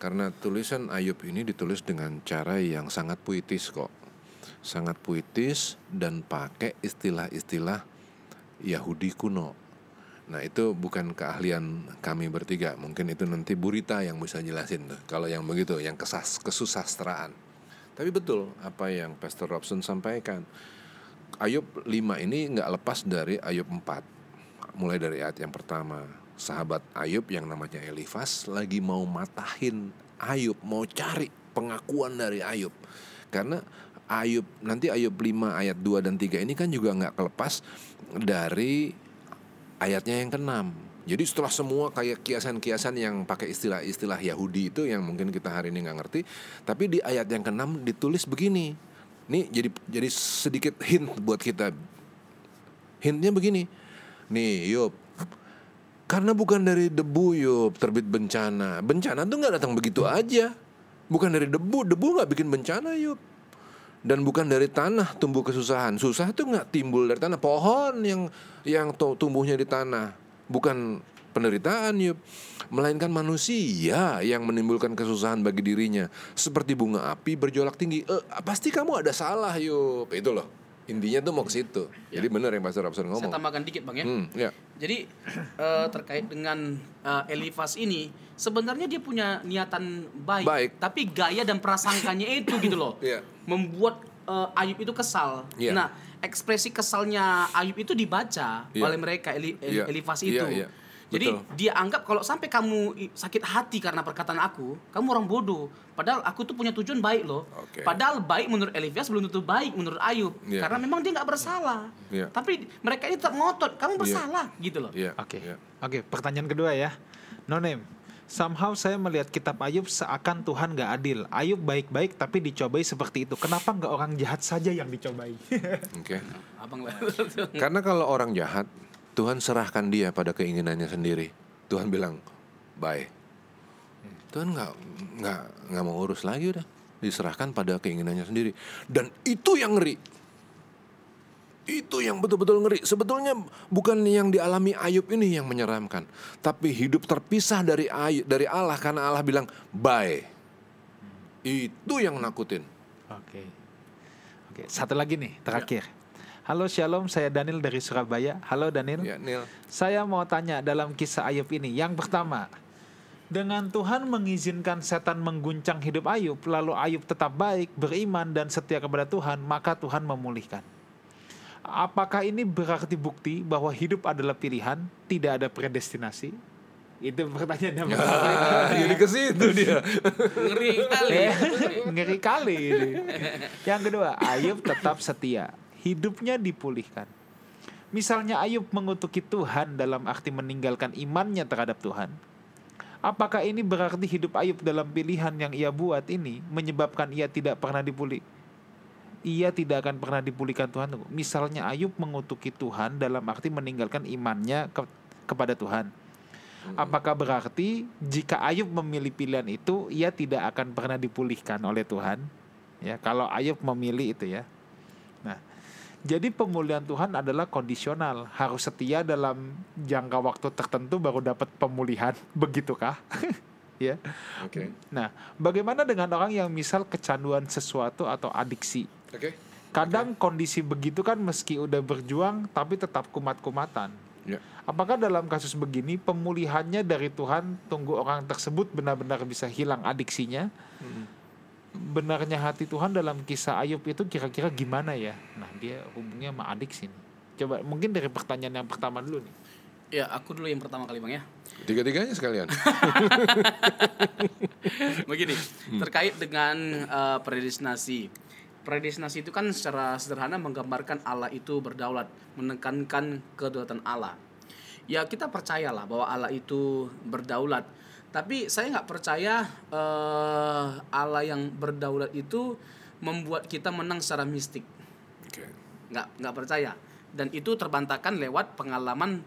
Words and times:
Karena 0.00 0.32
tulisan 0.32 0.88
Ayub 0.88 1.22
ini 1.28 1.44
ditulis 1.44 1.84
dengan 1.84 2.24
cara 2.24 2.56
yang 2.56 2.88
sangat 2.88 3.20
puitis 3.20 3.68
kok. 3.68 3.99
Sangat 4.60 4.96
puitis 5.00 5.80
dan 5.88 6.24
pakai 6.24 6.76
istilah-istilah 6.80 7.84
Yahudi 8.60 9.12
kuno. 9.16 9.56
Nah 10.30 10.46
itu 10.46 10.70
bukan 10.78 11.10
keahlian 11.10 11.90
kami 11.98 12.30
bertiga. 12.30 12.78
Mungkin 12.78 13.10
itu 13.10 13.26
nanti 13.26 13.58
Burita 13.58 14.06
yang 14.06 14.22
bisa 14.22 14.38
jelasin 14.38 14.86
tuh. 14.86 15.00
Kalau 15.10 15.26
yang 15.26 15.42
begitu, 15.42 15.82
yang 15.82 15.98
kesas 15.98 16.38
kesusastraan. 16.38 17.34
Tapi 17.98 18.08
betul 18.14 18.54
apa 18.62 18.88
yang 18.88 19.18
Pastor 19.18 19.50
Robson 19.50 19.82
sampaikan. 19.82 20.46
Ayub 21.42 21.66
5 21.82 21.90
ini 22.22 22.52
nggak 22.54 22.70
lepas 22.78 23.02
dari 23.02 23.42
Ayub 23.42 23.66
4. 23.66 24.78
Mulai 24.78 24.98
dari 25.02 25.18
ayat 25.18 25.42
yang 25.42 25.50
pertama. 25.50 26.06
Sahabat 26.40 26.80
Ayub 26.96 27.26
yang 27.28 27.44
namanya 27.44 27.82
Elifas 27.84 28.48
lagi 28.48 28.80
mau 28.80 29.04
matahin 29.04 29.92
Ayub, 30.20 30.56
mau 30.64 30.86
cari 30.86 31.28
pengakuan 31.56 32.16
dari 32.16 32.40
Ayub. 32.40 32.72
Karena 33.32 33.60
Ayub 34.10 34.42
nanti 34.58 34.90
Ayub 34.90 35.14
5 35.14 35.54
ayat 35.54 35.78
2 35.78 36.02
dan 36.02 36.18
3 36.18 36.42
ini 36.42 36.58
kan 36.58 36.66
juga 36.66 36.90
nggak 36.90 37.14
kelepas 37.14 37.62
dari 38.18 38.90
ayatnya 39.78 40.26
yang 40.26 40.30
keenam. 40.34 40.66
Jadi 41.06 41.22
setelah 41.22 41.48
semua 41.48 41.94
kayak 41.94 42.26
kiasan-kiasan 42.26 42.98
yang 42.98 43.22
pakai 43.22 43.54
istilah-istilah 43.54 44.18
Yahudi 44.18 44.74
itu 44.74 44.82
yang 44.84 45.06
mungkin 45.06 45.30
kita 45.30 45.48
hari 45.48 45.70
ini 45.70 45.86
nggak 45.86 45.96
ngerti, 46.02 46.20
tapi 46.66 46.90
di 46.90 46.98
ayat 46.98 47.30
yang 47.30 47.46
keenam 47.46 47.86
ditulis 47.86 48.26
begini. 48.26 48.74
Nih 49.30 49.46
jadi 49.46 49.70
jadi 49.86 50.08
sedikit 50.10 50.74
hint 50.82 51.14
buat 51.22 51.38
kita. 51.38 51.70
Hintnya 53.00 53.30
begini. 53.32 53.64
Nih, 54.28 54.74
Yop. 54.76 54.92
Karena 56.04 56.36
bukan 56.36 56.60
dari 56.60 56.92
debu, 56.92 57.32
Yop, 57.32 57.80
terbit 57.80 58.04
bencana. 58.04 58.82
Bencana 58.84 59.24
tuh 59.24 59.36
nggak 59.40 59.54
datang 59.56 59.72
begitu 59.72 60.04
aja. 60.04 60.52
Bukan 61.08 61.32
dari 61.32 61.48
debu, 61.48 61.88
debu 61.88 62.06
nggak 62.20 62.28
bikin 62.28 62.52
bencana, 62.52 62.92
Yop 63.00 63.29
dan 64.00 64.24
bukan 64.24 64.48
dari 64.48 64.68
tanah 64.68 65.16
tumbuh 65.20 65.44
kesusahan. 65.44 66.00
Susah 66.00 66.32
itu 66.32 66.44
nggak 66.44 66.72
timbul 66.72 67.04
dari 67.04 67.20
tanah. 67.20 67.36
Pohon 67.36 68.00
yang 68.00 68.32
yang 68.64 68.92
tu- 68.96 69.16
tumbuhnya 69.16 69.56
di 69.56 69.68
tanah, 69.68 70.16
bukan 70.48 71.00
penderitaan 71.30 71.94
yuk, 72.00 72.18
melainkan 72.72 73.08
manusia 73.12 74.18
yang 74.20 74.42
menimbulkan 74.42 74.96
kesusahan 74.96 75.40
bagi 75.44 75.62
dirinya. 75.62 76.10
Seperti 76.34 76.74
bunga 76.74 77.12
api 77.12 77.36
berjolak 77.36 77.76
tinggi. 77.78 78.02
Eh, 78.02 78.22
pasti 78.42 78.72
kamu 78.72 79.04
ada 79.04 79.12
salah 79.14 79.54
yuk. 79.60 80.10
Itu 80.10 80.34
loh. 80.34 80.59
Intinya 80.90 81.20
tuh 81.22 81.32
mau 81.32 81.44
ke 81.44 81.52
situ. 81.52 81.86
Jadi 82.10 82.26
benar 82.26 82.50
yang 82.50 82.60
Pastor 82.60 82.82
Robson 82.82 83.06
Saya 83.06 83.12
ngomong. 83.14 83.30
tambahkan 83.30 83.62
dikit 83.62 83.82
bang 83.82 83.96
ya. 83.96 84.04
Hmm, 84.04 84.24
ya. 84.34 84.50
Jadi 84.76 84.96
eh, 85.64 85.86
terkait 85.88 86.26
dengan 86.26 86.58
eh, 87.00 87.32
Elifas 87.32 87.76
ini, 87.76 88.10
sebenarnya 88.34 88.84
dia 88.84 88.98
punya 88.98 89.38
niatan 89.42 89.84
baik, 90.18 90.44
Baik. 90.44 90.70
tapi 90.76 91.06
gaya 91.06 91.42
dan 91.42 91.58
prasangkanya 91.58 92.26
itu 92.26 92.58
gitu 92.58 92.74
loh, 92.74 92.98
Iya. 92.98 93.22
membuat 93.50 94.02
eh, 94.26 94.58
Ayub 94.58 94.78
itu 94.78 94.90
kesal. 94.90 95.46
Iya. 95.54 95.72
Nah, 95.72 95.88
ekspresi 96.20 96.68
kesalnya 96.70 97.48
Ayub 97.50 97.78
itu 97.78 97.94
dibaca 97.94 98.66
Iya. 98.68 98.82
oleh 98.82 98.98
mereka 98.98 99.30
Eli, 99.30 99.54
Eli- 99.56 99.78
Iya. 99.78 99.84
Elifas 99.86 100.20
Iya, 100.20 100.30
itu. 100.34 100.46
iya. 100.52 100.66
Jadi 101.10 101.26
Betul. 101.26 101.42
dia 101.58 101.74
anggap 101.74 102.06
kalau 102.06 102.22
sampai 102.22 102.46
kamu 102.46 103.10
sakit 103.18 103.42
hati 103.42 103.82
karena 103.82 103.98
perkataan 104.00 104.38
aku, 104.38 104.78
kamu 104.94 105.06
orang 105.10 105.26
bodoh. 105.26 105.66
Padahal 105.98 106.22
aku 106.22 106.46
tuh 106.46 106.54
punya 106.54 106.70
tujuan 106.70 107.02
baik 107.02 107.26
loh. 107.26 107.50
Oke. 107.58 107.82
Padahal 107.82 108.22
baik 108.22 108.46
menurut 108.46 108.70
Elifas 108.72 109.10
belum 109.10 109.26
tentu 109.26 109.42
baik 109.42 109.74
menurut 109.74 109.98
Ayub, 109.98 110.32
Iya. 110.46 110.62
karena 110.64 110.78
memang 110.78 111.02
dia 111.02 111.10
nggak 111.12 111.26
bersalah. 111.26 111.90
Iya. 112.08 112.30
Tapi 112.30 112.70
mereka 112.80 113.10
ini 113.10 113.18
tetap 113.18 113.34
ngotot, 113.34 113.74
kamu 113.74 113.98
Iya. 113.98 114.00
bersalah 114.00 114.46
gitu 114.62 114.78
loh. 114.78 114.92
Iya. 114.94 115.10
Oke. 115.18 115.42
iya. 115.42 115.58
Oke, 115.82 115.98
pertanyaan 116.00 116.46
kedua 116.46 116.70
ya. 116.72 116.94
No 117.50 117.58
name. 117.58 117.82
Somehow 118.30 118.78
saya 118.78 118.94
melihat 118.94 119.26
kitab 119.26 119.58
Ayub 119.58 119.90
seakan 119.90 120.46
Tuhan 120.46 120.78
gak 120.78 121.02
adil. 121.02 121.26
Ayub 121.34 121.58
baik-baik 121.58 122.14
tapi 122.14 122.38
dicobai 122.38 122.86
seperti 122.86 123.26
itu. 123.26 123.34
Kenapa 123.34 123.74
nggak 123.74 123.90
orang 123.90 124.14
jahat 124.14 124.38
saja 124.40 124.70
yang 124.70 124.86
dicobai? 124.86 125.34
Oke. 125.98 126.22
Abang 126.54 126.86
lah. 126.86 126.94
Karena 127.66 127.82
kalau 127.82 128.06
orang 128.06 128.30
jahat, 128.30 128.70
Tuhan 129.20 129.36
serahkan 129.36 129.92
dia 129.92 130.16
pada 130.16 130.32
keinginannya 130.32 130.88
sendiri. 130.88 131.28
Tuhan 131.68 131.92
bilang, 131.92 132.16
bye. 132.80 133.04
Tuhan 134.32 134.56
nggak 134.56 134.70
nggak 135.20 135.40
nggak 135.68 135.84
mau 135.84 136.00
urus 136.00 136.24
lagi 136.24 136.56
udah, 136.56 136.64
diserahkan 137.04 137.52
pada 137.52 137.76
keinginannya 137.76 138.24
sendiri. 138.24 138.56
Dan 138.88 139.12
itu 139.28 139.60
yang 139.60 139.76
ngeri. 139.76 140.00
Itu 141.68 142.00
yang 142.00 142.24
betul-betul 142.24 142.64
ngeri. 142.64 142.80
Sebetulnya 142.80 143.36
bukan 143.68 144.00
yang 144.08 144.32
dialami 144.32 144.72
Ayub 144.72 145.04
ini 145.12 145.36
yang 145.36 145.44
menyeramkan, 145.44 146.08
tapi 146.40 146.72
hidup 146.72 147.04
terpisah 147.04 147.60
dari 147.60 147.92
Ayub, 147.92 148.24
dari 148.24 148.48
Allah 148.48 148.80
karena 148.80 149.04
Allah 149.12 149.20
bilang 149.20 149.44
bye. 149.68 150.24
Itu 151.44 152.00
yang 152.00 152.16
nakutin. 152.16 152.64
Oke. 153.12 153.44
Oke, 154.48 154.64
satu 154.64 154.96
lagi 154.96 155.20
nih, 155.20 155.36
terakhir. 155.44 155.99
Halo 156.40 156.64
Shalom, 156.64 157.04
saya 157.04 157.28
Daniel 157.28 157.60
dari 157.60 157.84
Surabaya. 157.84 158.40
Halo 158.48 158.72
Daniel. 158.72 159.04
Ya, 159.04 159.20
Neil. 159.20 159.44
Saya 159.68 160.08
mau 160.08 160.24
tanya 160.24 160.64
dalam 160.64 160.96
kisah 160.96 161.28
Ayub 161.28 161.44
ini. 161.52 161.68
Yang 161.76 162.00
pertama, 162.00 162.48
dengan 163.28 163.68
Tuhan 163.68 164.08
mengizinkan 164.08 164.80
setan 164.80 165.20
mengguncang 165.20 165.84
hidup 165.84 166.08
Ayub, 166.08 166.40
lalu 166.48 166.72
Ayub 166.72 167.04
tetap 167.04 167.36
baik, 167.36 167.68
beriman 167.76 168.32
dan 168.32 168.48
setia 168.48 168.80
kepada 168.80 169.04
Tuhan, 169.04 169.36
maka 169.44 169.76
Tuhan 169.76 170.00
memulihkan. 170.00 170.64
Apakah 171.60 172.24
ini 172.24 172.40
berarti 172.48 172.96
bukti 172.96 173.44
bahwa 173.44 173.68
hidup 173.68 174.08
adalah 174.08 174.32
pilihan, 174.32 174.80
tidak 175.12 175.44
ada 175.44 175.48
predestinasi? 175.52 176.32
Itu 177.04 177.28
pertanyaan 177.32 177.84
yang 177.84 177.88
pertama. 177.92 178.32
Jadi 178.80 178.94
ke 178.96 179.06
situ 179.08 179.46
dia. 179.56 179.76
Ngeri 180.36 180.72
kali. 180.88 181.16
Ya, 181.16 181.32
ngeri 181.96 182.16
kali 182.16 182.56
ini. 182.56 182.90
Yang 183.68 183.80
kedua, 183.92 184.16
Ayub 184.20 184.64
tetap 184.64 185.00
setia. 185.04 185.52
Hidupnya 185.80 186.36
dipulihkan. 186.36 187.08
Misalnya 187.90 188.38
Ayub 188.38 188.70
mengutuki 188.70 189.18
Tuhan 189.18 189.74
dalam 189.74 190.06
arti 190.06 190.30
meninggalkan 190.30 190.94
imannya 190.94 191.42
terhadap 191.42 191.82
Tuhan. 191.82 192.12
Apakah 193.00 193.42
ini 193.42 193.64
berarti 193.64 194.04
hidup 194.04 194.36
Ayub 194.36 194.60
dalam 194.60 194.86
pilihan 194.92 195.32
yang 195.34 195.50
ia 195.56 195.72
buat 195.72 196.04
ini 196.06 196.44
menyebabkan 196.52 197.10
ia 197.10 197.26
tidak 197.26 197.58
pernah 197.58 197.80
dipulih? 197.80 198.20
Ia 199.24 199.50
tidak 199.50 199.84
akan 199.84 199.96
pernah 199.98 200.20
dipulihkan 200.20 200.68
Tuhan. 200.68 201.00
Misalnya 201.08 201.66
Ayub 201.66 201.90
mengutuki 201.96 202.52
Tuhan 202.52 203.00
dalam 203.00 203.24
arti 203.26 203.48
meninggalkan 203.48 204.04
imannya 204.04 204.68
ke- 204.70 204.88
kepada 205.26 205.56
Tuhan. 205.56 205.90
Apakah 206.76 207.16
berarti 207.16 207.88
jika 208.04 208.36
Ayub 208.44 208.68
memilih 208.68 209.10
pilihan 209.10 209.48
itu, 209.48 209.88
ia 209.88 210.12
tidak 210.12 210.52
akan 210.52 210.76
pernah 210.76 211.00
dipulihkan 211.00 211.58
oleh 211.64 211.88
Tuhan? 211.88 212.20
Ya, 212.84 213.00
kalau 213.00 213.26
Ayub 213.32 213.56
memilih 213.64 214.12
itu 214.12 214.28
ya. 214.28 214.44
Jadi 216.00 216.32
pemulihan 216.32 216.80
Tuhan 216.80 217.12
adalah 217.12 217.44
kondisional, 217.44 218.24
harus 218.32 218.64
setia 218.64 219.04
dalam 219.04 219.52
jangka 219.76 220.18
waktu 220.20 220.46
tertentu 220.56 220.96
baru 220.96 221.20
dapat 221.20 221.48
pemulihan, 221.60 222.16
begitukah? 222.40 222.96
ya. 223.76 224.00
Oke. 224.40 224.72
Nah, 224.88 225.12
bagaimana 225.36 225.84
dengan 225.84 226.08
orang 226.16 226.32
yang 226.32 226.48
misal 226.48 226.88
kecanduan 226.88 227.44
sesuatu 227.44 228.08
atau 228.08 228.32
adiksi? 228.32 228.88
Oke. 229.12 229.36
Kadang 229.70 230.18
kondisi 230.18 230.66
begitu 230.66 231.04
kan 231.06 231.14
meski 231.20 231.54
udah 231.54 231.78
berjuang 231.78 232.50
tapi 232.50 232.74
tetap 232.74 233.06
kumat-kumatan. 233.14 233.94
Ya. 234.26 234.42
Apakah 234.66 234.98
dalam 234.98 235.30
kasus 235.30 235.54
begini 235.54 235.94
pemulihannya 235.94 236.82
dari 236.82 237.06
Tuhan 237.06 237.56
tunggu 237.70 237.96
orang 237.96 238.26
tersebut 238.26 238.72
benar-benar 238.74 239.22
bisa 239.22 239.46
hilang 239.46 239.80
adiksinya? 239.86 240.50
Benarnya 241.70 242.38
hati 242.38 242.66
Tuhan 242.66 242.90
dalam 242.90 243.22
kisah 243.22 243.62
Ayub 243.62 243.82
itu 243.86 244.02
kira-kira 244.10 244.50
gimana 244.50 244.98
ya? 244.98 245.14
Nah 245.38 245.46
dia 245.62 245.86
hubungnya 245.94 246.34
sama 246.34 246.50
adiksi 246.50 246.90
nih. 246.90 247.00
Coba 247.40 247.64
mungkin 247.64 247.94
dari 247.94 248.10
pertanyaan 248.10 248.60
yang 248.60 248.68
pertama 248.68 249.00
dulu 249.00 249.22
nih. 249.22 249.34
Ya, 249.90 250.06
aku 250.06 250.38
dulu 250.38 250.46
yang 250.46 250.62
pertama 250.62 250.86
kali 250.86 251.02
Bang 251.02 251.10
ya. 251.10 251.22
Tiga-tiganya 251.66 252.14
sekalian. 252.14 252.46
Begini, 255.10 255.34
terkait 255.82 256.14
dengan 256.14 256.86
eh, 256.86 257.18
predestinasi. 257.26 258.06
Predestinasi 258.62 259.26
itu 259.26 259.34
kan 259.34 259.50
secara 259.50 259.98
sederhana 259.98 260.38
menggambarkan 260.38 261.02
Allah 261.02 261.26
itu 261.34 261.58
berdaulat, 261.58 262.06
menekankan 262.38 263.18
kedaulatan 263.34 263.82
Allah. 263.82 264.14
Ya 264.86 265.02
kita 265.10 265.26
percayalah 265.26 265.90
bahwa 265.90 266.06
Allah 266.06 266.30
itu 266.30 266.86
berdaulat. 267.02 267.66
Tapi 268.10 268.50
saya 268.50 268.74
nggak 268.74 268.88
percaya 268.90 269.46
eh, 269.70 270.66
Allah 270.90 271.22
yang 271.22 271.50
berdaulat 271.54 272.10
itu 272.14 272.58
membuat 273.00 273.46
kita 273.46 273.70
menang 273.70 274.02
secara 274.02 274.26
mistik. 274.26 274.66
Nggak 275.90 276.06
nggak 276.18 276.34
percaya 276.34 276.74
dan 277.14 277.28
itu 277.34 277.58
terbantahkan 277.58 278.18
lewat 278.18 278.54
pengalaman 278.54 279.22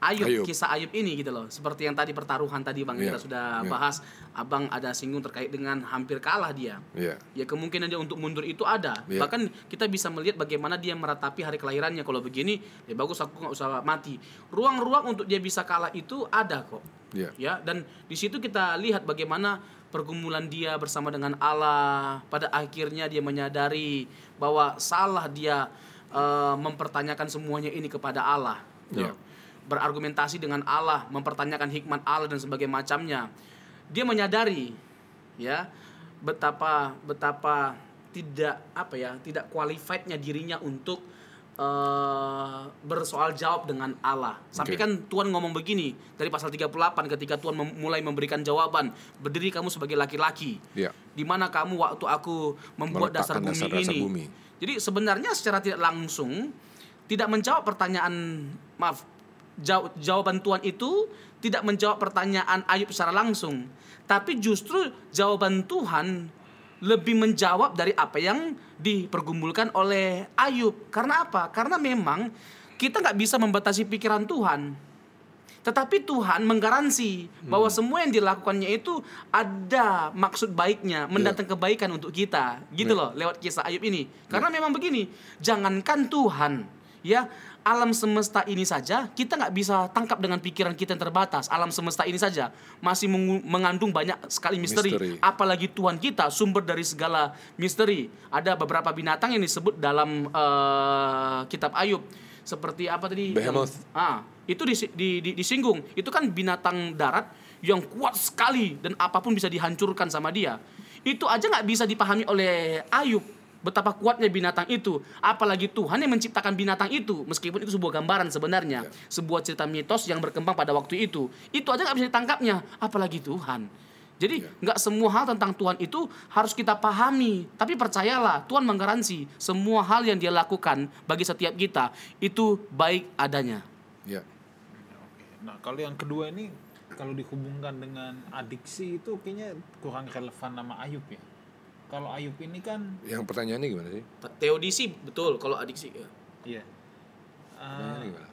Ayub, 0.00 0.24
Ayub. 0.24 0.44
kisah 0.48 0.72
Ayub 0.72 0.88
ini 0.96 1.20
gitu 1.20 1.28
loh 1.28 1.44
seperti 1.52 1.84
yang 1.84 1.92
tadi 1.92 2.16
pertaruhan 2.16 2.64
tadi 2.64 2.88
bang 2.88 2.96
Iya, 2.96 3.04
kita 3.12 3.18
sudah 3.20 3.44
iya. 3.60 3.68
bahas 3.68 4.00
abang 4.32 4.64
ada 4.72 4.96
singgung 4.96 5.20
terkait 5.20 5.52
dengan 5.52 5.84
hampir 5.84 6.16
kalah 6.24 6.56
dia 6.56 6.80
Iya. 6.96 7.20
ya 7.36 7.44
kemungkinan 7.44 7.84
dia 7.92 8.00
untuk 8.00 8.16
mundur 8.16 8.40
itu 8.48 8.64
ada 8.64 9.04
Iya. 9.04 9.20
bahkan 9.20 9.52
kita 9.68 9.84
bisa 9.92 10.08
melihat 10.08 10.40
bagaimana 10.40 10.80
dia 10.80 10.96
meratapi 10.96 11.44
hari 11.44 11.60
kelahirannya 11.60 12.00
kalau 12.00 12.24
begini 12.24 12.64
ya 12.88 12.96
bagus 12.96 13.20
aku 13.20 13.44
nggak 13.44 13.52
usah 13.52 13.84
mati 13.84 14.16
ruang-ruang 14.48 15.12
untuk 15.12 15.28
dia 15.28 15.36
bisa 15.36 15.68
kalah 15.68 15.92
itu 15.92 16.24
ada 16.32 16.64
kok 16.64 16.80
Iya. 17.12 17.28
ya 17.36 17.52
dan 17.60 17.84
di 18.08 18.16
situ 18.16 18.40
kita 18.40 18.80
lihat 18.80 19.04
bagaimana 19.04 19.60
pergumulan 19.90 20.46
dia 20.46 20.78
bersama 20.78 21.10
dengan 21.10 21.34
Allah 21.42 22.22
pada 22.30 22.46
akhirnya 22.54 23.10
dia 23.10 23.20
menyadari 23.20 24.06
bahwa 24.40 24.78
salah 24.80 25.28
dia 25.28 25.68
eh, 26.08 26.54
mempertanyakan 26.56 27.28
semuanya 27.28 27.68
ini 27.70 27.86
kepada 27.86 28.22
Allah 28.24 28.58
gitu. 28.90 29.06
Ya. 29.06 29.14
Berargumentasi 29.70 30.42
dengan 30.42 30.66
Allah 30.66 31.06
mempertanyakan 31.14 31.70
hikmat 31.70 32.02
Allah 32.02 32.26
dan 32.26 32.42
sebagainya 32.42 32.74
macamnya 32.74 33.20
dia 33.86 34.02
menyadari 34.02 34.74
ya 35.38 35.70
betapa 36.18 36.92
betapa 37.06 37.78
tidak 38.10 38.58
apa 38.74 38.94
ya 38.98 39.14
tidak 39.22 39.46
qualifiednya 39.54 40.18
dirinya 40.18 40.58
untuk 40.58 40.98
eh, 41.54 42.60
bersoal 42.82 43.30
jawab 43.38 43.70
dengan 43.70 43.94
Allah. 44.02 44.42
Sampai 44.50 44.74
kan 44.74 45.06
Tuhan 45.06 45.30
ngomong 45.30 45.54
begini 45.54 45.94
dari 46.18 46.26
pasal 46.26 46.50
38 46.50 46.66
ketika 47.16 47.38
Tuhan 47.38 47.54
mem- 47.54 47.78
mulai 47.78 48.02
memberikan 48.02 48.42
jawaban, 48.42 48.90
berdiri 49.22 49.54
kamu 49.54 49.70
sebagai 49.70 49.94
laki-laki. 49.94 50.58
Iya. 50.74 50.90
Di 51.14 51.22
mana 51.22 51.46
kamu 51.46 51.78
waktu 51.78 52.04
aku 52.10 52.58
membuat 52.74 53.14
dasar 53.14 53.38
bumi 53.38 53.54
dasar-dasar 53.54 53.94
ini. 53.94 54.02
bumi. 54.02 54.24
Jadi 54.60 54.72
sebenarnya 54.76 55.30
secara 55.32 55.62
tidak 55.62 55.80
langsung 55.80 56.50
tidak 57.08 57.26
menjawab 57.30 57.62
pertanyaan 57.64 58.44
maaf 58.76 59.02
jawaban 59.98 60.38
Tuhan 60.44 60.62
itu 60.62 61.08
tidak 61.40 61.64
menjawab 61.64 61.96
pertanyaan 61.96 62.62
Ayub 62.68 62.92
secara 62.92 63.10
langsung, 63.10 63.66
tapi 64.04 64.36
justru 64.38 64.92
jawaban 65.10 65.64
Tuhan 65.64 66.28
lebih 66.80 67.12
menjawab 67.16 67.76
dari 67.76 67.92
apa 67.92 68.16
yang 68.16 68.56
dipergumulkan 68.80 69.72
oleh 69.76 70.28
Ayub. 70.36 70.88
Karena 70.88 71.28
apa? 71.28 71.52
Karena 71.52 71.76
memang 71.76 72.32
kita 72.80 73.04
nggak 73.04 73.18
bisa 73.20 73.36
membatasi 73.36 73.84
pikiran 73.84 74.24
Tuhan. 74.24 74.72
Tetapi 75.60 76.08
Tuhan 76.08 76.40
menggaransi 76.48 77.28
bahwa 77.44 77.68
semua 77.68 78.00
yang 78.00 78.08
dilakukannya 78.08 78.80
itu 78.80 79.04
ada 79.28 80.08
maksud 80.16 80.56
baiknya, 80.56 81.04
mendatang 81.04 81.44
kebaikan 81.44 81.92
untuk 81.92 82.16
kita. 82.16 82.64
Gitu 82.72 82.96
loh, 82.96 83.12
lewat 83.12 83.36
kisah 83.44 83.68
Ayub 83.68 83.84
ini. 83.84 84.08
Karena 84.32 84.48
memang 84.48 84.72
begini, 84.72 85.12
jangankan 85.36 86.08
Tuhan, 86.08 86.64
ya 87.04 87.28
alam 87.60 87.92
semesta 87.92 88.40
ini 88.48 88.64
saja 88.64 89.06
kita 89.12 89.36
nggak 89.36 89.52
bisa 89.52 89.86
tangkap 89.92 90.16
dengan 90.16 90.40
pikiran 90.40 90.72
kita 90.72 90.96
yang 90.96 91.02
terbatas. 91.08 91.46
Alam 91.48 91.68
semesta 91.68 92.08
ini 92.08 92.16
saja 92.16 92.50
masih 92.80 93.06
mengandung 93.44 93.92
banyak 93.92 94.16
sekali 94.28 94.56
misteri. 94.56 94.90
Misteri. 94.92 95.10
Apalagi 95.20 95.68
Tuhan 95.68 96.00
kita 96.00 96.28
sumber 96.32 96.64
dari 96.64 96.82
segala 96.82 97.36
misteri. 97.54 98.08
Ada 98.32 98.56
beberapa 98.56 98.88
binatang 98.90 99.36
yang 99.36 99.42
disebut 99.44 99.76
dalam 99.76 100.28
eh, 100.28 101.40
kitab 101.48 101.76
Ayub 101.76 102.00
seperti 102.40 102.88
apa 102.88 103.06
tadi? 103.06 103.36
Behemoth. 103.36 103.84
Ah, 103.92 104.24
itu 104.48 104.64
disi- 104.64 104.90
di, 104.90 105.20
di- 105.20 105.36
disinggung. 105.36 105.84
Itu 105.92 106.08
kan 106.08 106.26
binatang 106.28 106.96
darat 106.96 107.28
yang 107.60 107.84
kuat 107.84 108.16
sekali 108.16 108.80
dan 108.80 108.96
apa 108.96 109.20
pun 109.20 109.36
bisa 109.36 109.46
dihancurkan 109.46 110.08
sama 110.08 110.32
dia. 110.32 110.56
Itu 111.04 111.28
aja 111.28 111.48
nggak 111.48 111.64
bisa 111.64 111.84
dipahami 111.84 112.24
oleh 112.28 112.84
Ayub 112.88 113.39
betapa 113.60 113.92
kuatnya 113.96 114.28
binatang 114.28 114.66
itu. 114.68 115.00
Apalagi 115.20 115.68
Tuhan 115.70 116.00
yang 116.00 116.12
menciptakan 116.12 116.56
binatang 116.56 116.90
itu, 116.92 117.24
meskipun 117.28 117.64
itu 117.64 117.76
sebuah 117.76 118.00
gambaran 118.00 118.32
sebenarnya, 118.32 118.88
sebuah 119.08 119.44
cerita 119.44 119.64
mitos 119.68 120.08
yang 120.08 120.18
berkembang 120.18 120.56
pada 120.56 120.72
waktu 120.72 121.06
itu. 121.08 121.28
Itu 121.52 121.68
aja 121.72 121.84
nggak 121.84 121.96
bisa 121.96 122.08
ditangkapnya, 122.08 122.56
apalagi 122.80 123.20
Tuhan. 123.20 123.68
Jadi 124.20 124.44
nggak 124.60 124.76
semua 124.76 125.08
hal 125.16 125.24
tentang 125.32 125.56
Tuhan 125.56 125.80
itu 125.80 126.04
harus 126.28 126.52
kita 126.52 126.76
pahami. 126.76 127.48
Tapi 127.56 127.72
percayalah, 127.72 128.44
Tuhan 128.44 128.68
menggaransi 128.68 129.24
semua 129.40 129.80
hal 129.80 130.04
yang 130.04 130.20
Dia 130.20 130.28
lakukan 130.28 130.92
bagi 131.08 131.24
setiap 131.24 131.56
kita 131.56 131.88
itu 132.20 132.60
baik 132.68 133.08
adanya. 133.16 133.64
Iya. 134.04 134.20
Nah 135.40 135.56
kalau 135.64 135.80
yang 135.80 135.96
kedua 135.96 136.28
ini 136.28 136.52
kalau 137.00 137.16
dihubungkan 137.16 137.80
dengan 137.80 138.12
adiksi 138.28 139.00
itu 139.00 139.16
kayaknya 139.24 139.56
kurang 139.80 140.04
relevan 140.04 140.52
nama 140.52 140.76
Ayub 140.84 141.04
ya. 141.08 141.16
Kalau 141.90 142.14
Ayub 142.14 142.38
ini 142.38 142.62
kan 142.62 143.02
Yang 143.02 143.26
pertanyaannya 143.26 143.68
gimana 143.68 143.88
sih? 143.90 144.02
Teodisi 144.38 144.94
betul 145.02 145.36
kalau 145.36 145.58
adiksi. 145.58 145.90
ya. 145.90 146.06
iya. 146.46 146.62
Gimana? 147.60 148.30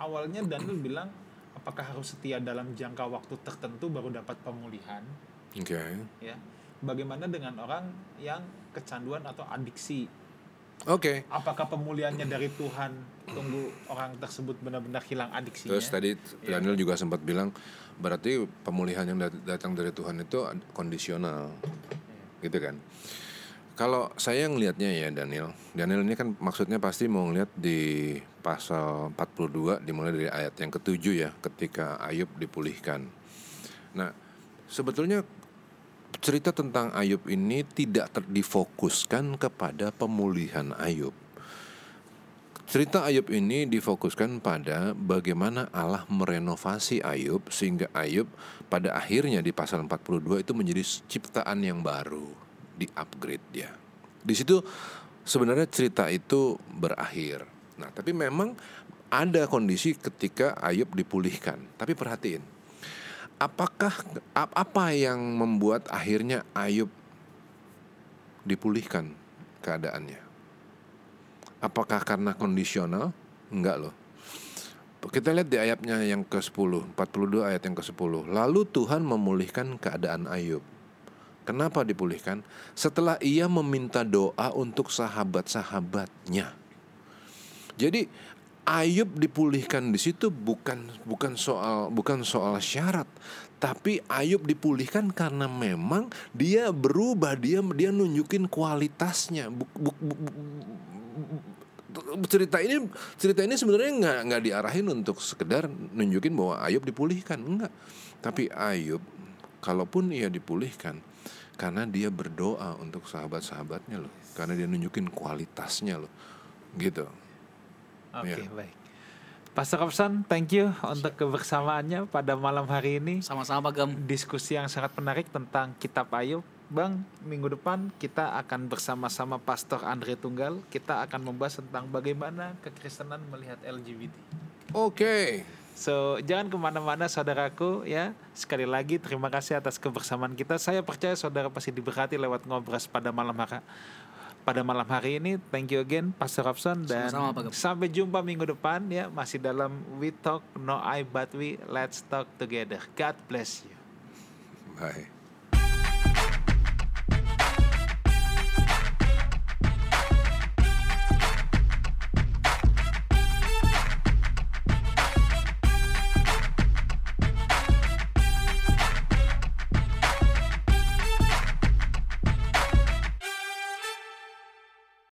awalnya 0.00 0.40
Daniel 0.42 0.78
bilang 0.80 1.08
apakah 1.54 1.84
harus 1.94 2.16
setia 2.16 2.40
dalam 2.40 2.72
jangka 2.72 3.04
waktu 3.06 3.34
tertentu 3.44 3.92
baru 3.92 4.08
dapat 4.12 4.36
pemulihan 4.42 5.02
Oke. 5.56 5.76
ya 6.20 6.36
bagaimana 6.80 7.28
dengan 7.28 7.56
orang 7.60 7.88
yang 8.20 8.40
kecanduan 8.72 9.24
atau 9.24 9.44
adiksi 9.48 10.08
Oke. 10.84 11.24
apakah 11.32 11.68
pemulihannya 11.68 12.28
dari 12.28 12.52
Tuhan 12.52 12.92
tunggu 13.26 13.72
orang 13.88 14.20
tersebut 14.20 14.60
benar-benar 14.60 15.02
hilang 15.08 15.32
adiksinya 15.32 15.72
Terus 15.76 15.88
tadi 15.88 16.10
Daniel 16.44 16.76
juga 16.76 16.94
sempat 16.94 17.24
bilang 17.24 17.50
berarti 17.96 18.44
pemulihan 18.60 19.08
yang 19.08 19.16
dat- 19.16 19.40
datang 19.48 19.72
dari 19.72 19.88
Tuhan 19.88 20.20
itu 20.20 20.44
kondisional. 20.76 21.48
Gitu 22.46 22.58
kan. 22.62 22.78
Kalau 23.76 24.08
saya 24.16 24.48
ngelihatnya 24.48 24.88
ya 24.88 25.08
Daniel, 25.12 25.52
Daniel 25.76 26.00
ini 26.00 26.16
kan 26.16 26.32
maksudnya 26.40 26.80
pasti 26.80 27.12
mau 27.12 27.28
ngeliat 27.28 27.52
di 27.52 28.16
pasal 28.40 29.12
42 29.12 29.84
dimulai 29.84 30.16
dari 30.16 30.28
ayat 30.32 30.56
yang 30.56 30.72
ketujuh 30.72 31.14
ya 31.26 31.30
ketika 31.44 32.00
Ayub 32.00 32.30
dipulihkan. 32.40 33.04
Nah, 33.92 34.16
sebetulnya 34.64 35.20
cerita 36.24 36.56
tentang 36.56 36.88
Ayub 36.96 37.20
ini 37.28 37.68
tidak 37.68 38.16
ter- 38.16 38.30
difokuskan 38.32 39.36
kepada 39.36 39.92
pemulihan 39.92 40.72
Ayub. 40.80 41.12
Cerita 42.66 43.06
Ayub 43.06 43.30
ini 43.30 43.62
difokuskan 43.62 44.42
pada 44.42 44.90
bagaimana 44.90 45.70
Allah 45.70 46.02
merenovasi 46.10 46.98
Ayub 46.98 47.46
sehingga 47.46 47.86
Ayub 47.94 48.26
pada 48.66 48.90
akhirnya 48.90 49.38
di 49.38 49.54
pasal 49.54 49.86
42 49.86 50.42
itu 50.42 50.50
menjadi 50.50 50.82
ciptaan 51.06 51.62
yang 51.62 51.78
baru, 51.78 52.26
di-upgrade 52.74 53.46
dia. 53.54 53.70
Di 54.18 54.34
situ 54.34 54.66
sebenarnya 55.22 55.70
cerita 55.70 56.10
itu 56.10 56.58
berakhir. 56.74 57.46
Nah, 57.78 57.94
tapi 57.94 58.10
memang 58.10 58.58
ada 59.14 59.46
kondisi 59.46 59.94
ketika 59.94 60.58
Ayub 60.58 60.90
dipulihkan. 60.90 61.62
Tapi 61.78 61.94
perhatiin, 61.94 62.42
apakah 63.38 63.94
ap- 64.34 64.58
apa 64.58 64.90
yang 64.90 65.22
membuat 65.22 65.86
akhirnya 65.86 66.42
Ayub 66.50 66.90
dipulihkan 68.42 69.14
keadaannya? 69.62 70.25
Apakah 71.60 72.04
karena 72.04 72.36
kondisional? 72.36 73.12
Enggak 73.48 73.88
loh. 73.88 73.94
Kita 75.06 75.30
lihat 75.30 75.46
di 75.46 75.54
ayatnya 75.54 76.02
yang 76.02 76.26
ke-10, 76.26 76.98
42 76.98 77.46
ayat 77.46 77.62
yang 77.62 77.78
ke-10. 77.78 78.26
Lalu 78.26 78.60
Tuhan 78.66 79.06
memulihkan 79.06 79.78
keadaan 79.78 80.26
Ayub. 80.26 80.64
Kenapa 81.46 81.86
dipulihkan? 81.86 82.42
Setelah 82.74 83.14
ia 83.22 83.46
meminta 83.46 84.02
doa 84.02 84.50
untuk 84.50 84.90
sahabat-sahabatnya. 84.90 86.50
Jadi 87.78 88.10
Ayub 88.66 89.14
dipulihkan 89.14 89.94
di 89.94 90.00
situ 90.02 90.26
bukan 90.26 90.90
bukan 91.06 91.38
soal 91.38 91.86
bukan 91.86 92.26
soal 92.26 92.58
syarat, 92.58 93.06
tapi 93.62 94.02
Ayub 94.10 94.42
dipulihkan 94.42 95.14
karena 95.14 95.46
memang 95.46 96.10
dia 96.34 96.74
berubah, 96.74 97.38
dia 97.38 97.62
dia 97.62 97.94
nunjukin 97.94 98.50
kualitasnya. 98.50 99.54
Buk- 99.54 99.70
buk- 99.70 100.02
buk- 100.02 100.34
cerita 102.26 102.58
ini 102.60 102.90
cerita 103.16 103.40
ini 103.46 103.54
sebenarnya 103.54 103.92
nggak 103.96 104.18
nggak 104.28 104.42
diarahin 104.42 104.86
untuk 104.90 105.22
sekedar 105.22 105.70
nunjukin 105.70 106.34
bahwa 106.34 106.60
Ayub 106.60 106.82
dipulihkan, 106.82 107.38
enggak. 107.40 107.72
Tapi 108.20 108.50
Ayub 108.52 109.00
kalaupun 109.62 110.10
ia 110.12 110.28
dipulihkan 110.28 110.98
karena 111.56 111.88
dia 111.88 112.12
berdoa 112.12 112.76
untuk 112.76 113.08
sahabat-sahabatnya 113.08 114.04
loh, 114.04 114.12
karena 114.36 114.52
dia 114.52 114.68
nunjukin 114.68 115.08
kualitasnya 115.08 115.96
loh, 115.96 116.12
gitu. 116.76 117.08
Oke, 118.12 118.44
Iya. 118.44 118.52
baik. 118.52 118.74
Pastor 119.56 119.80
Robson, 119.80 120.20
thank 120.28 120.52
you 120.52 120.68
untuk 120.84 121.16
kebersamaannya 121.16 122.12
pada 122.12 122.36
malam 122.36 122.68
hari 122.68 123.00
ini. 123.00 123.24
Sama-sama 123.24 123.72
Gam. 123.72 123.88
Diskusi 124.04 124.52
yang 124.52 124.68
sangat 124.68 124.92
menarik 125.00 125.32
tentang 125.32 125.72
Kitab 125.80 126.12
Ayub. 126.12 126.44
Bang, 126.66 127.06
minggu 127.22 127.54
depan 127.54 127.94
kita 127.94 128.34
akan 128.42 128.66
bersama-sama 128.66 129.38
Pastor 129.38 129.86
Andre 129.86 130.18
Tunggal. 130.18 130.58
Kita 130.66 130.98
akan 131.06 131.30
membahas 131.30 131.62
tentang 131.62 131.86
bagaimana 131.86 132.58
kekristenan 132.58 133.22
melihat 133.30 133.62
LGBT. 133.62 134.10
Oke. 134.74 135.46
So, 135.76 136.18
jangan 136.24 136.50
ke 136.50 136.56
mana-mana 136.58 137.06
saudaraku 137.06 137.86
ya. 137.86 138.16
Sekali 138.34 138.66
lagi 138.66 138.98
terima 138.98 139.30
kasih 139.30 139.62
atas 139.62 139.78
kebersamaan 139.78 140.34
kita. 140.34 140.58
Saya 140.58 140.82
percaya 140.82 141.14
saudara 141.14 141.52
pasti 141.52 141.70
diberkati 141.70 142.18
lewat 142.18 142.48
ngobras 142.48 142.90
pada 142.90 143.14
malam 143.14 143.36
hari 143.36 143.62
pada 144.42 144.62
malam 144.62 144.86
hari 144.86 145.18
ini. 145.18 145.42
Thank 145.50 145.74
you 145.74 145.82
again 145.82 146.14
Pastor 146.14 146.46
Robson 146.46 146.86
dan 146.86 147.10
Sama-sama, 147.10 147.50
sampai 147.50 147.90
jumpa 147.90 148.22
minggu 148.22 148.46
depan 148.46 148.78
ya 148.86 149.10
masih 149.10 149.42
dalam 149.42 149.82
We 149.98 150.14
Talk 150.14 150.46
No 150.54 150.78
I 150.78 151.02
But 151.02 151.34
We 151.34 151.58
Let's 151.66 152.06
Talk 152.06 152.30
Together. 152.38 152.78
God 152.94 153.18
bless 153.26 153.66
you. 153.66 153.74
Bye. 154.78 155.15